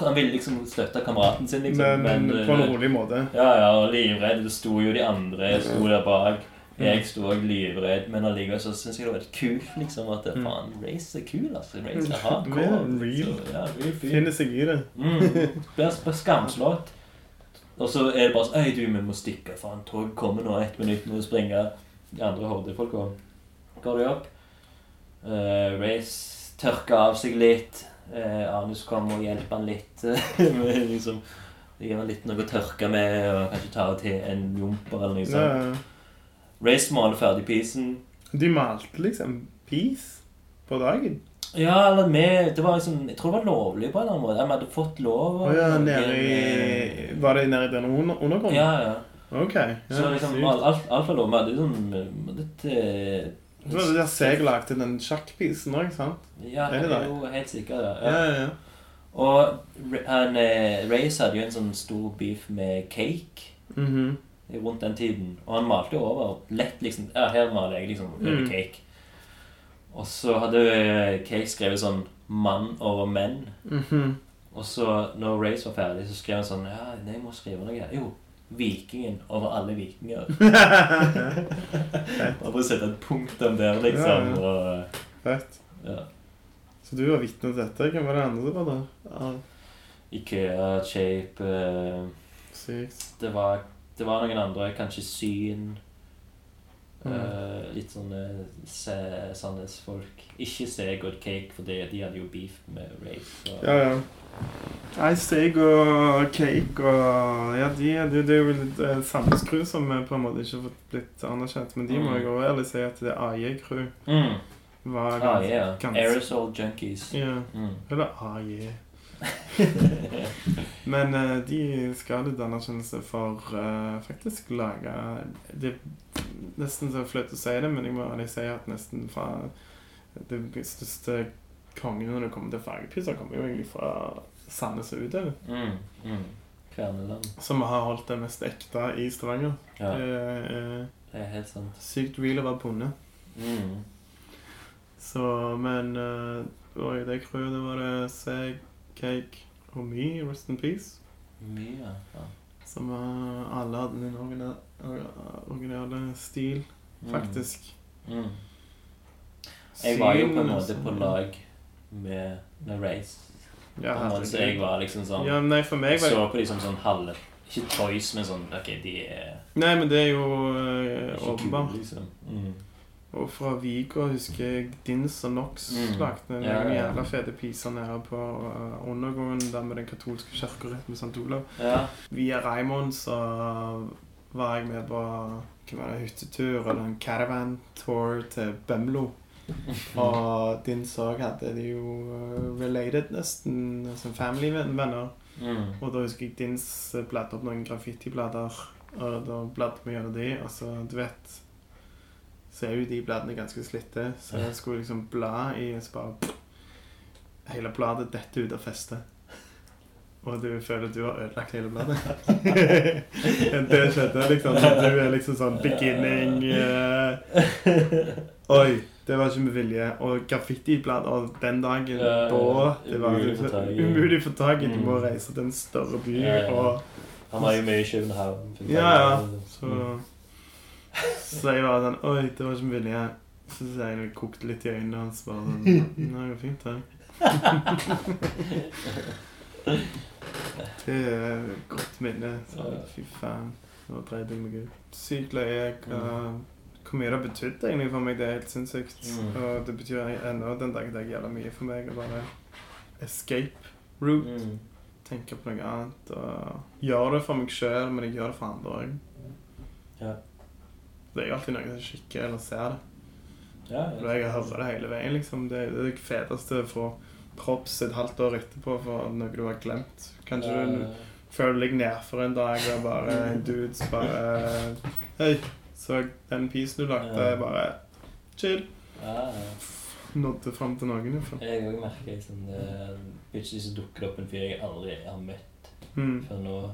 Han 0.00 0.14
ville 0.14 0.32
liksom 0.32 0.66
støtte 0.66 1.00
kameraten 1.06 1.48
sin, 1.48 1.62
liksom. 1.62 2.02
Men, 2.02 2.26
Men, 2.26 2.46
på 2.46 2.52
en 2.52 2.62
eh, 2.62 2.72
rolig 2.74 2.90
måte. 2.90 3.26
Ja, 3.34 3.48
ja, 3.60 3.70
og 3.78 3.92
livredd. 3.92 4.42
Det 4.44 4.52
sto 4.52 4.80
jo 4.80 4.92
de 4.92 5.00
andre 5.06 5.60
sto 5.62 5.88
der 5.88 6.02
bak. 6.04 6.40
Jeg 6.78 7.04
sto 7.06 7.22
òg 7.30 7.44
livredd, 7.46 8.08
men 8.10 8.24
allikevel 8.26 8.58
så 8.60 8.72
syns 8.74 8.96
jeg 8.98 9.06
det 9.06 9.12
var 9.12 9.20
litt 9.20 9.32
kult, 9.36 9.68
liksom. 9.78 10.08
At 10.10 10.24
Mm. 10.34 10.44
faen, 10.48 10.72
Race 10.82 11.18
er 11.18 11.22
kul, 11.28 11.50
altså. 11.54 11.78
Race 11.84 12.08
er 12.08 12.10
Ja, 12.16 12.18
hardcore. 12.24 13.00
real. 13.00 13.36
Så, 13.38 13.52
ja, 13.52 13.62
real. 13.78 13.92
Finner 14.00 14.32
seg 14.34 14.52
i 14.52 14.64
det. 14.66 14.78
Mm. 14.96 15.62
Blir 15.76 16.12
skamslått. 16.12 16.90
Og 17.78 17.88
så 17.90 18.08
er 18.10 18.26
det 18.28 18.32
bare 18.34 18.44
sånn 18.48 18.66
Øy, 18.66 18.70
du, 18.74 18.82
vi 18.86 19.02
må 19.02 19.12
stikke. 19.14 19.54
Faen, 19.58 19.84
toget 19.86 20.14
kommer 20.16 20.42
nå. 20.46 20.58
Ett 20.62 20.78
minutt 20.78 21.06
må 21.06 21.14
vi 21.20 21.22
springe. 21.22 21.62
De 22.14 22.22
andre 22.22 22.46
hordefolka 22.50 23.06
går 23.82 23.98
de 23.98 24.04
opp. 24.10 24.26
Uh, 25.24 25.78
Race 25.80 26.54
tørker 26.60 26.94
av 27.08 27.14
seg 27.18 27.34
litt. 27.40 27.84
Uh, 28.12 28.44
Arnus 28.58 28.82
kommer 28.86 29.16
og 29.16 29.22
hjelper 29.24 29.56
han 29.56 29.66
litt. 29.66 30.04
med 30.38 30.84
liksom 30.90 31.22
Gir 31.82 31.96
han 31.98 32.06
litt 32.06 32.22
noe 32.28 32.38
å 32.38 32.46
tørke 32.46 32.86
med, 32.88 33.16
og 33.34 33.48
kanskje 33.50 33.70
ta 33.74 33.88
til 33.98 34.20
en 34.30 34.44
jumper 34.56 35.00
eller 35.02 35.14
noe 35.18 35.26
sånt. 35.26 35.42
ja. 35.42 35.74
Race 36.64 36.94
maler 36.94 37.16
ferdig 37.16 37.44
pisen. 37.46 37.96
De 38.32 38.48
malte 38.48 38.98
liksom 38.98 39.46
peace 39.70 40.22
på 40.68 40.78
dagen. 40.80 41.20
Ja, 41.54 41.92
eller 41.92 42.08
vi 42.08 42.50
Det 42.56 42.62
var 42.64 42.74
liksom 42.78 43.08
Jeg 43.08 43.16
tror 43.16 43.30
det 43.32 43.38
var 43.38 43.44
lovlig 43.46 43.92
på 43.92 43.98
en 44.00 44.08
eller 44.08 44.12
annen 44.16 44.22
måte. 44.26 44.46
Vi 44.46 44.52
hadde 44.56 44.66
fått 44.74 45.00
lov. 45.00 45.40
Å 45.40 45.48
og- 45.48 45.54
ja, 45.54 45.78
nede 45.78 46.16
i 46.18 47.20
Var 47.20 47.34
det 47.34 47.48
nede 47.48 47.64
i 47.68 47.72
den 47.76 47.84
under 47.84 48.16
undergrunnen? 48.22 48.54
Ja, 48.54 48.80
ja. 48.82 48.94
Ok. 49.30 49.54
Ja, 49.54 49.74
Så 49.90 50.10
liksom, 50.10 50.44
alt, 50.44 50.62
alt, 50.62 50.90
alt 50.90 51.08
var 51.08 51.14
lov. 51.14 51.30
Vi 51.30 51.36
hadde 51.36 51.50
liksom 51.52 52.36
litt 52.36 52.64
eh, 52.64 53.30
Det 53.64 53.72
var 53.76 53.86
det 53.86 53.94
der 53.96 54.06
Seg 54.06 54.42
lagde 54.44 54.74
den 54.78 54.98
sjakkpisen 55.00 55.74
òg, 55.74 55.92
sant? 55.92 56.18
Ja, 56.42 56.68
jeg 56.72 56.82
det 56.88 56.92
er 56.92 57.06
jo 57.06 57.24
helt 57.32 57.48
sikker. 57.48 57.76
det. 57.78 57.96
Ja, 58.02 58.10
ja. 58.10 58.24
ja. 58.34 58.40
ja. 58.42 58.48
Og 59.14 59.58
han, 60.08 60.36
eh, 60.36 60.88
Race 60.90 61.22
hadde 61.22 61.36
jo 61.38 61.44
en 61.46 61.50
sånn 61.54 61.72
stor 61.74 62.10
beef 62.18 62.48
med 62.50 62.88
cake 62.90 63.52
Mhm. 63.76 64.16
Rundt 64.52 64.80
den 64.80 64.94
tiden. 64.94 65.38
Og 65.46 65.54
han 65.60 65.68
malte 65.68 65.96
jo 65.96 66.02
over 66.04 66.36
lett, 66.50 66.82
liksom. 66.82 67.10
Ja, 67.14 67.28
her 67.32 67.52
maler 67.54 67.78
jeg 67.78 67.88
liksom 67.88 68.12
over 68.14 68.30
Mm. 68.40 68.48
cake. 68.50 68.80
Og 69.94 70.06
så 70.06 70.38
hadde 70.38 70.60
eh, 70.72 71.18
Cake 71.24 71.46
skrevet 71.46 71.78
sånn 71.78 72.02
'mann 72.28 72.76
over 72.80 73.06
menn'. 73.06 73.46
Mhm. 73.64 74.16
Og 74.54 74.64
så 74.64 75.10
når 75.18 75.42
Race 75.44 75.64
var 75.68 75.74
ferdig, 75.74 76.06
så 76.08 76.14
skrev 76.14 76.34
han 76.36 76.44
sånn 76.44 76.64
Ja, 76.66 76.94
jeg 77.12 77.22
må 77.22 77.32
skrive 77.32 77.64
noe. 77.64 77.88
Jo. 77.92 78.12
Vikingen 78.50 79.20
over 79.28 79.48
alle 79.50 79.74
vikinger. 79.74 80.26
Bare 82.40 82.52
for 82.52 82.60
å 82.60 82.62
sette 82.62 82.84
et 82.90 83.00
punktum 83.00 83.56
der, 83.56 83.80
liksom. 83.82 84.34
Ja, 84.36 84.40
Og, 84.40 84.84
Fett. 85.24 85.60
ja. 85.84 85.98
Så 86.84 86.96
du 86.96 87.06
var 87.10 87.18
vitne 87.22 87.40
til 87.52 87.56
dette? 87.56 87.90
Hvem 87.90 88.04
var 88.06 88.12
det 88.18 88.22
andre 88.24 88.42
som 88.42 88.54
var 88.54 88.64
der? 88.64 88.82
Ja, 89.10 89.32
Ikea, 90.12 90.84
Shape 90.84 91.40
eh, 91.40 92.04
sykt. 92.52 93.20
det, 93.20 93.32
var, 93.34 93.62
det 93.98 94.06
var 94.06 94.26
noen 94.26 94.38
andre. 94.38 94.72
Kanskje 94.76 95.02
Syn. 95.02 95.78
Mm. 97.04 97.12
eh, 97.12 97.64
litt 97.74 97.90
sånne 97.92 98.46
Sandnes-folk. 99.36 100.22
Ikke 100.40 100.66
Segod 100.66 101.18
Cake, 101.20 101.50
for 101.52 101.62
det, 101.68 101.90
de 101.90 102.00
hadde 102.00 102.16
jo 102.16 102.24
beef 102.32 102.54
med 102.72 102.88
Rafe. 103.04 103.50
Ja, 103.62 103.74
ja. 103.90 103.98
Nei, 104.96 105.10
Seg 105.14 105.56
og 105.62 106.24
cake 106.32 106.82
og 106.82 107.52
Ja, 107.58 107.68
de, 107.76 107.90
det, 108.10 108.24
det 108.26 108.34
er 108.34 108.40
jo 108.40 108.52
litt 108.56 108.80
Sandnes 109.06 109.44
Crew 109.46 109.64
som 109.68 109.90
eh, 109.92 110.00
på 110.08 110.14
en 110.16 110.24
måte 110.24 110.40
ikke 110.42 110.62
har 110.62 110.72
blitt 110.94 111.24
anerkjent. 111.28 111.76
Men 111.76 111.86
de 111.90 111.98
må 112.00 112.08
Mm. 112.08 112.16
jeg 112.16 112.26
også 112.26 112.48
ærlig 112.48 112.66
si 112.66 112.78
at 112.82 113.00
det 113.04 113.12
er 113.12 113.20
AJ 113.28 113.58
Crew 113.68 113.84
Mm. 114.06 114.34
var 114.84 115.20
Ah, 115.20 115.42
yeah. 115.42 115.78
ganske- 115.78 116.00
Aerosol 116.00 116.52
Junkies. 116.58 117.12
Ja. 117.14 117.34
Mm. 117.54 117.74
Eller 117.90 118.06
AJ. 118.20 118.70
Men 120.84 121.14
uh, 121.14 121.38
de 121.48 121.60
skal 121.96 122.20
ha 122.20 122.26
litt 122.28 122.40
anerkjennelse 122.44 123.00
for 123.06 123.40
uh, 123.56 124.00
faktisk 124.04 124.50
lage 124.52 124.92
det, 125.52 125.74
er 125.78 126.26
nesten 126.60 126.92
så 126.92 127.06
flaut 127.08 127.32
å 127.32 127.38
si 127.40 127.54
det, 127.64 127.70
men 127.72 127.86
jeg 127.88 127.96
må 127.96 128.04
ærlig 128.04 128.28
si 128.32 128.44
at 128.48 128.68
nesten 128.70 129.06
fra 129.12 129.28
Det 130.28 130.38
største 130.66 131.24
kongen 131.80 132.12
når 132.12 132.26
det 132.26 132.32
kommer 132.34 132.52
til 132.52 132.62
fargepizza, 132.62 133.16
kommer 133.18 133.40
jo 133.40 133.46
egentlig 133.48 133.66
fra 133.72 133.88
Sandnes 134.44 134.92
og 134.94 135.06
utover. 135.08 135.32
Mm. 135.48 135.78
Mm. 136.04 136.26
Kverneland. 136.74 137.26
Som 137.42 137.64
har 137.66 137.86
holdt 137.88 138.06
det 138.12 138.20
mest 138.20 138.44
ekte 138.46 138.92
i 139.00 139.08
Stavanger. 139.10 139.56
Ja, 139.80 139.94
Det 139.96 140.12
er 140.20 140.86
det 141.14 141.22
er 141.22 141.28
helt 141.30 141.48
sant. 141.48 141.74
sykt 141.78 142.18
real 142.18 142.40
å 142.42 142.46
være 142.48 142.60
bonde. 142.62 142.90
Mm. 143.38 143.74
Så, 144.98 145.24
men 145.62 145.96
uh, 145.96 146.44
Oi, 146.74 147.04
det 147.06 147.20
crewet, 147.22 147.52
det 147.54 147.60
var 147.62 147.78
det 147.78 148.10
seg, 148.10 148.56
cake 148.98 149.44
og 149.76 149.84
me, 149.86 150.30
rest 150.30 150.48
in 150.48 150.56
peace. 150.56 150.96
Me, 151.40 151.66
Ja. 151.80 152.20
Som 152.66 152.90
uh, 152.90 153.60
alle 153.60 153.76
hadde 153.76 154.00
den 154.00 154.16
originale, 154.16 154.54
originale 155.50 156.14
stil, 156.16 156.64
Mm. 157.04 157.10
faktisk. 157.10 157.74
Mm. 158.08 158.24
Jeg 159.84 159.98
var 160.00 160.14
jo 160.16 160.26
på 160.32 160.40
en 160.40 160.46
måte 160.48 160.76
på 160.84 160.90
lag 160.90 161.34
med, 161.90 162.36
med 162.66 162.80
Race. 162.82 163.20
Ja, 163.82 164.24
så 164.24 164.38
jeg 164.38 164.60
var 164.60 164.78
liksom 164.80 165.02
sånn 165.04 165.26
Ja, 165.26 165.40
nei, 165.42 165.62
for 165.66 165.76
meg 165.76 165.98
var 166.00 166.08
Så 166.14 166.28
på 166.30 166.38
de 166.38 166.44
som 166.46 166.60
sånn 166.62 166.76
halve 166.84 167.14
Ikke 167.50 167.64
toys, 167.74 168.12
men 168.14 168.24
sånn 168.24 168.44
Ok, 168.54 168.68
de 168.84 168.92
er 169.10 169.32
Nei, 169.58 169.72
men 169.80 169.88
det 169.90 169.98
er 169.98 170.12
jo 170.12 170.28
uh, 170.54 171.32
åpenbart. 171.32 171.72
liksom. 171.74 172.06
Mm. 172.30 172.52
Og 173.14 173.28
fra 173.30 173.52
Vigo 173.62 174.08
husker 174.10 174.44
jeg 174.44 174.70
Dins 174.86 175.20
og 175.24 175.32
Nox 175.36 175.68
Mm. 175.74 175.98
lagde 176.00 176.20
Ja, 176.28 176.34
noen 176.34 176.44
ja, 176.44 176.58
ja. 176.68 176.74
jævla 176.88 177.04
fete 177.06 177.32
piser 177.38 177.70
nede 177.70 178.00
på 178.08 178.16
uh, 178.18 178.88
undergården 178.90 179.40
der 179.52 179.62
med 179.62 179.76
den 179.76 179.86
katolske 179.86 180.32
kirka 180.34 180.68
rett 180.72 180.88
med 180.88 180.96
St. 180.98 181.16
Olav. 181.22 181.42
Ja. 181.60 181.86
Via 182.10 182.40
Raymond 182.44 182.92
så 182.92 183.16
var 184.34 184.56
jeg 184.58 184.66
med 184.66 184.88
på 184.88 184.98
hva 184.98 185.76
var 185.78 185.92
det, 185.94 186.00
hyttetur 186.08 186.66
eller 186.68 186.82
en 186.84 186.96
caravan 187.00 187.58
tour 187.78 188.22
til 188.30 188.52
Bømlo. 188.66 189.06
Og 190.00 190.60
Dins 190.66 190.96
òg 190.98 191.20
hadde 191.22 191.54
de 191.56 191.68
jo 191.70 191.84
uh, 192.08 192.60
related 192.60 193.10
nesten 193.14 193.86
som 194.00 194.14
family-venner. 194.16 195.08
Mm. 195.40 195.80
Og 195.82 195.92
da 195.92 196.02
husker 196.04 196.26
jeg 196.28 196.36
Dins 196.38 196.66
bladde 197.10 197.36
opp 197.38 197.44
noen 197.46 197.64
graffitiblader. 197.66 198.60
Og 198.94 199.24
da 199.26 199.40
bladde 199.54 199.82
vi 199.84 199.94
gjennom 199.96 200.12
de, 200.14 200.28
og 200.44 200.50
så, 200.54 200.68
du 200.90 200.96
vet 201.00 201.40
Så 202.54 202.66
er 202.68 202.76
jo 202.78 202.84
de 202.86 203.00
bladene 203.02 203.34
ganske 203.34 203.64
slitte, 203.66 204.12
så 204.22 204.38
jeg 204.38 204.54
skulle 204.54 204.78
liksom 204.78 205.08
bla 205.10 205.50
i, 205.58 205.72
så 205.82 205.90
bare 205.96 206.32
Hele 207.50 207.68
bladet 207.76 208.06
detter 208.14 208.46
ut 208.46 208.52
av 208.56 208.62
festet. 208.64 208.98
Og 210.24 210.38
du 210.40 210.46
føler 210.64 210.86
at 210.88 210.94
du 210.94 211.02
har 211.04 211.18
ødelagt 211.20 211.50
hele 211.52 211.68
bladet. 211.68 211.98
det 213.70 213.80
skjedde 213.92 214.22
liksom. 214.30 214.54
Du 214.56 215.00
er 215.02 215.10
liksom 215.12 215.36
sånn 215.36 215.58
beginning 215.60 216.38
uh, 216.56 217.18
Oi, 218.54 218.78
det 219.04 219.18
var 219.20 219.28
ikke 219.28 219.42
med 219.44 219.52
vilje. 219.58 219.90
Og 220.00 220.24
graffitiblader 220.30 221.28
den 221.42 221.60
dagen 221.64 222.00
Ja, 222.00 222.06
ja, 222.06 222.30
da 222.32 222.72
Det 222.88 223.00
var 223.02 223.18
umulig 223.18 223.34
å 224.22 224.24
få 224.30 224.32
tak 224.38 224.62
i. 224.64 224.72
Du 224.72 224.80
må 224.80 224.96
Mm. 224.96 225.04
reise 225.04 225.34
til 225.34 225.42
en 225.44 225.52
større 225.52 226.00
by. 226.06 226.16
Ja. 226.22 226.38
Og 226.52 226.80
Han 227.34 227.42
var 227.42 227.52
jo 227.58 227.62
mye 227.68 227.80
i 227.82 227.88
København. 227.90 228.56
Ja, 228.68 228.88
ja. 228.94 229.20
Så, 229.50 229.66
Mm. 229.66 230.00
så 231.28 231.46
jeg 231.56 231.62
var 231.66 231.76
sånn 231.84 232.00
Oi, 232.06 232.24
det 232.30 232.42
var 232.46 232.54
ikke 232.56 232.74
vilje. 232.76 233.02
Så 233.54 233.60
sier 233.68 233.88
jeg 233.92 233.98
det 234.00 234.16
kokte 234.16 234.44
litt 234.48 234.64
i 234.64 234.72
øynene 234.72 234.98
hans. 235.02 235.18
Bare 235.26 235.40
sånn 235.44 235.62
Nei, 235.66 235.88
det 235.98 236.06
går 236.32 236.42
fint, 236.42 236.62
det. 236.64 236.76
Det 240.84 240.94
er 240.94 241.40
et 241.40 241.68
godt 241.68 242.00
minne. 242.04 242.32
Så, 242.50 242.62
fy 242.92 243.02
faen. 243.16 243.48
Nå 243.88 243.94
dreit 244.08 244.30
jeg 244.32 244.40
meg 244.40 244.54
ut. 244.64 244.72
Sykt 244.96 245.32
løye. 245.36 245.66
Hvor 246.84 246.96
mye 247.00 247.08
det 247.08 247.16
har 247.16 247.24
betydd 247.24 247.64
egentlig 247.64 247.90
for 247.92 248.02
meg, 248.04 248.18
det 248.18 248.26
er 248.26 248.36
helt 248.38 248.52
sinnssykt. 248.52 249.00
Mm. 249.08 249.30
Og 249.40 249.50
det 249.66 249.74
betyr 249.78 249.98
ennå 250.30 250.48
den 250.60 250.74
dag 250.76 250.84
i 250.88 250.94
dag 250.94 251.06
jævla 251.10 251.28
mye 251.32 251.50
for 251.54 251.64
meg 251.70 251.82
å 251.88 251.96
bare 251.96 252.18
escape 253.04 253.62
route. 254.04 254.36
Mm. 254.36 254.54
Tenke 255.08 255.34
på 255.40 255.46
noe 255.52 255.64
annet. 255.70 256.02
Og 256.16 256.30
gjøre 256.84 257.10
det 257.16 257.22
for 257.26 257.34
meg 257.40 257.50
sjøl, 257.52 257.86
men 257.92 258.02
jeg 258.08 258.14
gjør 258.18 258.28
det 258.32 258.38
for 258.40 258.48
andre 258.52 258.68
òg. 258.78 258.88
Ja. 261.14 261.20
Det 261.20 261.22
er 261.22 261.28
jo 261.28 261.34
alltid 261.38 261.54
noen 261.54 261.70
som 261.70 261.80
kikker 261.80 262.24
eller 262.28 262.38
ser 262.38 262.68
det. 262.74 262.78
Ja, 263.70 263.84
Og 263.96 264.04
jeg 264.10 264.30
hører 264.30 264.56
det 264.60 264.66
hele 264.74 264.88
veien, 264.90 265.12
liksom. 265.14 265.48
Det 265.48 265.60
det 265.72 265.78
er 265.80 265.90
det 265.90 265.98
feteste 265.98 266.62
å 266.62 266.66
få 266.68 266.88
props 267.36 267.82
et 267.82 267.92
halvt 267.96 268.20
år 268.20 268.36
etterpå 268.40 268.76
for 268.84 269.08
noe 269.10 269.28
du 269.32 269.44
har 269.46 269.54
glemt. 269.62 270.10
Kanskje 270.26 270.66
du 270.70 270.86
føler 271.34 271.60
deg 271.64 271.72
nedfor 271.80 272.22
en 272.24 272.34
dag 272.34 272.60
og 272.76 272.82
bare 272.84 273.36
Dudes 273.44 273.80
bare 273.90 274.76
Hei, 275.18 275.38
så 275.74 276.02
den 276.30 276.48
pisen 276.48 276.84
du 276.84 276.92
lagde, 276.92 277.14
Ja. 277.30 277.36
bare 277.40 277.64
Chill. 278.36 278.66
ja, 279.02 279.14
ja. 279.30 279.56
Nådde 280.14 280.52
fram 280.54 280.76
til 280.78 280.86
noen, 280.86 281.22
fall. 281.22 281.40
Jeg 281.42 281.62
òg 281.66 281.80
merker 281.80 282.12
liksom 282.14 282.46
det 282.46 282.98
Plutselig 283.32 283.62
så 283.62 283.74
dukker 283.74 284.00
det 284.00 284.08
opp 284.10 284.18
en 284.18 284.26
fyr 284.30 284.44
jeg 284.50 284.60
aldri 284.62 284.94
har 285.04 285.18
møtt 285.18 285.70
Mm. 285.96 286.24
før 286.28 286.38
nå. 286.42 286.70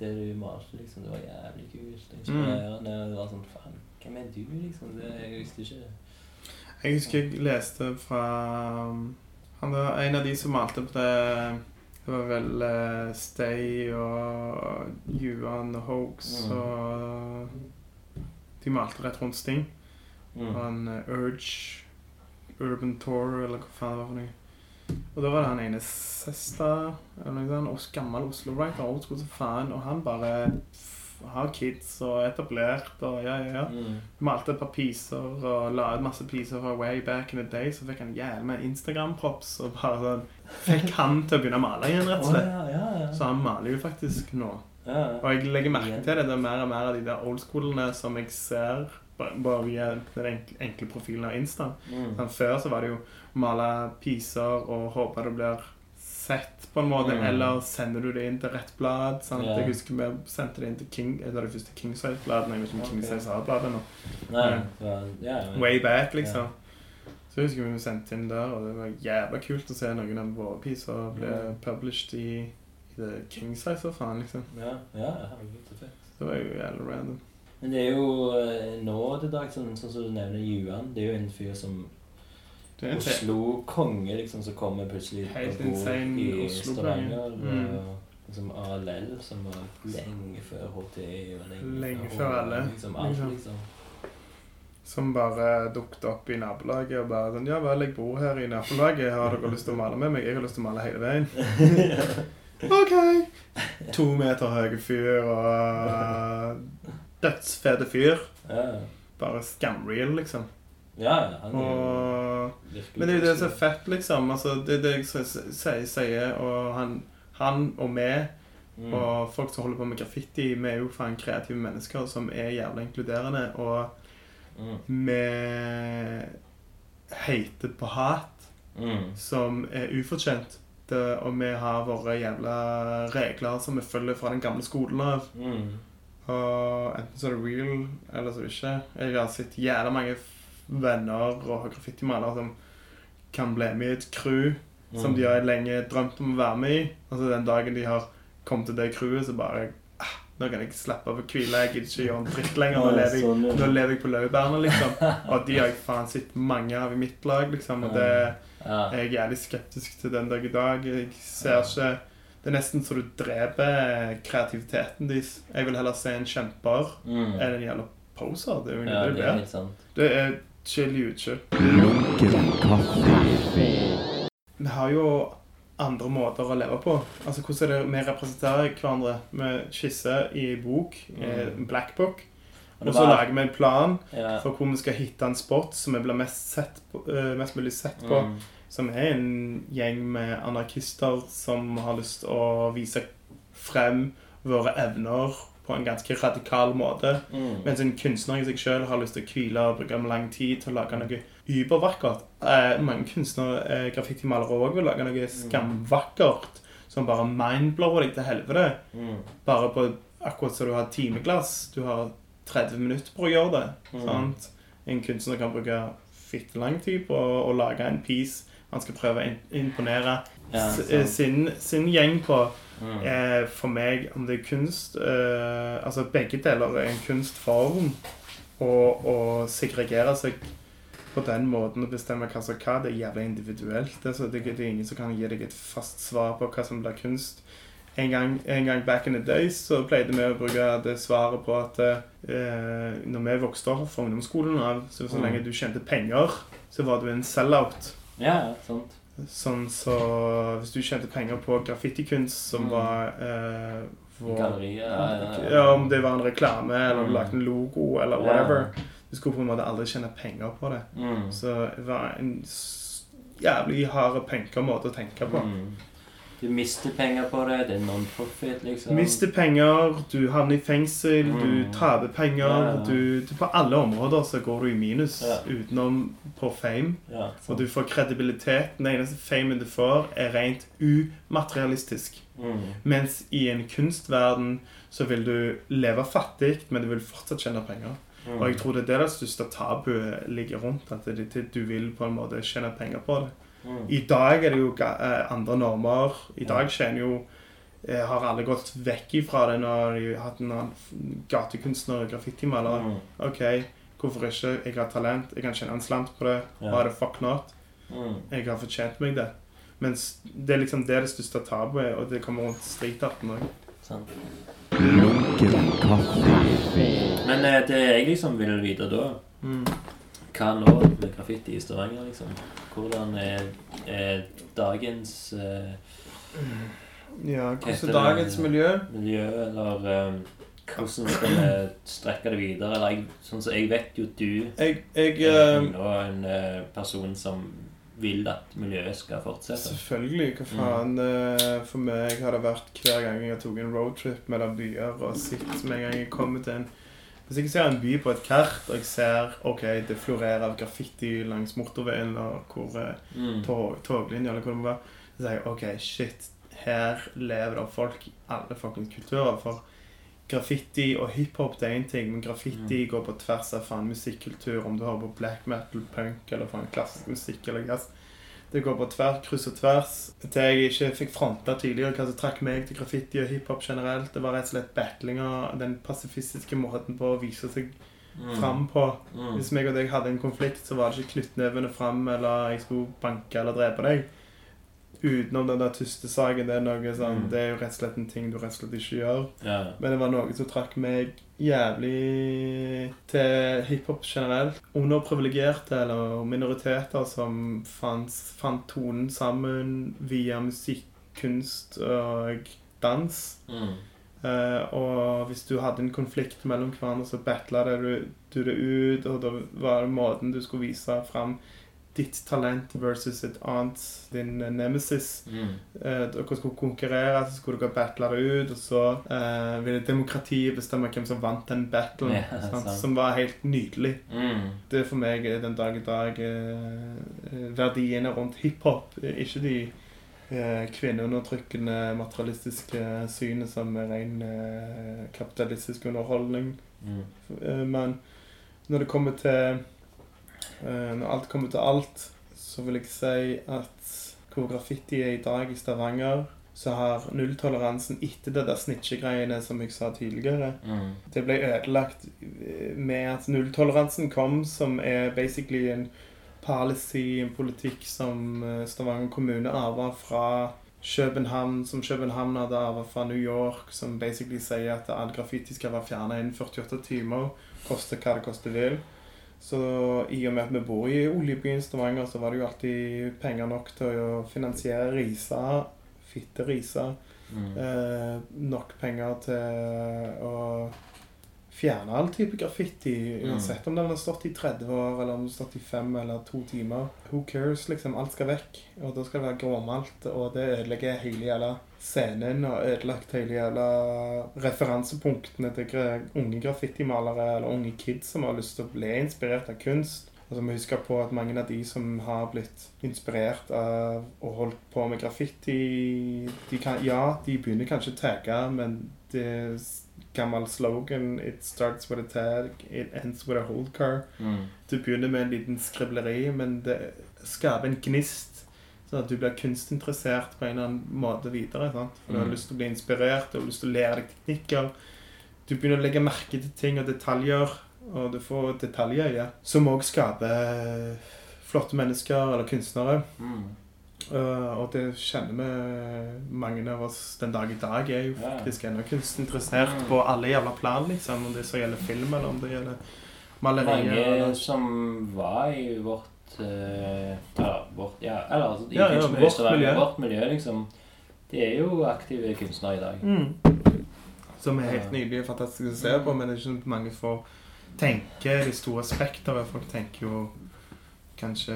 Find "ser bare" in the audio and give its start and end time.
48.34-49.64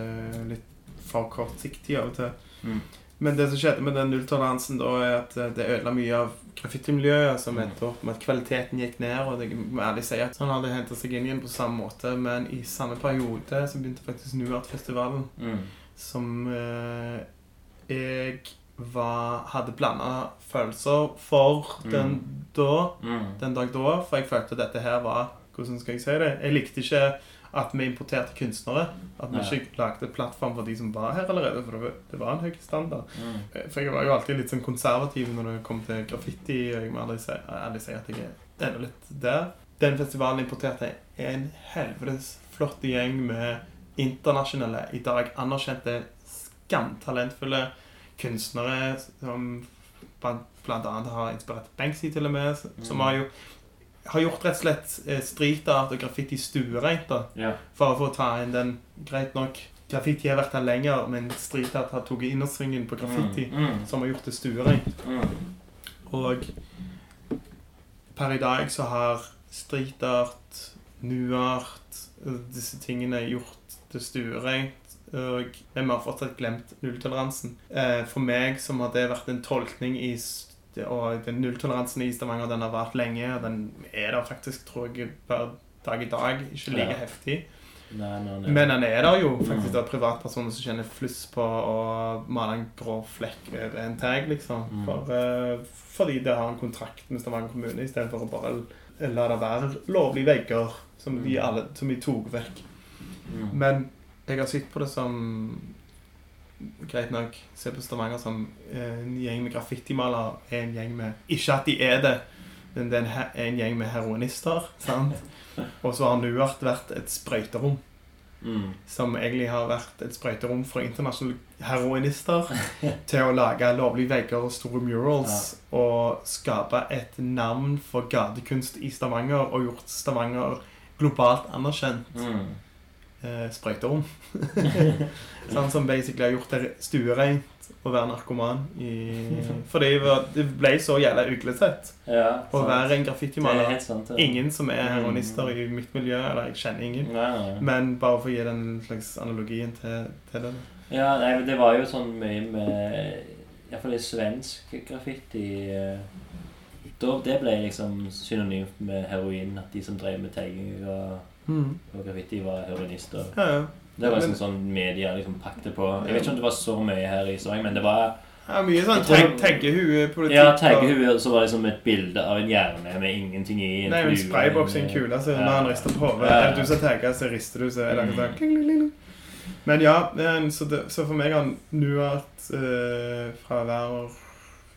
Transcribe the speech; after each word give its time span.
litt 0.53 0.71
for 1.05 1.27
kortsiktig 1.33 1.99
av 1.99 2.13
og 2.13 2.19
til. 2.19 2.44
Mm. 2.65 2.81
Men 3.21 3.37
det 3.37 3.45
som 3.51 3.59
skjedde 3.59 3.81
med 3.87 3.95
den 3.95 4.11
nulltoleransen, 4.11 4.79
da, 4.81 4.89
er 5.05 5.13
at 5.21 5.37
eh, 5.37 5.51
det 5.55 5.69
ødela 5.71 5.93
mye 5.95 6.15
av 6.19 6.33
graffitimiljøet, 6.59 7.41
som 7.41 7.55
Mm. 7.55 7.63
endte 7.63 7.83
opp 7.87 8.03
med 8.05 8.15
at 8.17 8.21
kvaliteten 8.25 8.79
gikk 8.81 8.99
ned. 9.01 9.19
Og 9.29 9.39
det 9.39 9.51
må 9.57 9.81
ærlig 9.83 10.03
si 10.05 10.19
at 10.21 10.37
han 10.39 10.49
hadde 10.49 10.73
henta 10.75 10.95
seg 10.99 11.13
inn 11.13 11.27
igjen 11.27 11.41
på 11.41 11.49
samme 11.49 11.79
måte, 11.85 12.17
men 12.19 12.47
i 12.51 12.63
samme 12.63 12.97
periode 12.97 13.63
så 13.69 13.79
begynte 13.79 14.03
faktisk 14.07 14.35
Nuart-festivalen 14.35 15.25
Mm. 15.39 15.59
som 15.97 16.47
eh, 16.53 17.21
jeg 17.89 18.41
var, 18.79 19.45
hadde 19.53 19.73
blanda 19.77 20.31
følelser 20.51 21.13
for 21.19 21.79
den 21.91 22.17
da, 22.57 22.91
Mm. 23.03 23.39
den 23.41 23.55
dag 23.55 23.73
da, 23.73 24.01
for 24.03 24.17
jeg 24.17 24.27
følte 24.27 24.53
at 24.53 24.59
dette 24.59 24.81
her 24.83 25.01
var 25.01 25.29
Hvordan 25.55 25.79
skal 25.79 25.93
jeg 25.95 26.01
si 26.03 26.11
det? 26.11 26.39
Jeg 26.43 26.53
likte 26.53 26.81
ikke 26.83 27.15
at 27.55 27.73
vi 27.75 27.85
importerte 27.87 28.35
kunstnere. 28.39 28.89
At 29.19 29.31
vi 29.31 29.37
Nei. 29.39 29.59
ikke 29.61 29.79
lagde 29.79 30.09
plattform 30.15 30.55
for 30.57 30.63
de 30.67 30.77
som 30.77 30.93
var 30.95 31.13
her 31.15 31.29
allerede. 31.31 31.63
For 31.65 31.73
det 31.73 31.81
var, 31.83 31.93
det 32.11 32.21
var 32.21 32.33
en 32.33 32.41
høy 32.45 32.53
standard. 32.61 33.05
Mm. 33.19 33.37
Eh, 33.55 33.69
For 33.71 33.81
jeg 33.81 33.93
var 33.95 34.05
jo 34.05 34.13
alltid 34.15 34.37
litt 34.41 34.51
sånn 34.51 34.63
konservativ 34.65 35.29
når 35.35 35.45
det 35.53 35.63
kom 35.67 35.83
til 35.87 36.05
graffiti. 36.11 36.59
Og 36.75 36.83
jeg 36.83 36.93
må 36.93 37.03
aldri 37.05 37.19
si, 37.19 37.37
aldri 37.49 37.81
si 37.81 37.93
at 37.95 38.09
jeg 38.09 38.25
er 38.25 38.67
enda 38.69 38.79
litt 38.87 39.13
der. 39.23 39.53
Den 39.81 39.97
festivalen 39.99 40.45
importerte 40.45 40.93
en 41.19 41.51
helvetes 41.75 42.39
flott 42.55 42.83
gjeng 42.87 43.17
med 43.27 43.61
internasjonale, 43.97 44.89
i 44.93 44.99
dag 45.07 45.31
anerkjente, 45.39 46.03
skamtalentfulle 46.69 47.67
kunstnere 48.19 48.97
som 49.21 49.67
blant, 50.23 50.47
blant 50.67 50.87
annet 50.87 51.11
har 51.13 51.33
inspirert 51.35 51.69
Banksy 51.79 52.11
til 52.15 52.27
og 52.27 52.33
med. 52.35 52.57
Som 52.83 52.97
Mm. 52.97 53.01
har 53.05 53.13
jo 53.19 53.25
har 54.07 54.21
gjort 54.21 54.45
rett 54.45 54.57
og 54.57 54.61
slett 54.63 54.89
streetart 54.89 55.25
street 55.25 55.69
art 55.69 55.93
og 55.93 55.99
graffiti 55.99 56.37
stuereint. 56.37 57.11
Ja. 57.37 57.55
for 57.75 57.95
å 57.95 57.99
få 57.99 58.15
ta 58.15 58.43
inn 58.43 58.53
den 58.53 58.79
Greit 59.05 59.35
nok, 59.35 59.59
graffiti 59.91 60.29
har 60.29 60.37
vært 60.37 60.53
her 60.53 60.63
lenger, 60.63 61.07
men 61.09 61.31
street 61.31 61.75
art 61.75 61.91
har 61.91 62.01
tatt 62.05 62.23
innersvingen 62.23 62.87
på 62.87 62.97
graffiti, 62.97 63.51
Mm. 63.51 63.65
Mm. 63.81 63.87
som 63.87 64.01
har 64.01 64.09
gjort 64.09 64.25
det 64.25 64.35
stuereint. 64.35 65.07
Mm. 65.07 65.29
Og 66.13 66.45
per 68.17 68.33
i 68.33 68.39
dag 68.39 68.71
så 68.71 68.83
har 68.89 69.25
street 69.51 70.03
art, 70.03 70.61
nuart, 71.03 71.99
disse 72.55 72.79
tingene 72.81 73.21
gjort 73.29 73.79
det 73.93 74.03
stuereint. 74.03 74.73
Og 75.15 75.55
men 75.75 75.85
vi 75.87 75.91
har 75.91 76.01
fortsatt 76.03 76.37
glemt 76.39 76.73
nulltoleransen. 76.83 77.57
Eh, 77.71 78.05
For 78.05 78.21
meg 78.21 78.61
som 78.61 78.81
har 78.81 78.91
det 78.95 79.09
vært 79.11 79.29
en 79.29 79.43
tolkning 79.43 79.97
i 79.97 80.17
Og 80.87 81.25
den 81.25 81.41
nulltoleransen 81.41 82.03
i 82.03 82.13
Stavanger 82.13 82.49
den 82.49 82.61
har 82.61 82.71
vart 82.71 82.95
lenge, 82.95 83.35
og 83.37 83.43
den 83.43 83.73
er 83.93 84.11
der 84.13 84.25
faktisk, 84.25 84.67
tror 84.67 84.89
jeg, 84.97 85.11
per 85.29 85.51
dag 85.87 86.03
i 86.03 86.09
dag. 86.11 86.41
Ikke 86.53 86.71
like 86.75 86.89
Ja. 86.91 86.97
heftig. 87.05 87.45
Nei, 87.95 88.19
nei, 88.25 88.39
nei. 88.41 88.51
Men 88.51 88.69
den 88.69 88.83
er 88.83 89.03
der 89.03 89.21
jo 89.21 89.37
faktisk 89.39 89.69
Mm. 89.69 89.73
det 89.73 89.77
er 89.85 89.99
privatpersoner 89.99 90.51
som 90.51 90.65
kjenner 90.65 90.85
fluss 90.85 91.27
på 91.27 91.41
å 91.41 92.25
male 92.29 92.53
en 92.59 92.71
grå 92.77 93.05
flekk 93.07 93.53
over 93.53 93.79
en 93.79 93.97
tag, 93.97 94.27
liksom. 94.29 94.65
Mm. 94.73 94.85
For, 94.85 95.13
uh, 95.13 95.65
fordi 95.97 96.19
det 96.25 96.35
har 96.37 96.49
en 96.49 96.59
kontrakt 96.59 97.09
med 97.11 97.21
Stavanger 97.21 97.49
kommune, 97.53 97.83
istedenfor 97.85 98.23
å 98.27 98.31
bare 98.31 98.63
la 99.15 99.29
det 99.29 99.39
være 99.41 99.87
lovlige 99.89 100.27
vegger 100.27 100.73
som 100.99 101.23
de, 101.23 101.37
Mm. 101.37 101.45
alle, 101.45 101.67
som 101.75 101.89
de 101.89 101.97
tok 101.97 102.31
vekk. 102.33 102.63
Mm. 103.33 103.51
Men 103.53 103.91
jeg 104.27 104.39
har 104.39 104.47
sett 104.47 104.73
på 104.73 104.81
det 104.81 104.89
som 104.89 105.61
Greit 106.91 107.11
nok, 107.11 107.37
se 107.55 107.71
på 107.71 107.81
Stavanger 107.83 108.19
som 108.19 108.49
eh, 108.73 108.99
en 109.03 109.17
gjeng 109.23 109.43
med 109.45 109.53
graffitimalere 109.53 110.37
er 110.51 110.63
en 110.63 110.75
gjeng 110.75 110.95
med 110.97 111.13
Ikke 111.29 111.53
at 111.59 111.67
de 111.67 111.79
er 111.83 112.01
det, 112.03 112.15
men 112.75 112.91
det 112.91 113.01
er 113.05 113.31
en, 113.47 113.59
gjeng 113.59 113.77
med 113.79 113.89
heroinister. 113.95 114.69
sant? 114.79 115.15
Og 115.83 115.95
så 115.95 116.05
har 116.11 116.17
Nuart 116.23 116.63
vært 116.63 116.91
et 116.97 117.11
sprøyterom 117.11 117.77
Mm. 118.45 118.75
som 118.87 119.15
egentlig 119.17 119.47
har 119.49 119.65
vært 119.71 120.03
et 120.05 120.13
sprøyterom 120.13 120.67
for 120.69 120.81
internasjonale 120.85 121.39
heroinister 121.65 122.51
til 123.09 123.23
å 123.25 123.33
lage 123.33 123.71
lovlige 123.79 124.11
vegger 124.11 124.37
og 124.45 124.53
store 124.53 124.83
murals 124.85 125.55
og 125.73 126.21
skape 126.29 126.83
et 126.93 127.17
navn 127.17 127.79
for 127.81 128.05
gatekunst 128.13 128.77
i 128.85 128.91
Stavanger 128.93 129.47
og 129.49 129.65
gjort 129.65 129.89
Stavanger 129.89 130.59
globalt 131.01 131.49
anerkjent 131.57 132.13
Mm. 132.21 132.45
Eh, 133.25 133.49
sprøyterom. 133.53 134.05
sånn 135.55 135.71
som 135.73 135.87
basically 135.89 136.25
har 136.29 136.35
gjort 136.37 136.55
det 136.55 136.71
stuereint 136.85 137.69
å 137.85 137.93
være 137.93 138.09
narkoman 138.11 138.63
i 138.81 138.93
Fordi 139.73 139.91
det 140.35 140.45
ble 140.61 140.73
så 140.81 140.97
jævla 141.01 141.25
uglesett 141.33 141.93
Ja, 142.09 142.29
å 142.53 142.63
være 142.65 142.97
en 142.97 143.03
er 143.03 143.07
graffitimaler. 143.09 143.79
sant. 143.81 144.09
det. 144.09 144.19
Ingen 144.25 144.51
som 144.53 144.71
er 144.73 144.83
heroinister 144.97 145.51
i 145.53 145.67
mitt 145.73 145.93
miljø, 145.97 146.19
eller 146.21 146.51
jeg 146.51 146.61
kjenner 146.65 146.87
ingen. 146.89 147.13
Nei, 147.13 147.31
nei. 147.39 147.55
Men 147.65 147.95
bare 148.01 148.21
for 148.21 148.33
å 148.33 148.35
gi 148.37 148.45
den 148.47 148.65
slags 148.87 149.15
analogien 149.21 149.73
til, 149.81 150.11
til 150.33 150.49
det. 150.49 150.55
Ja, 150.93 151.15
nei, 151.21 151.35
det 151.47 151.57
var 151.61 151.79
jo 151.79 151.87
sånn 151.89 152.13
mye 152.21 152.45
med 152.53 153.71
Iallfall 153.73 153.97
i 153.97 154.03
svensk 154.03 154.75
graffiti 154.87 155.47
eh, 155.73 155.99
da, 157.01 157.15
Det 157.25 157.39
ble 157.41 157.55
liksom 157.65 158.05
synonymt 158.13 158.81
med 158.85 159.09
heroin. 159.11 159.57
At 159.59 159.73
de 159.75 159.83
som 159.85 159.97
drev 159.99 160.21
med 160.23 160.35
tagging 160.37 160.85
og, 160.87 161.17
og 161.49 162.05
graffiti, 162.05 162.41
var 162.45 162.65
heroinister. 162.69 163.25
Ja, 163.37 163.49
ja. 163.55 163.65
Det 163.97 164.11
var 164.11 164.19
Men- 164.19 164.31
liksom 164.31 164.35
sånn 164.35 164.73
media 164.75 165.15
liksom 165.15 165.35
pakte 165.43 165.71
på. 165.71 166.05
Jeg 166.07 166.15
vet 166.15 166.23
ikke 166.23 166.31
om 166.31 166.37
det 166.37 166.43
var 166.43 166.51
så 166.51 166.77
mye 166.85 167.07
her 167.09 167.27
i 167.27 167.37
Stavanger, 167.39 167.63
men 167.63 167.75
det 167.75 167.83
var 167.83 168.15
Ja, 168.49 168.63
mye 168.63 168.83
sånn 168.83 169.05
taggehuepolitikk. 169.39 170.35
Ja, 170.35 170.51
og- 170.53 171.21
så 171.21 171.31
var 171.31 171.41
det 171.43 171.51
som 171.51 171.65
et 171.65 171.85
bilde 171.85 172.21
av 172.21 172.39
en 172.39 172.49
hjerne 172.49 173.01
med 173.01 173.11
ingenting 173.15 173.61
i. 173.63 173.89
Nei, 173.89 174.01
en 174.03 174.17
sprayboks 174.17 174.75
i 174.77 174.81
en 174.81 174.85
en- 174.89 174.95
kule, 174.95 175.17
så 175.21 175.31
når 175.39 175.49
han 175.49 175.67
rister 175.67 175.91
på 175.91 176.07
hodet 176.11 176.29
Ja, 176.31 176.51
du 176.55 176.67
som 176.67 176.77
tagger, 176.79 177.13
så 177.13 177.31
rister 177.31 177.59
du, 177.61 177.71
så 177.71 177.81
er 177.91 177.95
det 177.95 178.15
sånn 178.15 178.29
Mm. 178.29 178.37
kling, 178.37 178.55
kling, 178.57 178.65
kling. 178.65 178.93
Men 179.67 179.81
ja, 179.81 180.09
så, 180.51 180.69
det, 180.69 180.89
så 180.91 181.07
for 181.07 181.15
meg 181.15 181.33
har 181.33 181.55
Nuart 181.73 182.25
uh, 182.53 183.31
fra 183.47 183.63
å 183.63 183.67
være 183.67 184.11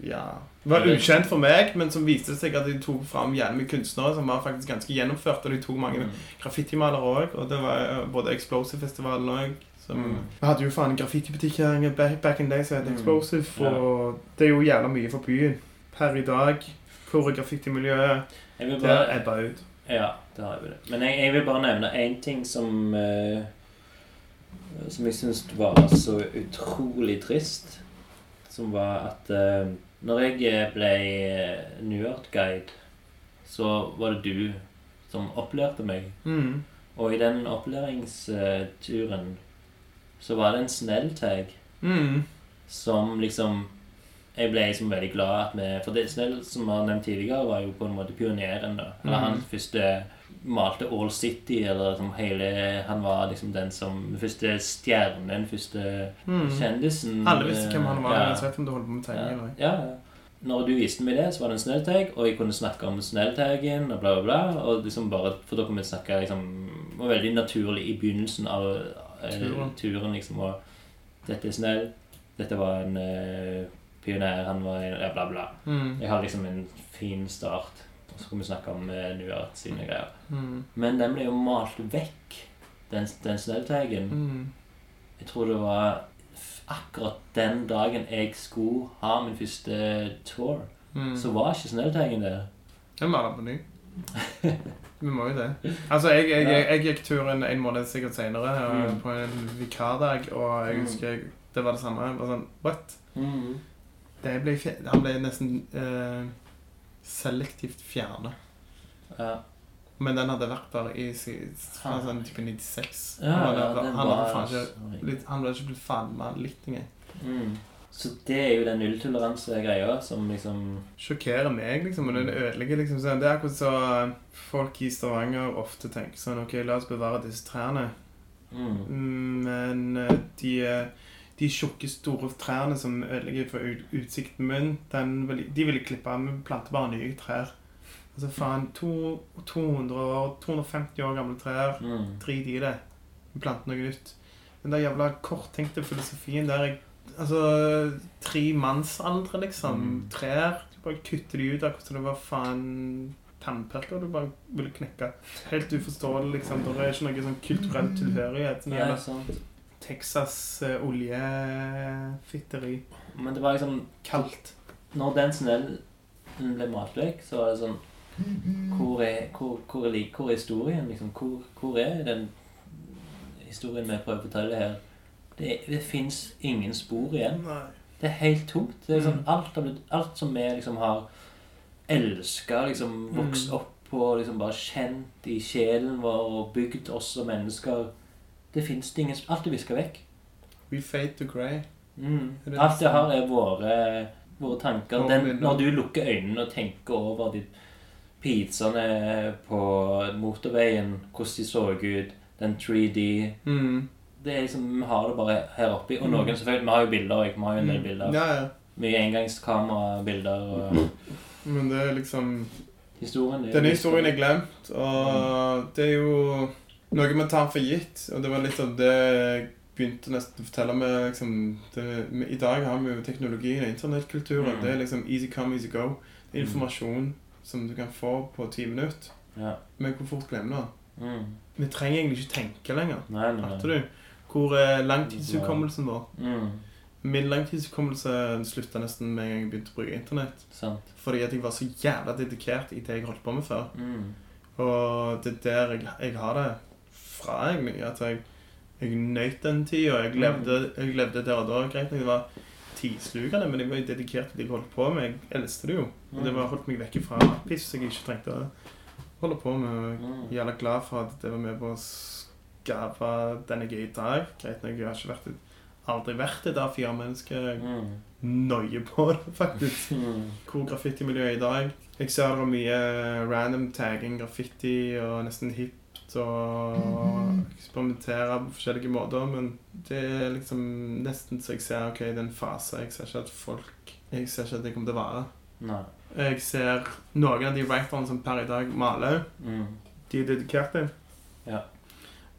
Ja 0.03 0.23
var 0.69 0.85
ukjent 0.87 1.25
for 1.29 1.37
meg, 1.37 1.75
men 1.75 1.91
som 1.91 2.05
viste 2.05 2.35
seg 2.35 2.55
at 2.55 2.65
de 2.65 2.77
tok 2.83 3.03
fram 3.05 3.33
jævlig 3.35 3.57
mye 3.61 3.69
kunstnere 3.71 4.15
som 4.15 4.27
var 4.27 4.41
faktisk 4.43 4.67
ganske 4.71 4.93
gjennomført, 4.93 5.45
og 5.45 5.51
de 5.51 5.61
tok 5.61 5.77
mange 5.77 5.99
Mm. 5.99 6.09
graffitimalere 6.41 7.01
òg, 7.01 7.35
og 7.35 7.49
det 7.49 7.57
var 7.61 7.77
eh, 8.01 8.07
både 8.13 8.33
Explosive-festivalen 8.35 9.29
òg. 9.29 9.51
Som, 9.87 9.97
Mm. 9.97 10.15
Vi 10.41 10.47
hadde 10.47 10.63
jo 10.63 10.69
faen 10.69 10.91
en 10.91 10.97
graffitibutikk 10.97 11.57
her 11.57 11.89
back, 11.95 12.21
back 12.21 12.39
in 12.39 12.49
day 12.49 12.63
som 12.63 12.77
het 12.77 12.87
Mm. 12.87 12.93
Explosive, 12.93 13.67
og 13.67 14.19
det 14.39 14.45
er 14.47 14.49
jo 14.49 14.61
jævla 14.61 14.87
mye 14.87 15.09
for 15.09 15.19
byen. 15.19 15.55
Per 15.97 16.15
i 16.15 16.21
dag, 16.21 16.57
hvor 17.11 17.31
graffitimiljøet 17.35 18.21
Jeg 18.59 18.67
vil 18.67 18.73
det 18.75 18.81
bare 18.83 19.15
ebba 19.21 19.31
ut. 19.49 19.63
Ja, 19.89 20.07
det 20.35 20.43
har 20.45 20.53
jeg 20.53 20.61
vel. 20.63 20.73
Men 20.89 21.01
jeg, 21.09 21.19
jeg 21.19 21.33
vil 21.33 21.45
bare 21.45 21.61
nevne 21.61 21.87
én 21.93 22.21
ting 22.21 22.45
som 22.47 22.93
uh, 22.93 23.39
Som 24.89 25.05
jeg 25.05 25.13
syns 25.13 25.45
var 25.57 25.87
så 25.87 26.21
utrolig 26.35 27.21
trist. 27.23 27.79
Som 28.49 28.71
var 28.73 28.97
at 29.11 29.29
eh, 29.33 29.67
når 30.01 30.19
jeg 30.19 30.71
ble 30.73 30.91
New 31.81 32.01
York-guide, 32.03 32.73
så 33.45 33.93
var 33.97 34.09
det 34.17 34.23
du 34.23 34.53
som 35.09 35.29
opplærte 35.35 35.83
meg. 35.87 36.11
Mm. 36.23 36.63
Og 36.97 37.13
i 37.13 37.19
den 37.21 37.47
opplæringsturen 37.47 39.37
så 40.19 40.35
var 40.35 40.51
det 40.51 40.61
en 40.61 40.69
snell 40.69 41.15
tag 41.15 41.53
Mm. 41.81 42.23
som 42.67 43.19
liksom 43.19 43.67
Jeg 44.37 44.49
ble 44.51 44.63
liksom 44.67 44.89
veldig 44.89 45.11
glad 45.13 45.39
at 45.45 45.51
vi 45.53 45.79
For 45.85 45.93
det 45.93 46.09
Snell, 46.09 46.45
som 46.45 46.65
vi 46.65 46.71
har 46.71 46.85
nevnt 46.85 47.03
tidligere, 47.05 47.45
var 47.47 47.59
jo 47.61 47.71
på 47.71 47.85
en 47.85 47.95
måte 47.95 48.13
pioneren. 48.13 48.77
da 48.77 48.83
Eller 49.03 49.17
mm. 49.17 49.23
hans 49.23 49.45
første 49.45 50.03
malte 50.47 50.87
All 50.91 51.09
City, 51.11 51.63
eller 51.63 51.91
liksom 51.91 52.13
hele 52.17 52.83
Han 52.87 53.01
var 53.03 53.27
liksom 53.29 53.51
den 53.53 53.71
som 53.71 53.97
Den 54.11 54.19
Første 54.21 54.57
stjernen, 54.63 55.27
den 55.29 55.45
første 55.45 56.11
Mm. 56.27 56.49
kjendisen. 56.59 57.27
Alle 57.27 57.45
visste 57.49 57.71
hvem 57.71 57.85
han 57.85 58.03
var, 58.03 58.13
Ja. 58.19 58.29
uansett 58.29 58.59
om 58.59 58.65
du 58.65 58.71
holdt 58.71 58.85
på 58.85 58.91
med 58.91 59.05
Ja, 59.07 59.27
eller? 59.27 59.49
ja, 59.59 59.71
ja. 59.71 59.95
Når 60.41 60.67
du 60.67 60.75
viste 60.75 61.03
meg 61.03 61.15
det, 61.17 61.33
så 61.33 61.39
var 61.41 61.47
det 61.49 61.53
en 61.53 61.59
snelltag, 61.59 62.11
og 62.17 62.27
jeg 62.27 62.37
kunne 62.37 62.53
snakke 62.53 62.83
om 62.87 63.01
snelltagen 63.01 63.91
og 63.91 63.99
bla, 63.99 64.13
bla, 64.21 64.23
bla. 64.23 64.61
Og 64.61 64.83
liksom 64.83 65.09
bare, 65.09 65.33
for 65.45 65.55
da 65.55 65.63
kunne 65.65 65.77
vi 65.77 65.83
snakke 65.83 66.19
liksom 66.19 66.69
var 66.97 67.07
veldig 67.07 67.33
naturlig 67.33 67.87
i 67.89 67.97
begynnelsen 68.01 68.47
av 68.47 68.75
eh, 69.23 69.31
Turen. 69.39 69.71
turen. 69.75 70.13
liksom, 70.13 70.39
og 70.39 70.53
Dette 71.27 71.47
er 71.47 71.51
snell. 71.51 71.89
Dette 72.37 72.55
var 72.57 72.83
en 72.83 72.97
eh, 72.97 73.65
pioner. 74.05 74.45
Han 74.45 74.63
var 74.63 74.77
en 74.77 74.99
Ja, 75.01 75.11
bla, 75.13 75.25
bla. 75.29 75.47
Mm. 75.65 75.97
Jeg 76.01 76.09
har 76.09 76.21
liksom 76.21 76.45
en 76.45 76.67
fin 76.91 77.27
start. 77.27 77.71
Så 78.17 78.29
kan 78.29 78.39
vi 78.39 78.43
snakke 78.47 78.71
om 78.73 78.89
uh, 78.89 79.17
Nuart 79.19 79.57
sine 79.57 79.85
greier. 79.85 80.07
Mm. 80.29 80.63
Men 80.75 80.99
den 80.99 81.13
ble 81.13 81.25
jo 81.27 81.31
malt 81.37 81.77
vekk, 81.93 82.37
den, 82.91 83.07
den 83.23 83.37
snelltagen. 83.37 84.09
Mm. 84.09 84.47
Jeg 85.19 85.27
tror 85.27 85.45
det 85.45 85.59
var 85.61 86.01
akkurat 86.67 87.19
den 87.35 87.67
dagen 87.67 88.05
jeg 88.11 88.33
skulle 88.35 88.89
ha 89.01 89.21
min 89.25 89.37
første 89.37 89.77
tour, 90.25 90.61
Mm. 90.97 91.15
så 91.17 91.29
var 91.31 91.53
ikke 91.53 91.69
snelltagen 91.69 92.21
der. 92.21 92.45
Jeg 92.99 93.09
maler 93.09 93.35
på 93.35 93.41
ny. 93.41 93.57
Vi 95.01 95.07
må 95.13 95.27
jo 95.29 95.35
det. 95.37 95.75
Altså, 95.91 96.09
jeg, 96.09 96.29
jeg, 96.29 96.47
jeg, 96.47 96.65
jeg 96.69 96.81
gikk 96.81 97.03
turen 97.05 97.43
en 97.43 97.59
måned 97.61 97.85
sikkert 97.85 98.15
senere, 98.15 98.53
Mm. 98.89 98.99
på 99.01 99.11
en 99.11 99.49
vikardag, 99.59 100.31
og 100.33 100.67
jeg 100.67 100.75
Mm. 100.75 100.81
husker 100.85 101.09
jeg, 101.09 101.19
det 101.55 101.63
var 101.63 101.71
det 101.71 101.79
samme. 101.79 102.01
Jeg 102.01 102.19
var 102.19 102.25
sånn, 102.31 102.47
what? 102.63 102.97
Det 104.23 104.41
ble, 104.43 104.57
han 104.87 105.01
ble 105.01 105.13
nesten 105.21 105.67
eh, 105.73 106.23
selektivt 107.07 107.81
fjernet. 107.81 108.35
Ja. 109.17 109.37
Men 109.97 110.19
den 110.19 110.29
hadde 110.29 110.49
vært 110.51 110.73
der 110.75 110.91
i 110.93 111.07
siden, 111.17 111.55
fra 111.57 111.95
sånn 112.03 112.19
type 112.27 112.43
96. 112.45 112.99
Ja, 113.23 113.31
han, 113.33 113.55
ja, 113.57 113.63
hadde, 113.71 113.85
den 113.87 113.95
han, 113.97 114.11
var 114.11 114.35
hadde 114.35 114.61
ikke, 114.67 115.07
litt, 115.09 115.23
han 115.25 115.41
hadde 115.41 115.55
ikke 115.55 115.71
blitt 115.71 115.81
faen 115.87 116.13
meg 116.19 116.37
litt 116.43 116.69
engang. 116.69 116.91
Mm. 117.23 117.55
Så 117.97 118.11
det 118.27 118.37
er 118.37 118.51
jo 118.59 118.65
den 118.67 118.81
nulltoleranse-greia 118.83 119.95
som 120.05 120.27
liksom 120.29 120.59
sjokkerer 121.01 121.49
meg, 121.49 121.87
liksom, 121.87 122.11
og 122.11 122.19
det 122.19 122.35
ødelegger 122.35 122.77
liksom 122.83 122.99
sånn. 123.01 123.23
Det 123.23 123.25
er 123.25 123.39
akkurat 123.39 123.57
så 123.57 123.71
eh, 123.87 124.11
folk 124.51 124.81
i 124.85 124.91
Stavanger 124.93 125.57
ofte 125.57 125.89
tenker 125.89 126.19
sånn 126.21 126.43
Ok, 126.43 126.53
la 126.67 126.77
oss 126.77 126.85
bevare 126.91 127.23
disse 127.25 127.47
trærne. 127.47 127.87
mm. 128.51 128.77
Mm, 128.85 129.47
Men 129.47 129.97
eh, 130.03 130.13
de, 130.43 130.53
eh, 130.67 131.06
de 131.39 131.49
tjukke, 131.53 131.89
store 131.89 132.31
trærne 132.39 132.77
som 132.79 133.03
ødelegger 133.03 133.49
for 133.51 133.97
utsikten 133.99 134.47
min, 134.49 134.77
den 134.91 135.27
vil, 135.29 135.43
de 135.55 135.65
vil 135.67 135.79
jeg 135.79 135.85
klippe 135.91 136.09
av. 136.09 136.25
Vi 136.25 136.41
planter 136.47 136.73
bare 136.73 136.91
nye 136.95 137.13
trær. 137.19 137.53
Altså 138.15 138.31
faen, 138.33 138.71
to, 138.73 138.91
200 139.45 139.93
år, 139.93 140.31
250 140.41 141.03
år 141.05 141.13
gamle 141.19 141.37
trær. 141.39 141.77
Mm. 141.81 142.15
Drit 142.23 142.49
i 142.49 142.57
det. 142.63 142.73
Vi 143.35 143.43
planter 143.43 143.69
noe 143.69 143.83
nytt. 143.91 144.15
Den 144.63 144.73
der 144.73 144.87
jævla 144.87 145.11
korttenkte 145.21 145.85
filosofien 145.85 146.49
der 146.49 146.65
jeg 146.65 146.77
Altså, 147.17 147.39
tre 148.21 148.41
mannsaldre, 148.53 149.39
liksom. 149.41 149.79
Mm. 149.79 150.01
Trær. 150.11 150.65
Du 150.73 150.81
bare 150.83 150.99
kutter 151.07 151.39
de 151.39 151.53
ut 151.53 151.63
akkurat 151.63 151.87
som 151.87 151.97
det 151.97 152.03
var 152.03 152.17
faen 152.19 152.65
tannpirker 153.41 154.01
du 154.01 154.09
bare 154.11 154.31
ville 154.49 154.73
knekke. 154.75 155.11
Helt 155.51 155.73
uforståelig, 155.73 156.33
liksom. 156.35 156.65
Det 156.65 156.73
er 156.75 156.91
ikke 156.91 157.07
noe 157.07 157.25
sånn 157.29 157.39
kulturell 157.47 157.93
tilhørighet. 158.01 158.65
Sånn 158.65 158.75
Nei, 158.75 158.89
sant. 159.01 159.31
Texas 159.79 160.63
oljefitteri. 160.83 162.81
Men 163.15 163.33
det 163.33 163.41
var 163.43 163.51
liksom 163.53 163.81
Kaldt. 164.03 164.53
Når 164.93 165.13
den 165.15 165.33
snellen 165.33 165.77
ble 166.37 166.67
matløk 166.71 167.21
så 167.25 167.37
var 167.41 167.49
det 167.51 167.59
sånn 167.61 167.77
Hvor 168.77 169.01
er, 169.05 169.27
hvor, 169.37 169.59
hvor 169.69 169.85
er, 169.85 169.97
hvor 170.15 170.29
er 170.31 170.35
historien? 170.35 170.87
Liksom? 170.89 171.09
Hvor, 171.13 171.41
hvor 171.59 171.77
er 171.77 172.03
den 172.07 172.29
historien 173.45 173.85
vi 173.89 173.97
prøver 174.05 174.19
å 174.19 174.23
fortelle 174.25 174.55
her? 174.57 174.75
Det, 175.37 175.59
det 175.69 175.81
fins 175.85 176.33
ingen 176.41 176.73
spor 176.73 177.13
igjen. 177.13 177.43
Det 178.01 178.09
er 178.09 178.15
helt 178.23 178.47
tomt. 178.49 178.73
Det 178.87 178.95
er 178.97 179.11
Mm. 179.11 179.23
alt, 179.27 179.57
alt 179.91 180.17
som 180.17 180.33
vi 180.33 180.39
liksom 180.55 180.77
har 180.77 181.03
elska, 181.89 182.65
liksom 182.67 183.09
vokst 183.15 183.49
Mm. 183.49 183.55
opp 183.55 183.71
på, 183.89 184.15
liksom 184.17 184.37
bare 184.39 184.53
kjent 184.53 185.25
i 185.27 185.39
sjelen 185.39 186.01
vår 186.01 186.31
og 186.39 186.53
bygd 186.53 186.89
oss 186.89 187.05
som 187.13 187.27
mennesker 187.27 187.85
Det 188.57 188.63
fins 188.65 188.89
ingen 188.97 189.15
sp- 189.15 189.29
Alt 189.35 189.47
er 189.47 189.53
viska 189.53 189.75
vekk. 189.77 189.99
We 190.71 190.81
fade 190.81 191.13
to 191.19 191.25
grey. 191.29 191.59
Mm. 191.97 192.31
Det 192.45 192.57
Alt 192.59 192.79
det 192.81 192.89
her 192.91 193.11
er 193.13 193.27
våre, 193.29 194.07
våre 194.39 194.57
tanker. 194.61 195.05
Den, 195.07 195.37
når 195.41 195.57
du 195.61 195.63
lukker 195.77 196.03
øynene 196.09 196.41
og 196.47 196.51
tenker 196.53 196.93
over 196.97 197.31
de 197.33 197.43
pizzaene 198.21 199.33
på 199.47 199.59
motorveien, 200.17 200.95
hvordan 201.13 201.33
de 201.37 201.45
så 201.45 201.63
ut, 201.69 202.11
den 202.39 202.55
3D 202.59 203.33
Mm. 203.45 203.89
Det 204.23 204.35
er 204.35 204.41
liksom, 204.41 204.65
Vi 204.79 204.85
har 204.85 205.07
det 205.07 205.15
bare 205.17 205.41
her 205.57 205.69
oppe. 205.69 205.99
Og 206.01 206.05
Mm. 206.09 206.11
noen 206.11 206.35
selvfølgelig, 206.35 206.65
Vi 206.65 206.69
har 206.69 206.81
jo 206.81 206.89
bilder. 206.89 207.23
Jeg, 207.23 207.33
vi 207.37 207.43
har 207.43 207.53
jo 207.53 207.59
en 207.59 207.67
del 207.69 207.81
bilder. 207.83 208.13
Ja, 208.13 208.33
ja. 208.41 208.47
Mye 208.77 208.95
engangskamerabilder. 208.97 210.41
og 210.41 210.75
Men 211.45 211.69
det 211.69 211.77
er 211.81 211.93
liksom 211.93 212.45
Historien 212.99 213.45
er 213.45 213.51
Denne 213.53 213.69
historien 213.69 214.05
er 214.05 214.15
glemt, 214.15 214.71
og 214.75 215.63
det 215.75 215.85
er 215.85 215.93
jo 215.93 216.47
noe 216.95 217.13
man 217.13 217.29
tar 217.29 217.49
for 217.51 217.63
gitt. 217.63 218.07
Og 218.15 218.23
det 218.23 218.31
var 218.31 218.43
litt 218.43 218.59
av 218.63 218.75
det 218.79 218.93
jeg 218.93 219.47
begynte 219.77 220.13
nesten 220.13 220.41
å 220.41 220.47
fortelle 220.47 220.73
med 220.77 220.95
liksom, 221.11 221.33
det, 221.75 221.85
I 222.33 222.39
dag 222.41 222.65
har 222.65 222.79
vi 222.81 222.91
jo 222.91 223.05
teknologien 223.05 223.65
og 223.65 223.73
internettkulturen. 223.73 224.55
Mm. 224.55 224.61
Det 224.63 224.71
er 224.71 224.81
liksom 224.81 225.05
easy 225.05 225.29
come, 225.33 225.57
easy 225.57 225.71
go. 225.73 225.91
Det 226.31 226.39
er 226.39 226.47
informasjon 226.47 227.11
som 227.47 227.67
du 227.67 227.75
kan 227.77 227.91
få 227.93 228.19
på 228.35 228.49
ti 228.53 228.65
minutter. 228.67 229.13
Ja. 229.37 229.57
Men 229.77 229.93
hvor 229.99 230.09
fort 230.15 230.29
glemmer 230.31 230.49
du 230.49 230.61
den? 230.61 230.73
Mm. 230.97 231.25
Vi 231.57 231.67
trenger 231.73 231.99
egentlig 231.99 232.23
ikke 232.23 232.33
tenke 232.33 232.77
lenger. 232.77 233.03
Nei, 233.13 233.31
nei, 233.37 233.51
nei. 233.51 233.59
du? 233.61 234.07
Hvor 234.31 234.55
er 234.57 234.81
langtidshukommelsen 234.85 235.87
vår? 235.87 236.07
Mm. 236.17 236.47
Min 237.07 237.29
langtidshukommelse 237.29 238.11
slutta 238.49 238.81
nesten 238.81 239.13
med 239.15 239.23
en 239.23 239.29
gang 239.29 239.43
jeg 239.43 239.51
begynte 239.51 239.73
å 239.75 239.77
bruke 239.77 239.95
internett. 239.95 240.47
Sant. 240.51 240.95
Fordi 240.99 241.21
at 241.23 241.35
jeg 241.35 241.43
var 241.43 241.53
så 241.55 241.67
jævla 241.69 242.17
dedikert 242.17 242.73
i 242.73 242.81
det 242.81 242.97
jeg 242.97 243.05
holdt 243.07 243.23
på 243.23 243.35
med 243.37 243.45
før. 243.45 243.69
Mm. 243.77 244.09
Og 244.57 245.21
det 245.23 245.37
er 245.37 245.43
der 245.45 245.75
jeg, 245.75 245.85
jeg 246.01 246.17
har 246.17 246.33
det 246.35 246.47
fra, 247.27 247.51
mye. 247.61 247.83
At 247.91 248.01
jeg, 248.01 248.19
jeg 248.81 248.95
nøt 248.95 249.41
den 249.43 249.63
tida. 249.69 249.99
Jeg 250.07 250.15
levde, 250.15 250.59
jeg 250.77 250.95
levde 250.97 251.25
der 251.27 251.41
og 251.43 251.49
da. 251.51 251.61
Greit 251.73 251.91
nok 251.91 251.99
det 252.01 252.07
var 252.07 252.25
tidslukende, 252.77 253.47
men 253.49 253.59
jeg 253.63 253.69
var 253.71 253.85
dedikert 253.91 254.27
til 254.31 254.37
det 254.41 254.45
jeg 254.47 254.53
holdt 254.53 254.67
på 254.75 254.89
med. 254.93 255.03
Jeg 255.31 255.41
elsket 255.41 255.67
det 255.71 255.77
jo. 255.79 255.87
Og 256.13 256.25
det 256.25 256.33
var 256.35 256.49
holdt 256.51 256.67
meg 256.69 256.79
vekk 256.85 256.99
fra 257.07 257.17
piss 257.47 257.71
jeg 257.73 257.87
ikke 257.87 258.03
trengte 258.11 258.35
å 258.35 258.43
holde 259.23 259.39
på 259.41 259.53
med. 259.57 259.97
Mm. 259.97 260.19
Jeg 260.29 260.37
er 260.37 260.37
jævla 260.41 260.57
glad 260.61 260.83
for 260.89 261.05
at 261.07 261.15
det 261.23 261.31
var 261.33 261.41
med 261.41 261.57
på 261.59 261.71
å 261.73 261.79
skape 261.81 263.09
den 263.49 263.63
jeg 263.65 263.73
er 263.73 263.85
i 263.87 263.93
dag. 263.95 264.27
Greit 264.41 264.63
nok, 264.63 264.77
jeg 264.77 264.87
har 264.87 264.99
ikke 264.99 265.13
vært 265.15 265.31
et 265.31 265.55
aldri 265.87 266.13
vært 266.19 266.47
et 266.51 266.57
A4-menneske. 266.59 267.41
Jeg 267.47 267.61
Mm. 267.63 267.95
nøyer 268.49 268.83
på 268.85 269.09
det, 269.11 269.33
faktisk. 269.33 269.91
Mm. 269.97 270.23
Hvor 270.51 270.65
graffitimiljøet 270.69 271.27
er 271.31 271.35
i 271.37 271.39
dag. 271.39 271.71
Jeg 271.99 272.11
ser 272.11 272.35
det 272.35 272.41
er 272.45 272.51
mye 272.51 272.77
random 273.31 273.71
tagging, 273.71 274.19
graffiti 274.19 274.97
og 275.01 275.25
nesten 275.25 275.53
og 276.15 277.41
eksperimentere 277.55 278.39
på 278.45 278.53
forskjellige 278.55 278.89
måter, 278.93 279.25
men 279.27 279.49
det 279.89 279.97
er 279.99 280.29
liksom 280.37 280.61
nesten 281.03 281.41
så 281.43 281.53
jeg 281.55 281.61
ser 281.65 281.89
ok, 281.91 281.99
det 281.99 282.17
er 282.17 282.23
en 282.25 282.31
fase. 282.33 282.79
Jeg 282.83 282.93
ser 282.93 283.05
ikke 283.09 283.19
at 283.25 283.29
folk 283.29 283.93
Jeg 284.11 284.29
ser 284.29 284.45
ikke 284.47 284.55
at 284.55 284.63
det 284.63 284.73
kommer 284.73 284.87
til 284.91 284.95
å 284.95 285.01
vare. 285.01 285.23
Nei. 285.67 285.81
Jeg 286.17 286.41
ser 286.41 286.87
noen 287.19 287.43
av 287.49 287.55
de 287.57 287.65
writerne 287.67 288.07
som 288.07 288.21
per 288.23 288.43
i 288.43 288.47
dag 288.47 288.69
maler, 288.71 289.23
Mm. 289.43 289.65
de 290.09 290.19
er 290.21 290.25
dedikerte. 290.25 290.89
Ja. 291.45 291.59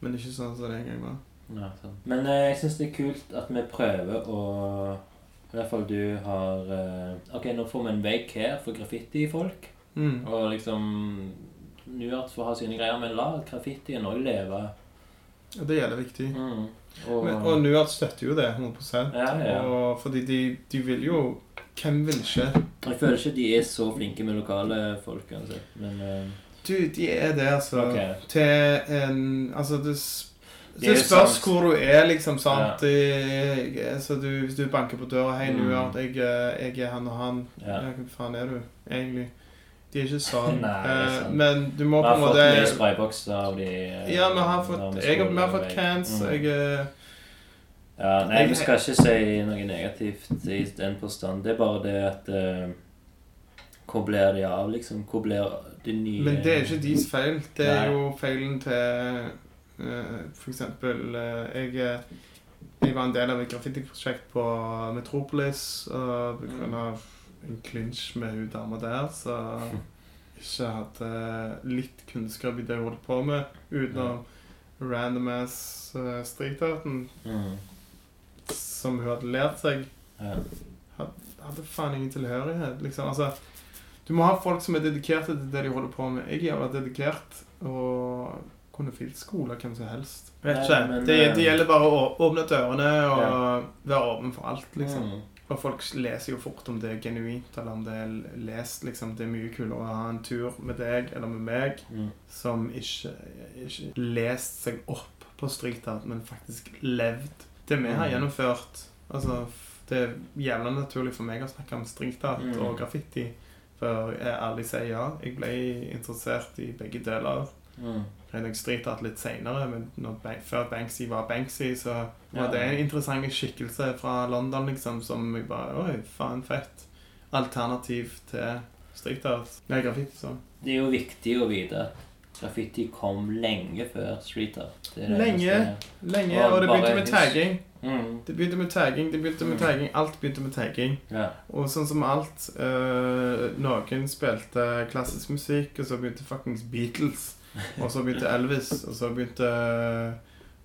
Men 0.01 0.11
det 0.13 0.19
ikke 0.21 0.33
sånn 0.33 0.55
som 0.57 0.71
det 0.71 0.79
en 0.79 0.85
gang 0.87 1.01
var. 1.03 1.17
Nei, 1.49 1.69
sant. 1.81 2.05
Men 2.05 2.25
eh, 2.25 2.49
jeg 2.49 2.57
syns 2.61 2.77
det 2.77 2.87
er 2.89 2.95
kult 2.95 3.33
at 3.35 3.49
vi 3.49 3.61
prøver 3.71 4.27
å 4.29 4.97
I 5.51 5.57
hvert 5.57 5.69
fall 5.71 5.85
du 5.89 6.17
har 6.23 6.59
eh, 6.69 7.15
Ok, 7.33 7.45
nå 7.57 7.65
får 7.67 7.83
vi 7.83 7.89
en 7.89 8.03
vegg 8.03 8.31
her 8.37 8.59
for 8.63 8.73
graffiti-folk. 8.73 9.67
Mm. 9.95 10.27
Og 10.27 10.49
liksom 10.53 11.31
Nuart 11.97 12.31
får 12.31 12.43
ha 12.45 12.55
sine 12.55 12.77
greier, 12.77 12.99
men 12.99 13.15
la 13.17 13.29
graffitien 13.49 14.05
òg 14.05 14.19
leve. 14.23 14.59
Og 15.59 15.65
det 15.67 15.79
gjelder 15.79 15.97
viktig. 15.97 16.27
Mm. 16.35 16.67
Og, 17.07 17.23
Men, 17.25 17.35
og 17.45 17.61
Nuart 17.61 17.89
støtter 17.91 18.27
jo 18.27 18.35
det 18.35 18.47
100% 18.57 19.13
ja, 19.15 19.27
ja. 19.45 19.59
Og 19.61 19.99
fordi 20.01 20.23
de, 20.25 20.57
de 20.71 20.79
vil 20.83 21.03
jo 21.05 21.19
Hvem 21.81 21.99
vil 22.07 22.15
ikke? 22.19 22.47
Jeg 22.85 22.95
føler 22.99 23.17
ikke 23.17 23.35
de 23.35 23.45
er 23.55 23.63
så 23.63 23.85
flinke 23.95 24.23
med 24.23 24.33
lokale 24.35 24.97
folk 25.05 25.31
Altså. 25.31 25.59
men 25.75 26.01
uh... 26.01 26.25
Du, 26.67 26.73
de 26.95 27.05
er 27.11 27.35
det, 27.37 27.45
altså. 27.47 27.85
Okay. 27.85 28.13
Til 28.27 28.95
en 29.03 29.53
Altså, 29.55 29.77
det, 29.77 29.95
Det 30.81 30.89
det 30.89 30.97
spørs 30.99 31.29
sant. 31.29 31.43
hvor 31.45 31.61
du 31.69 31.71
er, 31.77 32.05
liksom. 32.07 32.37
sant? 32.37 32.81
Det- 32.81 33.77
altså, 33.93 34.15
du, 34.15 34.27
hvis 34.45 34.55
du 34.55 34.67
banker 34.67 34.97
på 34.97 35.05
døra 35.05 35.37
'Hei, 35.37 35.51
Mm. 35.53 35.59
Nuart, 35.59 35.95
jeg, 35.95 36.17
er- 36.17 36.57
jeg 36.65 36.77
er 36.79 36.89
han 36.91 37.07
og 37.07 37.17
han.' 37.17 37.47
Ja. 37.61 37.73
Ja, 37.73 37.79
Hvem 37.91 38.09
faen 38.09 38.35
er 38.35 38.45
du, 38.45 38.59
egentlig? 38.91 39.29
De 39.93 39.99
er 39.99 40.05
ikke 40.05 40.19
sånn. 40.21 40.59
Nei, 40.61 40.73
sant. 41.15 41.31
men 41.33 41.63
du 41.77 41.83
må 41.89 41.97
Vi 41.97 42.05
på 42.05 42.09
har 42.09 42.15
en 42.15 42.21
fått 42.21 42.35
mye 42.37 42.57
måte 42.59 42.73
spraybokser 42.75 43.33
av 43.33 43.55
de 43.57 43.69
eh, 43.69 44.11
Ja, 44.13 44.27
vi 44.35 44.43
har 44.45 44.59
fått 44.67 44.83
vi 44.99 45.05
Jeg 45.07 45.17
har, 45.23 45.31
vi 45.33 45.41
har 45.41 45.49
fått 45.55 45.71
cans. 45.73 46.11
Mm. 46.21 46.27
Jeg 46.35 46.45
eh, 46.45 46.85
Ja, 47.99 48.11
nei, 48.29 48.35
Jeg- 48.43 48.49
vi 48.49 48.55
skal 48.55 48.77
ikke 48.77 48.95
si 49.01 49.41
noe 49.49 49.65
negativt 49.65 50.29
i 50.47 50.59
den 50.77 50.95
påstand. 51.01 51.43
Det 51.43 51.51
er 51.55 51.57
bare 51.57 51.81
det 51.83 51.95
at 52.05 52.29
uh, 52.29 52.69
Hvor 53.89 54.05
blir 54.05 54.31
de 54.37 54.43
av, 54.45 54.69
liksom? 54.71 55.03
Hvor 55.09 55.21
blir 55.25 55.49
de 55.85 55.93
nye 55.93 56.21
Men 56.23 56.35
det 56.43 56.53
er 56.53 56.61
ikke 56.63 56.81
deres 56.85 57.09
feil. 57.11 57.41
Det 57.57 57.67
er 57.67 57.89
Nei. 57.89 57.91
jo 57.97 58.13
feilen 58.21 58.59
til 58.61 59.29
uh, 59.79 60.19
For 60.37 60.49
eksempel 60.53 61.15
uh, 61.15 61.49
jeg, 61.55 61.99
jeg 62.85 62.95
var 62.95 63.05
en 63.09 63.15
del 63.15 63.29
av 63.33 63.41
et 63.41 63.49
graffitiprosjekt 63.51 64.29
på 64.31 64.43
Metropolis, 64.95 65.87
og 65.91 66.39
på 66.39 66.45
grunn 66.53 66.73
av 66.77 67.01
en 67.47 67.61
klinsj 67.63 68.17
med 68.19 68.35
hun 68.35 68.49
dama 68.53 68.79
der, 68.81 69.07
så 69.13 69.37
ikke 70.39 70.73
hadde 70.73 71.13
litt 71.67 72.03
kunnskap 72.11 72.59
i 72.59 72.67
det 72.67 72.79
hun 72.79 72.91
holdt 72.91 73.05
på 73.05 73.21
med, 73.27 73.57
utenom 73.71 74.25
random 74.79 75.27
ass 75.27 75.91
uh, 75.95 76.21
streetarten 76.23 77.09
mm. 77.25 77.57
som 78.55 78.99
hun 78.99 79.09
hadde 79.09 79.31
lært 79.33 79.59
seg. 79.59 79.87
ja. 80.19 80.37
hadde 81.43 81.65
faen 81.67 81.97
ingen 81.97 82.13
tilhørighet. 82.13 82.79
Liksom. 82.83 83.11
Altså, 83.11 83.33
du 84.07 84.13
må 84.15 84.25
ha 84.25 84.37
folk 84.41 84.63
som 84.63 84.77
er 84.77 84.85
dedikerte 84.85 85.35
til 85.35 85.51
det 85.51 85.65
de 85.65 85.73
holder 85.73 85.91
på 85.93 86.07
med. 86.09 86.29
Jeg 86.29 86.39
er 86.39 86.47
jævla 86.53 86.71
dedikert 86.73 87.43
og 87.59 88.39
kunne 88.73 88.93
filt 88.95 89.17
skole 89.19 89.57
hvem 89.59 89.75
som 89.75 89.89
helst. 89.91 90.31
Vet 90.41 90.63
Nei, 90.69 90.79
men, 90.87 91.03
det, 91.07 91.17
eh, 91.25 91.33
det 91.35 91.43
gjelder 91.43 91.67
bare 91.67 91.87
å 91.91 91.99
åpne 92.23 92.45
dørene 92.47 92.89
og 93.11 93.67
være 93.83 94.13
åpen 94.13 94.31
for 94.35 94.47
alt, 94.53 94.77
liksom. 94.79 95.09
Mm. 95.09 95.38
Og 95.49 95.57
folk 95.59 95.81
leser 95.95 96.33
jo 96.33 96.37
fort 96.37 96.67
om 96.69 96.79
det 96.79 96.91
er 96.91 96.99
genuint, 97.01 97.57
eller 97.57 97.71
om 97.71 97.83
det 97.83 97.93
er 97.93 98.11
lest, 98.37 98.83
liksom. 98.83 99.15
Det 99.17 99.23
er 99.25 99.31
mye 99.31 99.49
kulere 99.55 99.79
å 99.79 99.85
ha 99.87 100.09
en 100.09 100.19
tur 100.23 100.51
med 100.61 100.77
deg 100.77 101.11
eller 101.15 101.27
med 101.27 101.41
meg 101.41 101.81
Mm. 101.89 102.11
som 102.29 102.69
ikke, 102.69 103.13
ikke 103.65 103.93
lest 103.97 104.61
seg 104.63 104.79
opp 104.87 105.25
på 105.39 105.49
streetart, 105.49 106.05
men 106.05 106.21
faktisk 106.21 106.69
levd 106.83 107.47
det 107.67 107.77
vi 107.81 107.87
har 107.93 108.07
Mm. 108.07 108.11
gjennomført. 108.13 108.85
Altså, 109.11 109.47
det 109.89 109.97
er 109.97 110.13
jævla 110.37 110.69
naturlig 110.75 111.13
for 111.13 111.23
meg 111.23 111.41
å 111.41 111.47
snakke 111.49 111.73
om 111.73 111.85
streetart 111.85 112.41
Mm. 112.43 112.61
og 112.61 112.77
graffiti. 112.77 113.31
For 113.79 114.11
jeg 114.11 114.35
ærlig 114.41 114.65
sier 114.65 114.87
ja, 114.89 115.17
jeg 115.23 115.35
ble 115.37 115.91
interessert 115.93 116.59
i 116.59 116.71
begge 116.73 116.99
deler. 117.03 117.47
Mm. 117.81 118.03
Jeg 118.33 118.41
nok 118.43 118.55
streetart 118.55 119.01
litt 119.01 119.17
senere, 119.19 119.67
men 119.71 119.87
når, 119.97 120.19
før 120.45 120.67
Banksy 120.69 121.07
var 121.09 121.25
Banksy, 121.27 121.71
så 121.75 121.93
var 122.31 122.45
Ja. 122.45 122.51
det 122.51 122.61
en 122.61 122.77
interessant 122.85 123.25
skikkelse 123.33 123.97
fra 123.97 124.27
London, 124.29 124.65
liksom, 124.67 125.01
som 125.01 125.35
jeg 125.35 125.47
bare 125.47 125.75
Oi, 125.85 125.95
faen 126.17 126.43
fett. 126.43 126.85
Alternativ 127.33 128.11
til 128.31 128.59
streetart. 128.95 129.49
Nei, 129.69 129.81
graffiti, 129.81 130.17
så. 130.17 130.35
Det 130.63 130.73
er 130.73 130.77
jo 130.83 130.89
viktig 130.91 131.35
å 131.41 131.47
vite 131.49 131.79
at 131.87 131.95
graffiti 132.39 132.87
kom 132.93 133.29
lenge 133.41 133.85
før 133.93 134.17
street 134.23 134.57
art. 134.57 134.91
Det 134.95 135.03
er 135.03 135.07
det 135.07 135.17
Lenge. 135.19 135.77
Lenge, 136.03 136.45
Og 136.45 136.53
og 136.53 136.61
det 136.61 136.69
begynte 136.69 136.95
med 136.95 137.07
tagging. 137.07 137.59
Mm. 137.81 138.19
Det 138.27 138.35
begynte 138.35 138.57
med 138.57 138.69
tagging, 138.69 139.11
det 139.11 139.21
begynte 139.21 139.45
med 139.45 139.57
Mm. 139.57 139.59
tagging. 139.65 139.89
Alt 139.95 140.19
begynte 140.21 140.41
med 140.41 140.51
tagging. 140.53 140.97
Ja. 141.11 141.27
Og 141.49 141.65
sånn 141.69 141.87
som 141.87 142.03
alt 142.03 142.49
øh, 142.59 143.57
Noen 143.59 144.07
spilte 144.07 144.87
klassisk 144.91 145.29
musikk, 145.29 145.79
og 145.79 145.85
så 145.85 145.97
begynte 145.97 146.23
fuckings 146.23 146.61
Beatles. 146.63 147.35
Og 147.81 147.91
så 147.91 148.03
begynte 148.03 148.27
Elvis, 148.29 148.71
og 148.87 148.93
så 148.95 149.09
begynte 149.15 149.49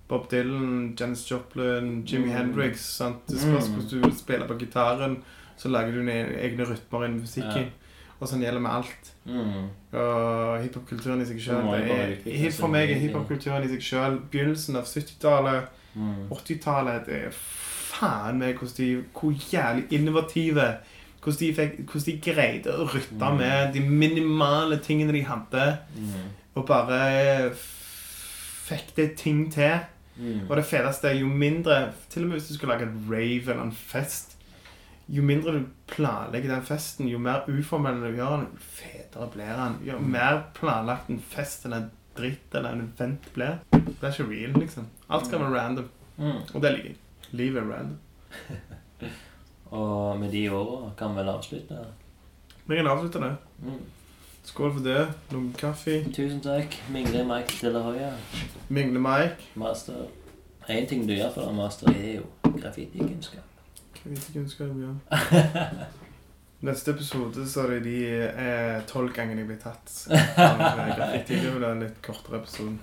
Bob 0.07 0.27
Dylan, 0.31 0.95
Janis 0.99 1.23
Joplin, 1.31 2.03
Jimi 2.05 2.27
Mm. 2.29 2.35
Hendrix. 2.35 2.79
Sant? 2.97 3.25
Det 3.27 3.39
spørs 3.39 3.67
Mm. 3.69 3.73
hvordan 3.75 3.89
du 3.89 4.07
vil 4.07 4.17
spille 4.17 4.45
på 4.47 4.57
gitaren, 4.59 5.17
så 5.57 5.69
lager 5.69 5.91
du 5.91 6.01
egne 6.09 6.63
rytmer 6.63 7.05
innen 7.05 7.21
musikken. 7.21 7.63
Ja. 7.63 7.69
Og 8.21 8.27
sånn 8.29 8.41
gjelder 8.43 8.61
med 8.61 8.71
alt. 8.71 9.11
Mm. 9.25 9.69
Og 9.93 10.61
hiphop-kulturen 10.63 11.21
i 11.21 11.25
seg 11.25 11.39
sjøl 11.41 11.61
For 11.61 12.67
meg 12.67 12.89
er 12.89 12.95
hiphopkulturen 12.95 13.01
hiphop-kulturen 13.01 13.63
i 13.65 13.67
seg 13.67 13.81
sjøl 13.81 14.19
begynnelsen 14.31 14.75
av 14.77 14.85
70-tallet. 14.85 15.67
Mm. 15.95 16.29
80-tallet 16.31 17.05
det 17.05 17.15
er 17.25 17.31
faen 17.95 18.37
meg 18.39 18.55
hvordan 18.57 18.77
de, 18.77 19.03
hvor 19.13 19.31
jævlig 19.51 19.85
innovative 19.91 20.77
hvordan 21.23 21.39
de, 21.39 21.53
fikk, 21.57 21.77
hvordan 21.89 22.05
de 22.05 22.31
greide 22.31 22.71
å 22.77 22.85
rytte 22.93 23.31
Mm. 23.31 23.37
med 23.37 23.73
de 23.73 23.79
minimale 23.79 24.77
tingene 24.77 25.11
de 25.11 25.21
hadde, 25.23 25.77
Mm. 25.97 26.29
Og 26.55 26.65
bare 26.67 27.51
fikk 28.65 28.95
det 28.97 29.09
ting 29.19 29.45
til. 29.53 29.79
Mm. 30.15 30.45
Og 30.49 30.55
det 30.57 30.63
feteste 30.65 31.09
er 31.09 31.17
jo 31.19 31.27
mindre 31.27 31.89
Til 32.09 32.23
og 32.23 32.29
med 32.29 32.37
hvis 32.37 32.47
du 32.47 32.53
skal 32.55 32.69
lage 32.71 32.85
en 32.87 33.01
rave 33.11 33.49
eller 33.51 33.63
en 33.65 33.73
fest 33.75 34.37
Jo 35.11 35.25
mindre 35.27 35.51
du 35.57 35.65
planlegger 35.91 36.53
den 36.53 36.63
festen, 36.63 37.09
jo 37.11 37.17
mer 37.19 37.43
uformell 37.51 37.99
du 37.99 38.15
gjør 38.15 38.37
den, 38.37 38.45
jo 38.55 38.61
fetere 38.77 39.27
blir 39.33 39.51
den. 39.59 39.75
Jo 39.85 39.97
Mm. 39.99 40.07
mer 40.15 40.39
planlagt 40.55 41.09
en 41.09 41.19
fest 41.19 41.65
eller 41.65 41.77
en 41.83 41.91
dritt 42.17 42.55
eller 42.55 42.69
en 42.71 42.81
event 42.87 43.27
blir. 43.35 43.59
Det 43.71 44.01
er 44.01 44.07
ikke 44.15 44.29
real, 44.31 44.53
liksom. 44.63 44.87
Alt 45.09 45.27
skal 45.27 45.39
være 45.43 45.59
random. 45.59 45.89
Mm. 46.17 46.39
Og 46.55 46.61
det 46.61 46.71
liker 46.71 46.87
jeg. 46.89 46.97
Livet 47.31 47.61
er 47.61 47.69
random. 47.69 47.99
Og 49.71 50.19
med 50.19 50.31
de 50.31 50.47
åra 50.49 50.91
kan 50.97 51.11
vi 51.13 51.21
vel 51.21 51.29
avslutte. 51.29 51.85
Vi 52.65 52.75
kan 52.79 52.87
avslutte 52.87 53.19
det. 53.21 53.35
Mm. 53.61 53.79
Skål 54.45 54.73
for 54.73 54.83
det. 54.85 55.07
Noe 55.33 55.51
kaffe. 55.57 56.03
Tusen 56.13 56.39
takk. 56.43 56.75
Mingle 56.93 57.23
Mike 57.27 57.57
Delahoya, 57.61 58.11
Mingle 58.69 58.99
Mike. 59.01 59.49
master. 59.55 60.05
Én 60.69 60.87
ting 60.89 61.03
du 61.07 61.13
gjør 61.13 61.31
for 61.33 61.41
deg, 61.45 61.55
master, 61.55 61.89
er 61.91 62.15
jo 62.19 62.23
graffitikunnskap. 62.59 63.43
Graffitikunnskap, 63.97 64.67
ja. 64.81 64.93
Neste 66.65 66.91
episode 66.95 67.43
så 67.49 67.65
er 67.65 67.73
det 67.75 67.83
de 67.83 67.97
eh, 68.25 68.79
tolv 68.89 69.11
gangene 69.13 69.43
jeg 69.43 69.47
blir 69.51 69.59
tatt. 69.61 69.91
av 70.37 70.95
graffiti. 70.95 71.37
Det 71.43 71.51
blir 71.57 71.67
en 71.69 71.83
litt 71.83 71.99
kortere 72.05 72.39
episode. 72.41 72.79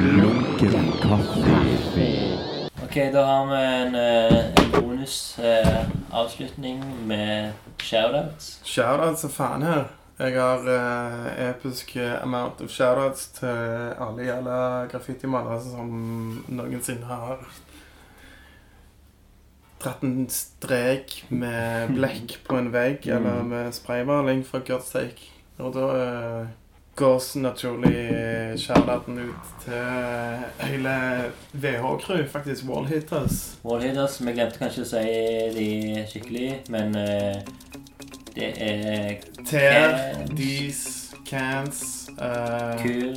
Lunken 0.00 0.92
kaffe. 1.02 2.59
Ok, 2.90 2.96
da 3.12 3.22
har 3.24 3.46
vi 3.46 3.64
en, 3.64 3.94
eh, 3.94 4.46
en 4.64 4.70
bonus 4.72 5.38
eh, 5.38 5.86
med 7.06 7.52
shoutouts. 7.78 8.60
Shoutouts 8.66 9.22
er 9.24 9.30
faen 9.30 9.62
her. 9.62 9.84
Jeg 10.18 10.34
har 10.34 10.66
eh, 10.66 11.28
episk 11.50 11.94
amount 12.22 12.60
of 12.60 12.70
shoutouts 12.74 13.28
til 13.38 13.94
alle 13.94 14.26
jævla 14.26 14.86
graffitimalere 14.90 15.60
som 15.62 15.92
noensinne 16.48 17.06
har 17.06 17.38
dratt 19.84 20.02
en 20.02 20.26
strek 20.28 21.20
med 21.30 21.88
blekk 21.96 22.40
på 22.48 22.58
en 22.58 22.72
vegg, 22.74 23.06
Mm. 23.06 23.26
eller 23.26 23.42
med 23.54 23.72
spraymaling 23.72 24.42
fra 24.46 24.58
Godstake. 24.66 25.30
Og 25.62 25.74
da 25.78 25.86
eh, 25.94 26.46
går 27.00 27.38
naturlig 27.40 27.98
kjærligheten 28.60 29.18
ut 29.18 29.52
til 29.64 30.66
hele 30.68 30.94
VH-crew, 31.52 32.26
faktisk 32.28 32.64
Wallhitters. 32.68 33.58
Wallhitters. 33.64 34.18
Vi 34.20 34.34
glemte 34.36 34.60
kanskje 34.60 34.84
å 34.84 34.90
si 34.90 35.04
de 35.56 35.68
skikkelig, 36.10 36.50
men 36.74 36.96
eh, 37.00 37.40
det 38.34 38.50
er 38.66 39.24
Ter. 39.48 39.96
Dis, 40.36 40.82
Cans 41.24 42.10
uh, 42.20 42.76
Kur. 42.82 43.16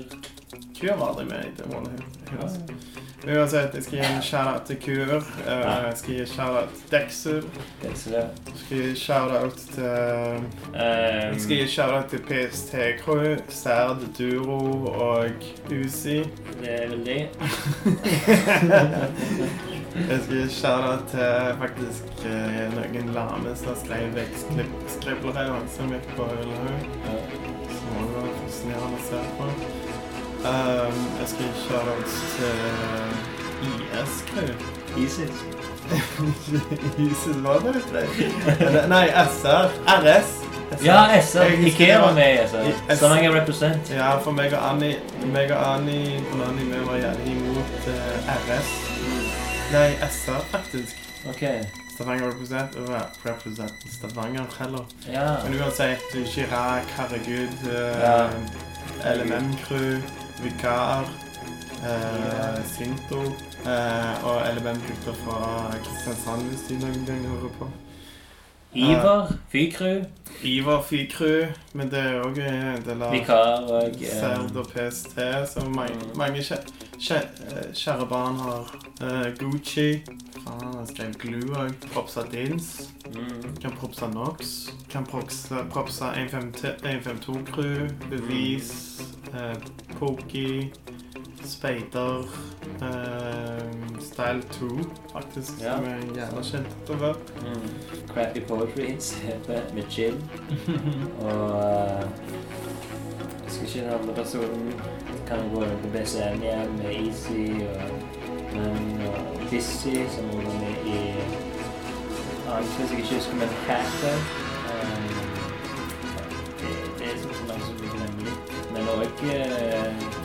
Kur 0.80 0.96
var 0.96 1.10
aldri 1.12 1.28
med 1.34 1.52
i 1.52 1.70
Wallhitters. 1.74 3.03
Uansett, 3.24 3.72
jeg 3.78 3.84
skal 3.86 4.00
gi 4.00 4.04
en 4.04 4.22
shout-out 4.22 4.66
til 4.68 4.78
Kur. 4.84 5.12
eh, 5.48 5.60
Jeg 5.88 5.94
skal 5.96 6.14
gi 6.14 6.20
en 6.22 6.28
shout-out 6.28 6.70
til 6.76 6.88
Dexel. 6.92 7.44
Det 7.82 7.92
ja. 8.12 8.24
Jeg 8.48 8.58
skal 8.66 8.78
gi 8.78 8.96
shout-out 9.00 9.62
til 9.76 9.84
Jeg 10.74 11.40
skal 11.40 11.56
gi 11.58 11.68
shout-out 11.72 12.10
til 12.12 12.20
PST 12.28 12.74
Crew, 13.06 13.36
Serd, 13.50 14.04
Duro 14.18 14.60
og 14.92 15.30
Uzi. 15.72 16.18
Det 16.60 16.74
er 16.84 16.88
vel 16.90 17.06
det. 17.06 17.22
Jeg 20.10 20.20
skal 20.24 20.36
gi 20.42 20.50
shout-out 20.50 21.06
til 21.14 21.56
faktisk 21.62 22.26
eh, 22.28 22.76
noen 22.76 23.14
lame 23.16 23.56
som 23.56 23.78
skrev 23.86 24.12
vekstskribler 24.18 25.54
som 25.78 25.96
gikk 25.96 26.12
på 26.18 26.28
Ullhaug. 26.28 26.92
Ja. 27.08 27.16
Som 27.78 28.04
du 28.04 28.20
var 28.20 28.30
fascinerende 28.42 29.00
å 29.00 29.08
se 29.08 29.24
på. 29.40 29.50
Um, 30.44 30.96
jeg 31.20 31.28
skal 31.32 31.46
gi 31.46 31.52
shout-out 31.68 32.06
til 32.36 32.56
IS-crew. 33.70 34.54
ISIS. 34.98 35.38
ISIS 37.00 37.38
var 37.44 37.60
det 37.64 37.76
litt 37.78 37.94
det? 37.94 38.82
Nei, 38.92 39.06
SR. 39.08 39.70
RS. 39.88 40.34
Ja, 40.84 40.98
SR. 41.22 41.44
Jeg 41.54 41.68
Ikea 41.70 42.00
var 42.02 42.14
med. 42.18 42.56
I- 42.90 42.96
Stavanger 42.96 43.32
Represent. 43.42 43.92
Ja, 43.94 44.18
for 44.26 44.32
meg 44.36 44.54
og 44.58 44.64
Anni, 44.72 44.96
meg 45.32 45.52
og 45.54 45.62
Annie 45.76 46.20
Bonani, 46.32 46.66
vi 46.72 46.82
var 46.88 46.98
gjerne 47.04 47.30
imot 47.36 47.88
uh, 47.88 48.34
RS. 48.36 48.74
Nei, 49.74 49.88
SR, 50.10 50.42
faktisk. 50.52 51.00
Ok. 51.30 51.44
Stavanger 51.94 52.28
represent, 52.34 52.76
og 52.76 52.90
represent 53.26 53.84
Stavanger 53.94 54.46
heller. 54.60 54.84
Ja. 55.08 55.28
Men 55.46 55.60
uansett, 55.62 56.04
Chirac, 56.34 56.90
herregud, 56.98 57.54
Ja. 58.02 58.16
eh, 58.26 59.18
LMM-crew, 59.20 60.02
Vikar, 60.42 61.06
eh, 61.84 62.64
Sinto 62.66 63.20
eh, 63.66 64.26
og 64.26 64.42
LBM-gutter 64.58 65.14
fra 65.24 65.40
Kristiansand, 65.86 66.48
hvis 66.50 66.66
de 66.70 66.80
noen 66.82 67.06
gang 67.08 67.26
hører 67.28 67.54
på. 67.60 67.68
Ivar. 68.76 69.30
Fykru. 69.52 70.04
Ivar 70.44 70.82
Fy-crew, 70.82 71.52
men 71.78 71.92
det 71.92 72.00
er 72.02 72.24
òg 72.26 72.40
en 72.42 72.82
del 72.88 73.04
av 73.06 73.12
Vikar 73.14 73.68
og 73.70 74.00
Serd 74.02 74.48
eh, 74.50 74.58
og 74.58 74.72
PST, 74.74 75.20
så 75.54 75.62
mange, 75.70 76.08
mange 76.18 76.42
kjæ- 76.42 76.66
kjæ- 76.98 77.28
eh, 77.52 77.68
kjære 77.78 78.08
barn 78.10 78.40
har 78.42 78.74
eh, 79.02 79.30
Gucci. 79.38 80.02
Faen, 80.44 80.74
han 80.76 80.86
det 80.88 81.00
er 81.06 81.14
Glue 81.22 81.56
òg. 81.58 81.74
Propsa 81.94 82.24
Dins. 82.32 82.90
mm. 83.16 83.56
Kan 83.62 83.72
propsa 83.80 84.08
Nox. 84.12 84.70
Kan 84.90 85.06
propsa, 85.06 85.64
propsa 85.72 86.12
152-crew. 86.14 87.88
Bevis. 88.10 88.72
Eh, 89.34 89.56
Pokey. 90.00 90.72
Speider. 91.44 92.24
Eh, 92.82 94.00
Style 94.02 94.42
2, 94.52 94.70
faktisk. 95.14 95.52
Ja. 95.62 95.76
Som 95.78 95.86
er 95.86 95.98
jævla 96.16 96.44
kjent 96.44 96.90
over. 96.90 97.14
Mm. 97.44 97.70
Crappy 98.14 98.40
Poetry, 98.48 98.88
heter 99.24 99.74
med 99.76 99.84
chill. 99.90 100.16
Og 101.20 101.50
eh, 101.64 102.08
Jeg 103.44 103.52
skal 103.52 103.68
ikke 103.68 103.80
den 103.80 103.94
andre 104.00 104.14
personen. 104.14 104.74
Kan 105.28 105.50
gå 105.54 105.56
over 105.56 105.78
på 105.84 105.88
BCM 105.94 106.42
igjen 106.44 106.74
med 106.78 106.92
Easy 106.92 107.64
og 107.64 108.33
Dizzy, 109.52 109.96
som 110.16 110.30
er 110.30 110.46
var 110.46 110.54
med 110.62 110.76
i 110.86 111.00
annen 112.54 112.70
quiz 112.76 112.92
jeg 112.92 113.00
ikke 113.00 113.16
husker, 113.16 113.36
men 113.42 113.50
Hacker. 113.68 114.18
Um, 114.74 115.14
det, 117.00 117.08
er 117.08 117.16
sånn 117.22 117.48
mange 117.50 117.66
som 117.68 117.80
bruker 117.80 118.00
den 118.04 118.14
litt. 118.28 118.52
Men 118.74 118.90
òg 118.94 119.24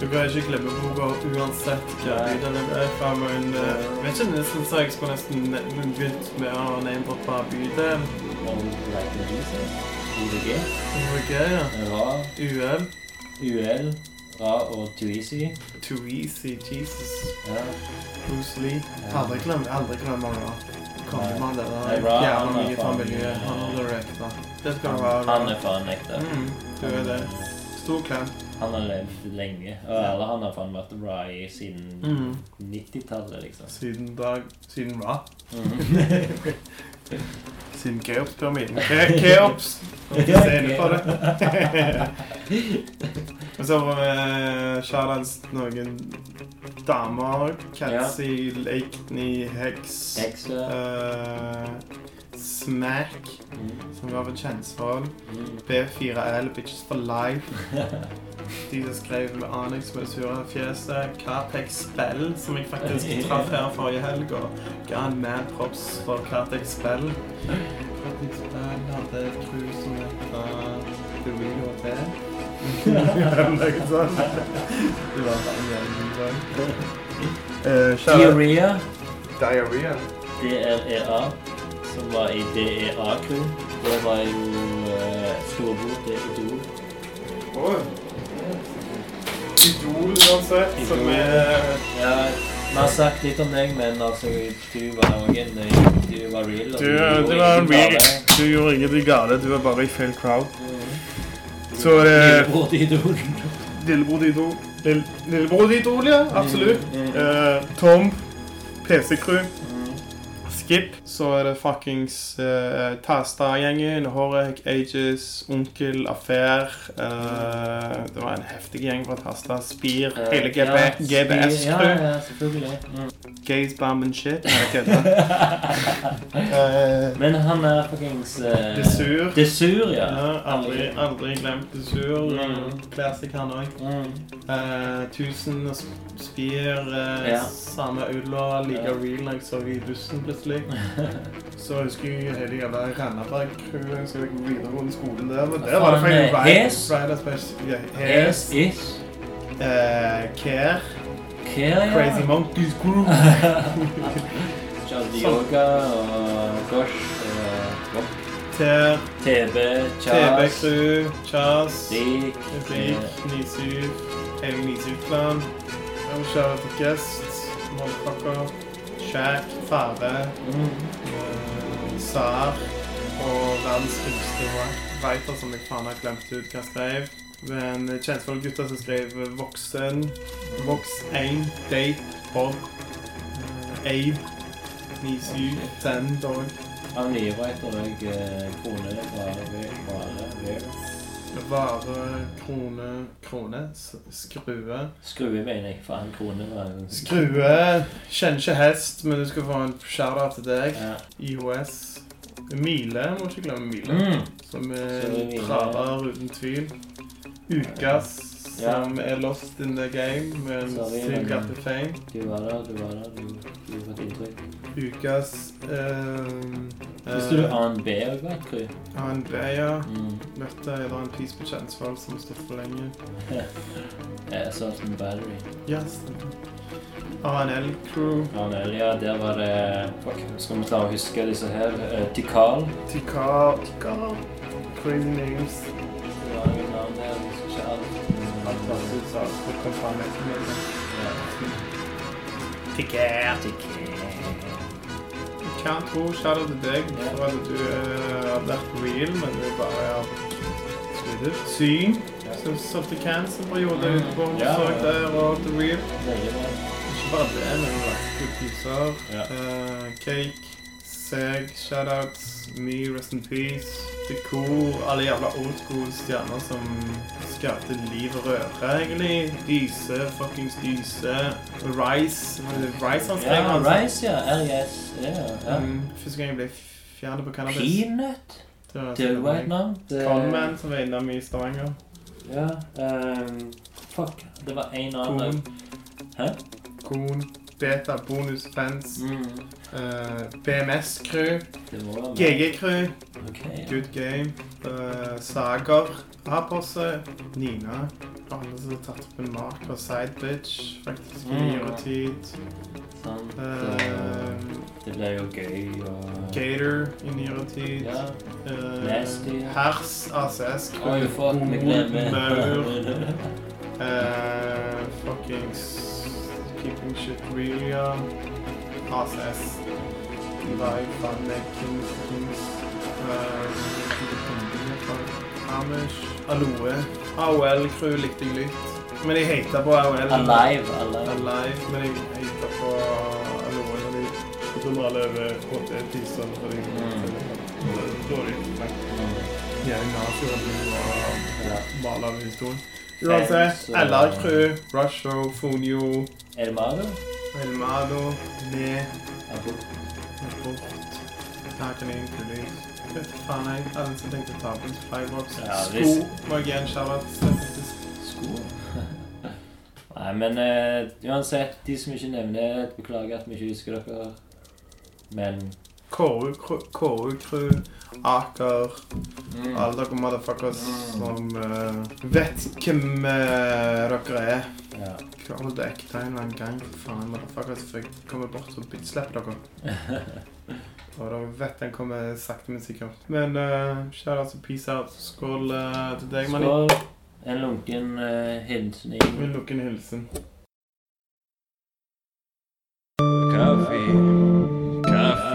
Du 0.00 0.04
kan 0.08 0.28
ikke 0.28 0.44
glemme 0.48 0.74
boka 0.82 1.08
uansett 1.32 1.94
hva 2.04 2.18
den 2.42 2.58
er 2.80 2.92
fra. 2.98 3.14
Men 3.20 3.48
eh, 3.52 3.86
vet 4.04 4.20
ikke, 4.20 4.30
nesten 4.36 4.68
så 4.68 4.82
jeg 4.82 4.92
skulle 4.96 5.16
nesten 5.16 5.48
begynt 5.76 6.30
med 6.40 6.52
å 6.52 6.78
name-droppe 6.84 7.40
bydelen. 7.52 8.06
ODG. 10.18 10.52
OVG, 11.00 11.34
ja. 11.56 11.64
UL. 12.44 12.86
UL. 13.40 13.92
Ra 14.40 14.52
og 14.70 14.88
Too 14.98 15.08
Easy. 15.08 15.40
Too 15.82 15.98
Easy, 16.06 16.54
Jesus. 16.70 17.12
Ja. 17.48 17.62
Bruce 18.28 18.60
Lee. 18.62 18.82
Ja. 19.10 19.22
Aldri 19.22 19.38
glem, 19.44 19.64
aldri 19.70 19.96
glem 20.04 20.22
han. 20.22 20.34
Kongemann 21.08 21.56
Det 21.56 21.64
er 21.64 21.94
han 21.96 22.22
jævla 22.22 22.50
mye 22.56 22.76
familie. 22.76 23.30
Han 23.44 23.58
holder 23.58 23.94
ekte. 23.98 24.28
Det 24.64 24.74
skal 24.76 24.90
Han, 24.90 25.28
han 25.28 25.48
er 25.48 25.60
faen 25.62 25.88
ekte. 25.88 26.20
Mm, 26.20 26.50
du 26.80 26.86
er 26.86 27.04
det. 27.08 27.20
Stor 27.78 28.02
klem. 28.04 28.26
Han 28.60 28.72
har 28.74 28.80
levd 28.90 29.26
lenge. 29.38 29.76
Og 29.88 29.94
eller 29.96 30.26
han 30.32 30.42
har 30.42 30.52
faen 30.54 30.74
vært 30.76 30.94
bra 31.00 31.18
i 31.30 31.48
siden 31.48 31.88
Mm. 32.02 32.36
90-tallet, 32.60 33.42
liksom. 33.42 33.68
Siden 33.68 34.14
dag 34.16 34.42
Siden 34.68 35.00
hva? 35.00 35.18
Mhm. 35.52 36.54
Siden 37.78 38.00
Keops-pyramiden. 38.02 38.76
Ke- 38.76 39.18
Keops! 39.20 39.80
Se 40.14 40.58
inne 40.58 40.76
på 40.78 40.88
det. 40.88 41.00
Og 43.58 43.66
så 43.66 43.78
var 43.78 43.98
vi 44.00 44.82
Charlans 44.86 45.34
noen 45.52 45.94
damer. 46.88 47.52
Catzy, 47.76 48.50
Lakeney, 48.64 49.48
Hex, 49.52 50.16
Hekse. 50.22 50.58
eh, 50.64 51.68
Smack, 52.38 53.40
som 54.00 54.12
var 54.12 54.24
for 54.24 54.36
Kjensvoll. 54.36 55.06
Mm. 55.32 55.58
B4L, 55.68 56.54
Bitches 56.54 56.84
for 56.88 56.94
Life. 56.94 57.52
De 58.70 58.82
som 58.82 58.94
skrev 58.94 59.36
med 59.36 59.48
Anix 59.52 59.94
med 59.94 60.02
det 60.02 60.10
sure 60.10 60.44
fjeset. 60.48 61.10
Cartex 61.24 61.82
Spell, 61.84 62.32
som 62.36 62.56
jeg 62.56 62.66
faktisk 62.70 63.28
traff 63.28 63.50
her 63.50 63.68
forrige 63.74 64.00
helg, 64.00 64.32
og 64.32 64.50
ga 64.88 65.02
en 65.08 65.20
mad 65.20 65.50
props 65.56 66.02
for 66.06 66.24
Cartex 66.30 66.78
Spell. 66.78 67.12
Cartex 67.44 68.40
Spell 68.40 68.80
hadde 68.92 69.26
et 69.26 69.38
crew 69.50 69.68
som 69.82 69.98
het 70.00 70.14
The 71.24 71.34
Real 71.40 71.60
Hotel. 71.66 72.00
Noe 73.58 73.72
sånt. 73.90 74.22
Det 75.16 75.26
var 75.26 75.50
en 75.56 75.68
jævlig 75.72 75.92
god 75.98 76.10
dag. 76.56 76.72
Eh, 77.64 77.98
Diarrhea. 78.06 78.72
Diarrhea. 79.40 79.98
DREA. 80.42 81.57
Som 81.98 82.12
var 82.12 82.28
i 82.30 82.44
DEA-crew. 82.54 83.44
Det 83.84 84.04
var 84.04 84.18
jo 84.18 84.42
uh, 84.86 85.32
storebror 85.52 85.96
til 86.06 86.16
Idol. 86.28 86.58
Oi. 87.56 87.80
Idol 89.68 90.10
uansett, 90.10 90.88
som 90.88 91.08
er 91.08 91.32
Ja, 92.00 92.14
vi 92.70 92.76
har 92.76 92.88
sagt 92.88 93.24
litt 93.24 93.40
om 93.40 93.50
deg, 93.52 93.72
men 93.76 94.02
altså, 94.02 94.30
du 94.74 94.80
var 95.00 95.16
òg 95.18 95.38
en 95.42 95.58
Du 96.10 96.18
var 96.32 96.44
real. 96.46 96.72
Du, 96.72 96.84
Du, 96.84 97.32
du 97.32 97.38
var 97.38 97.66
real. 97.70 97.98
Du 98.38 98.44
gjorde 98.46 98.74
ingenting 98.74 99.04
gale, 99.04 99.42
du 99.42 99.48
var 99.48 99.58
bare 99.58 99.84
i 99.84 99.86
feil 99.86 100.14
crowd. 100.20 100.46
Mm. 100.60 100.78
Så 101.78 101.98
det 102.04 102.16
Lillebror 102.20 102.66
til 102.68 102.82
Idol. 102.82 103.18
Lillebror 103.86 104.18
til 104.18 104.28
Idol. 104.28 104.54
Lillebror 105.30 105.66
til 105.66 105.78
Idol, 105.80 106.06
ja. 106.06 106.24
Absolutt. 106.34 106.88
Mm, 106.94 107.00
mm. 107.00 107.08
Uh, 107.08 107.78
Tom. 107.78 108.12
PC-crew. 108.88 109.42
Skip. 110.68 110.96
Så 111.08 111.24
er 111.32 111.44
det 111.48 111.54
fuckings 111.56 112.36
uh, 112.38 112.96
Tasta-gjengen. 113.06 114.04
Horek, 114.12 114.60
Ages, 114.66 115.44
Onkel, 115.48 116.06
Affair. 116.08 116.68
uh, 116.98 118.04
det 118.14 118.20
var 118.22 118.34
en 118.36 118.44
heftig 118.50 118.80
gjeng 118.84 119.06
fra 119.08 119.16
Tasta. 119.16 119.56
Spir. 119.64 120.12
uh, 120.12 120.26
hele 120.32 120.50
GB, 120.52 120.76
ja, 120.76 120.90
GBS-crew. 121.00 121.88
Ja, 121.88 122.08
ja, 122.08 122.20
selvfølgelig. 122.20 122.78
Mm. 122.94 123.10
Gays, 123.46 123.72
bomb 123.78 124.02
and 124.04 124.14
shit. 124.14 124.44
Nei, 124.44 124.66
kødder. 124.72 125.08
Eh, 126.34 127.18
Men 127.20 127.34
han 127.34 127.64
er 127.64 127.88
fuckings 127.88 128.36
uh, 128.44 128.76
Desur. 128.76 129.30
Desur, 129.36 129.88
ja. 129.94 130.10
Ja, 130.12 130.34
aldri, 130.52 130.90
aldri 130.96 131.32
glemt 131.40 131.72
Desur. 131.72 132.28
Mm. 132.36 132.82
Classic, 132.92 133.32
han 133.32 133.50
òg. 133.56 133.72
Mm. 133.80 134.12
Eh, 134.48 135.08
tusen 135.16 135.64
spir, 136.20 136.76
uh, 136.92 137.24
Ja. 137.28 137.40
samme 137.48 138.04
ulla, 138.12 138.60
like 138.68 138.92
real 139.00 139.32
jeg 139.32 139.42
så 139.48 139.64
i 139.64 139.80
bussen 139.86 140.20
plutselig. 140.24 140.57
Så 141.58 141.74
jeg 141.74 141.84
husker 141.84 142.08
jeg 142.08 142.34
hele 142.38 142.56
jævla 142.62 142.78
Randaberg-crewet, 142.98 144.08
så 144.08 144.18
jeg 144.18 144.28
gikk 144.28 144.48
videregående 144.48 144.92
skolen 144.92 145.30
der. 145.30 145.46
Men 145.46 145.62
der 145.62 145.78
var 145.80 145.90
det 145.90 146.00
Faen, 146.00 146.12
feil 146.12 146.24
eh, 146.24 146.34
Ride- 146.34 148.26
Hes? 148.26 148.50
Hes. 148.52 149.00
Eh, 149.60 149.66
Care. 150.36 150.76
Care, 151.54 151.84
ja. 151.84 151.92
Crazy 151.92 152.26
Monkeys 152.26 152.76
Group. 152.82 153.06
Yoga 155.24 155.64
og 155.76 156.50
Gosh 156.70 156.98
TB, 157.22 157.94
Rock. 157.94 158.08
TB, 159.24 159.56
Charles, 160.00 160.60
TV-crew. 160.60 161.10
Chas. 161.26 161.88
Dik. 161.90 162.34
Rik. 162.70 162.96
Nisyv. 163.32 163.90
Hele 164.44 164.66
Nisyv-klanen. 164.66 165.42
Shout 166.24 166.58
til 166.58 166.86
Guest. 166.86 167.22
Motherfucker. 167.72 168.67
Shack. 169.12 169.44
Fare. 169.68 170.28
mm. 170.52 170.70
eh, 171.14 171.98
Sar. 171.98 172.52
Og 173.18 173.58
verdens 173.64 173.96
yngste 174.08 174.50
writer 175.02 175.34
som 175.40 175.52
jeg 175.54 175.60
faen 175.68 175.86
har 175.90 175.98
glemt 176.02 176.28
ut 176.32 176.52
hva 176.54 176.62
skrev. 176.66 177.08
Men 177.48 177.86
kjentfolk 178.02 178.42
gutter 178.46 178.68
som 178.70 178.78
skrev 178.80 179.12
Voksen. 179.38 180.04
Vox 180.66 180.88
1. 181.14 181.44
Date. 181.70 182.02
Bob. 182.34 182.54
eh, 183.84 183.92
Abe. 183.92 184.18
97. 185.02 185.58
Den 185.84 186.18
dog. 186.22 186.44
Av 186.98 187.10
nye 187.12 187.30
writer 187.38 187.68
og 187.68 187.74
kone 187.74 187.96
krone, 188.62 188.94
vare, 189.14 190.30
ve- 190.42 190.97
vare, 191.48 192.26
krone, 192.40 193.06
krone. 193.22 193.70
Skrue. 194.10 194.80
Skrue, 195.02 195.44
mener 195.44 195.68
jeg, 195.68 195.80
han 195.88 196.12
krone 196.18 196.46
var 196.54 196.70
jo 196.72 196.86
Skrue. 196.88 197.84
Kjenner 198.10 198.38
ikke 198.38 198.54
hest, 198.54 199.04
men 199.04 199.18
du 199.18 199.26
skal 199.28 199.46
få 199.48 199.62
en 199.66 199.74
shout-out 199.84 200.38
til 200.38 200.48
deg. 200.48 200.78
Ja. 200.78 200.94
IOS. 201.18 202.00
Mile, 202.52 203.16
må 203.18 203.28
ikke 203.28 203.48
glemme 203.48 203.66
Mile. 203.66 203.94
Mm. 203.94 204.26
Som 204.50 204.70
er 204.72 205.08
er 205.10 205.44
traver 205.46 206.08
uten 206.08 206.28
tvil. 206.28 206.72
Ukas. 207.48 208.27
Som 208.58 208.98
er 209.02 209.22
lost 209.22 209.60
in 209.64 209.76
the 209.78 209.88
game, 209.92 210.34
med 210.46 210.62
en 210.62 210.74
syk 210.92 211.62
fame. 211.62 211.94
Du 212.12 212.20
var 212.28 212.44
der, 212.48 212.64
du 212.68 212.82
var 212.82 212.92
der, 212.98 213.10
du 213.16 213.28
du 213.68 213.74
gjorde 213.74 213.90
et 213.90 214.00
inntrykk. 214.00 214.38
Ukas 214.76 215.54
um, 215.62 216.68
Visste 217.04 217.36
du 217.36 217.46
ANB 217.46 217.88
òg 217.88 218.22
var 218.22 218.36
et 218.36 218.46
kry? 218.48 218.62
ANB, 218.96 219.32
ja. 219.56 219.70
Mm. 219.88 220.14
Dette 220.38 220.76
er 220.76 220.86
da 220.88 221.00
en 221.02 221.10
pris 221.12 221.34
på 221.36 221.48
Kjensvoll 221.48 221.96
som 222.00 222.18
stått 222.20 222.40
for 222.48 222.60
lenge. 222.60 222.88
Assault 224.32 224.80
and 224.86 224.96
Battery. 225.00 225.36
Ja, 225.68 225.82
stemmer. 225.88 226.56
ANL 227.28 227.70
Crew. 227.92 228.24
ANL, 228.38 228.74
ja, 228.78 228.92
der 229.00 229.18
var 229.18 229.36
det 229.36 229.92
Fuck, 230.04 230.20
skal 230.38 230.60
vi 230.62 230.68
klare 230.70 230.88
å 230.88 230.92
huske 230.92 231.28
disse 231.28 231.50
her? 231.52 231.74
Tikal 232.16 232.64
Tikal. 232.92 233.58
Tikal. 233.64 233.64
Tikar. 233.66 234.16
Crazy 234.82 235.16
names. 235.16 235.62
Det 235.66 236.36
var 236.36 236.52
noen 236.54 236.76
navn 236.76 237.00
der, 237.00 237.08
jeg 237.10 237.24
husker 237.24 237.56
ikke 237.56 237.72
alt. 237.74 237.97
Alt 238.48 238.62
var 238.68 238.76
ut 238.96 239.08
sa 239.12 239.20
det 239.46 239.54
kom 239.62 239.74
faen 239.80 239.98
etter 240.04 240.22
meg. 240.28 240.40
Tikal. 242.76 243.38
Kan 245.62 245.82
tro, 245.90 246.04
shout 246.14 246.38
out 246.38 246.46
til 246.48 246.60
deg 246.62 246.84
for 247.16 247.24
at 247.26 247.38
du 247.48 247.54
eh, 247.58 248.28
har 248.30 248.44
vært 248.46 248.68
real, 248.84 249.12
men 249.18 249.34
du 249.34 249.48
bare 249.58 249.88
har 249.88 250.06
skrudd. 251.00 251.26
Syn. 251.56 251.98
Solgte 252.58 252.96
cans 253.02 253.38
en 253.42 253.48
periode 253.50 253.88
Mm. 253.90 253.96
ute 253.96 254.12
på 254.16 254.24
ja. 254.38 254.52
der 254.82 255.06
og 255.18 255.36
The 255.44 255.50
Real. 255.58 255.78
Ikke 255.78 257.08
bare 257.12 257.26
det, 257.34 257.50
men 257.60 257.68
du 257.74 257.80
var 257.82 257.96
gode 258.18 258.32
priser. 258.38 258.86
Eh, 259.18 259.86
cake, 260.04 260.54
Seg, 260.84 261.50
shoutouts, 261.56 262.48
Me, 262.56 262.78
Rest 262.96 263.12
in 263.12 263.22
Peace, 263.22 263.72
Decor, 264.08 264.90
alle 264.90 265.02
jævla 265.04 265.26
old 265.26 265.54
school 265.60 265.92
stjerner 265.92 266.38
som 266.40 266.60
skapte 267.36 267.76
liv 267.92 268.10
og 268.18 268.26
røre, 268.26 268.82
egentlig. 268.82 269.34
Dyse, 269.48 269.98
fuckings 270.18 270.58
Dyse. 270.62 271.16
Rice. 271.62 272.42
Rice 272.82 273.10
han 273.10 273.20
skrev? 273.20 273.32
Ja, 273.32 273.54
altså? 273.56 273.74
Rice, 273.82 274.06
ja. 274.06 274.18
RIS. 274.40 274.94
Ja, 275.02 275.10
ja. 275.50 275.56
Um, 275.56 275.82
første 275.96 276.18
gang 276.18 276.28
jeg 276.28 276.36
ble 276.36 276.48
fjernet 277.00 277.24
på 277.24 277.32
cannabis. 277.32 277.58
Peanut. 277.58 278.38
Det 278.72 279.22
var 279.22 279.34
et 279.34 279.48
meg. 279.48 279.48
navn. 279.48 279.76
Conman, 279.90 280.58
som 280.58 280.70
var 280.70 280.76
innom 280.76 281.10
i 281.10 281.20
Stavanger. 281.20 281.72
Ja. 282.32 282.48
Um, 282.84 283.52
fuck. 283.90 284.26
Det 284.46 284.56
var 284.56 284.70
en 284.72 284.94
annen 284.94 285.18
Korn. 285.18 285.44
Hæ? 286.18 286.28
Kon. 286.84 287.22
Beta, 287.58 287.96
bonus, 288.08 288.46
fans. 288.54 288.98
Mm. 289.02 289.24
eh, 289.74 290.24
BMS-crew. 290.44 291.40
Det 291.70 291.84
må 291.84 291.92
være 291.92 292.08
meg. 292.08 292.16
GG-crew. 292.16 292.86
Ok, 293.28 293.40
ja. 293.58 293.64
Good 293.70 293.88
game. 293.92 294.32
Uh, 294.64 295.18
Sager. 295.20 296.04
Aposse. 296.26 297.00
Nina. 297.36 297.88
Alle 298.30 298.58
som 298.60 298.70
har 298.70 298.80
tatt 298.86 299.00
opp 299.08 299.18
en 299.24 299.32
mark 299.32 299.62
og 299.70 299.78
side 299.78 300.12
bitch, 300.20 300.78
faktisk, 300.84 301.26
i 301.26 301.32
Mm. 301.32 301.46
nyere 301.46 301.76
tid. 301.78 302.14
Sant. 303.02 303.34
Uh, 303.38 304.34
Det 304.84 304.94
ble 304.96 305.08
jo 305.18 305.24
gøy 305.32 305.82
og 305.88 306.04
Gator 306.34 306.88
i 307.04 307.10
nyere 307.16 307.44
tid. 307.54 307.84
Ja. 307.84 308.04
Uh, 308.46 308.84
Nasty. 308.84 309.40
Hers 309.54 310.10
ACS. 310.14 310.72
Oi, 310.84 311.00
fuck, 311.08 311.42
vi 311.50 311.58
glemmer. 311.58 312.10
Maur. 312.12 312.64
Uh, 313.78 314.80
fuckings 315.04 315.87
Keeping 316.68 316.94
shit 316.96 317.20
real, 317.32 317.62
ja. 317.62 317.96
ACS. 318.92 319.58
Live, 320.58 320.92
Funneck, 321.00 321.44
Kings, 321.58 321.90
Kings. 322.08 322.40
Uh, 323.08 323.46
Amish. 325.58 325.98
Aloe. 326.28 326.74
AOL-crew 327.16 327.96
likte 327.96 328.24
jeg 328.24 328.34
litt. 328.36 328.58
Men 329.06 329.16
jeg 329.16 329.26
hata 329.30 329.62
på 329.64 329.72
AOL. 329.80 329.96
Alive. 329.96 330.68
Alive. 330.82 331.10
Alive, 331.14 331.60
men 331.72 331.80
jeg 331.86 331.92
hata 332.20 332.48
på 332.58 332.68
Aloe 333.48 333.76
når 333.84 333.92
de 333.96 334.04
alle 334.88 335.00
over 335.08 335.28
HT-tiser. 335.50 336.28
Mm. 336.28 336.58
dårlig. 338.10 338.36
Er 339.68 339.84
nazi 339.94 340.26
og 340.32 340.40
Ja. 341.48 341.58
maler 341.82 342.08
av 342.08 342.20
historien. 342.24 342.60
Uansett, 343.02 343.28
Fans, 343.28 343.68
og- 343.68 343.76
LR-crew, 343.76 344.56
Rusho, 344.74 345.30
Fonio, 345.32 346.06
El 346.38 346.52
Mago? 346.54 346.82
Elmado, 347.42 348.00
med 348.52 348.84
Abo. 349.34 349.50
Abort, 350.24 350.62
Kakenin, 351.58 352.08
Kulis. 352.16 352.52
Vet 352.94 353.06
faen 353.26 353.46
jeg, 353.46 353.64
alle 353.76 353.98
som 353.98 354.10
tenkte 354.10 354.32
ta 354.40 354.52
på 354.54 354.66
en 354.68 354.74
Flybox. 354.74 355.38
Ja, 355.44 355.58
Sko 355.64 355.72
hvis- 355.72 356.28
må 356.28 356.36
jeg 356.36 356.44
gi 356.44 356.52
en 356.52 356.66
shout-out 356.68 357.00
til, 357.00 357.28
faktisk. 357.28 357.74
Sko. 358.10 358.28
Nei, 359.98 360.12
men 360.14 360.38
eh, 360.38 360.88
uansett, 361.04 361.56
de 361.66 361.76
som 361.78 361.92
ikke 361.92 362.08
nevner, 362.10 362.66
beklager 362.76 363.18
at 363.18 363.28
vi 363.28 363.34
ikke 363.34 363.48
husker 363.48 363.72
dere. 363.78 364.12
Men 365.12 365.52
KU-crew, 365.90 367.50
Aker, 368.04 368.70
mm. 369.36 369.56
alle 369.56 369.76
dere 369.76 369.94
motherfuckers 369.96 370.66
Mm. 370.66 370.90
som 370.92 371.36
uh, 371.36 372.10
vet 372.12 372.48
hvem 372.60 373.04
uh, 373.04 373.88
dere 373.88 374.20
er. 374.20 374.44
Ja. 374.78 374.92
Hold 375.28 375.56
det 375.56 375.66
ekte 375.66 375.98
en 375.98 376.12
eller 376.12 376.22
annen 376.22 376.36
gang. 376.36 376.60
Faen, 376.84 377.08
motherfuckers, 377.10 377.64
for 377.70 377.78
jeg 377.80 377.88
kommer 378.08 378.28
bort 378.32 378.52
og 378.56 378.68
slipper 378.82 379.20
dere. 379.20 379.36
Og 380.98 381.06
dere 381.06 381.26
vet 381.38 381.60
den 381.60 381.72
kommer 381.72 382.16
sakte, 382.18 382.50
men 382.52 382.60
sikkert. 382.60 383.04
Men 383.06 383.36
uh, 383.36 383.86
kjære, 383.94 384.18
altså, 384.18 384.40
peace 384.42 384.72
out. 384.72 384.90
Skål 384.92 385.50
uh, 385.50 385.98
til 385.98 386.10
deg, 386.10 386.30
Mani. 386.32 386.44
Skål. 386.44 386.70
En 387.26 387.38
lunken 387.44 387.92
uh, 387.98 388.42
hilsen. 388.48 388.98
En 388.98 389.32
lunken 389.32 389.60
hilsen. 389.60 390.08
Kaffe. 393.32 393.78
Coffee. 394.88 395.27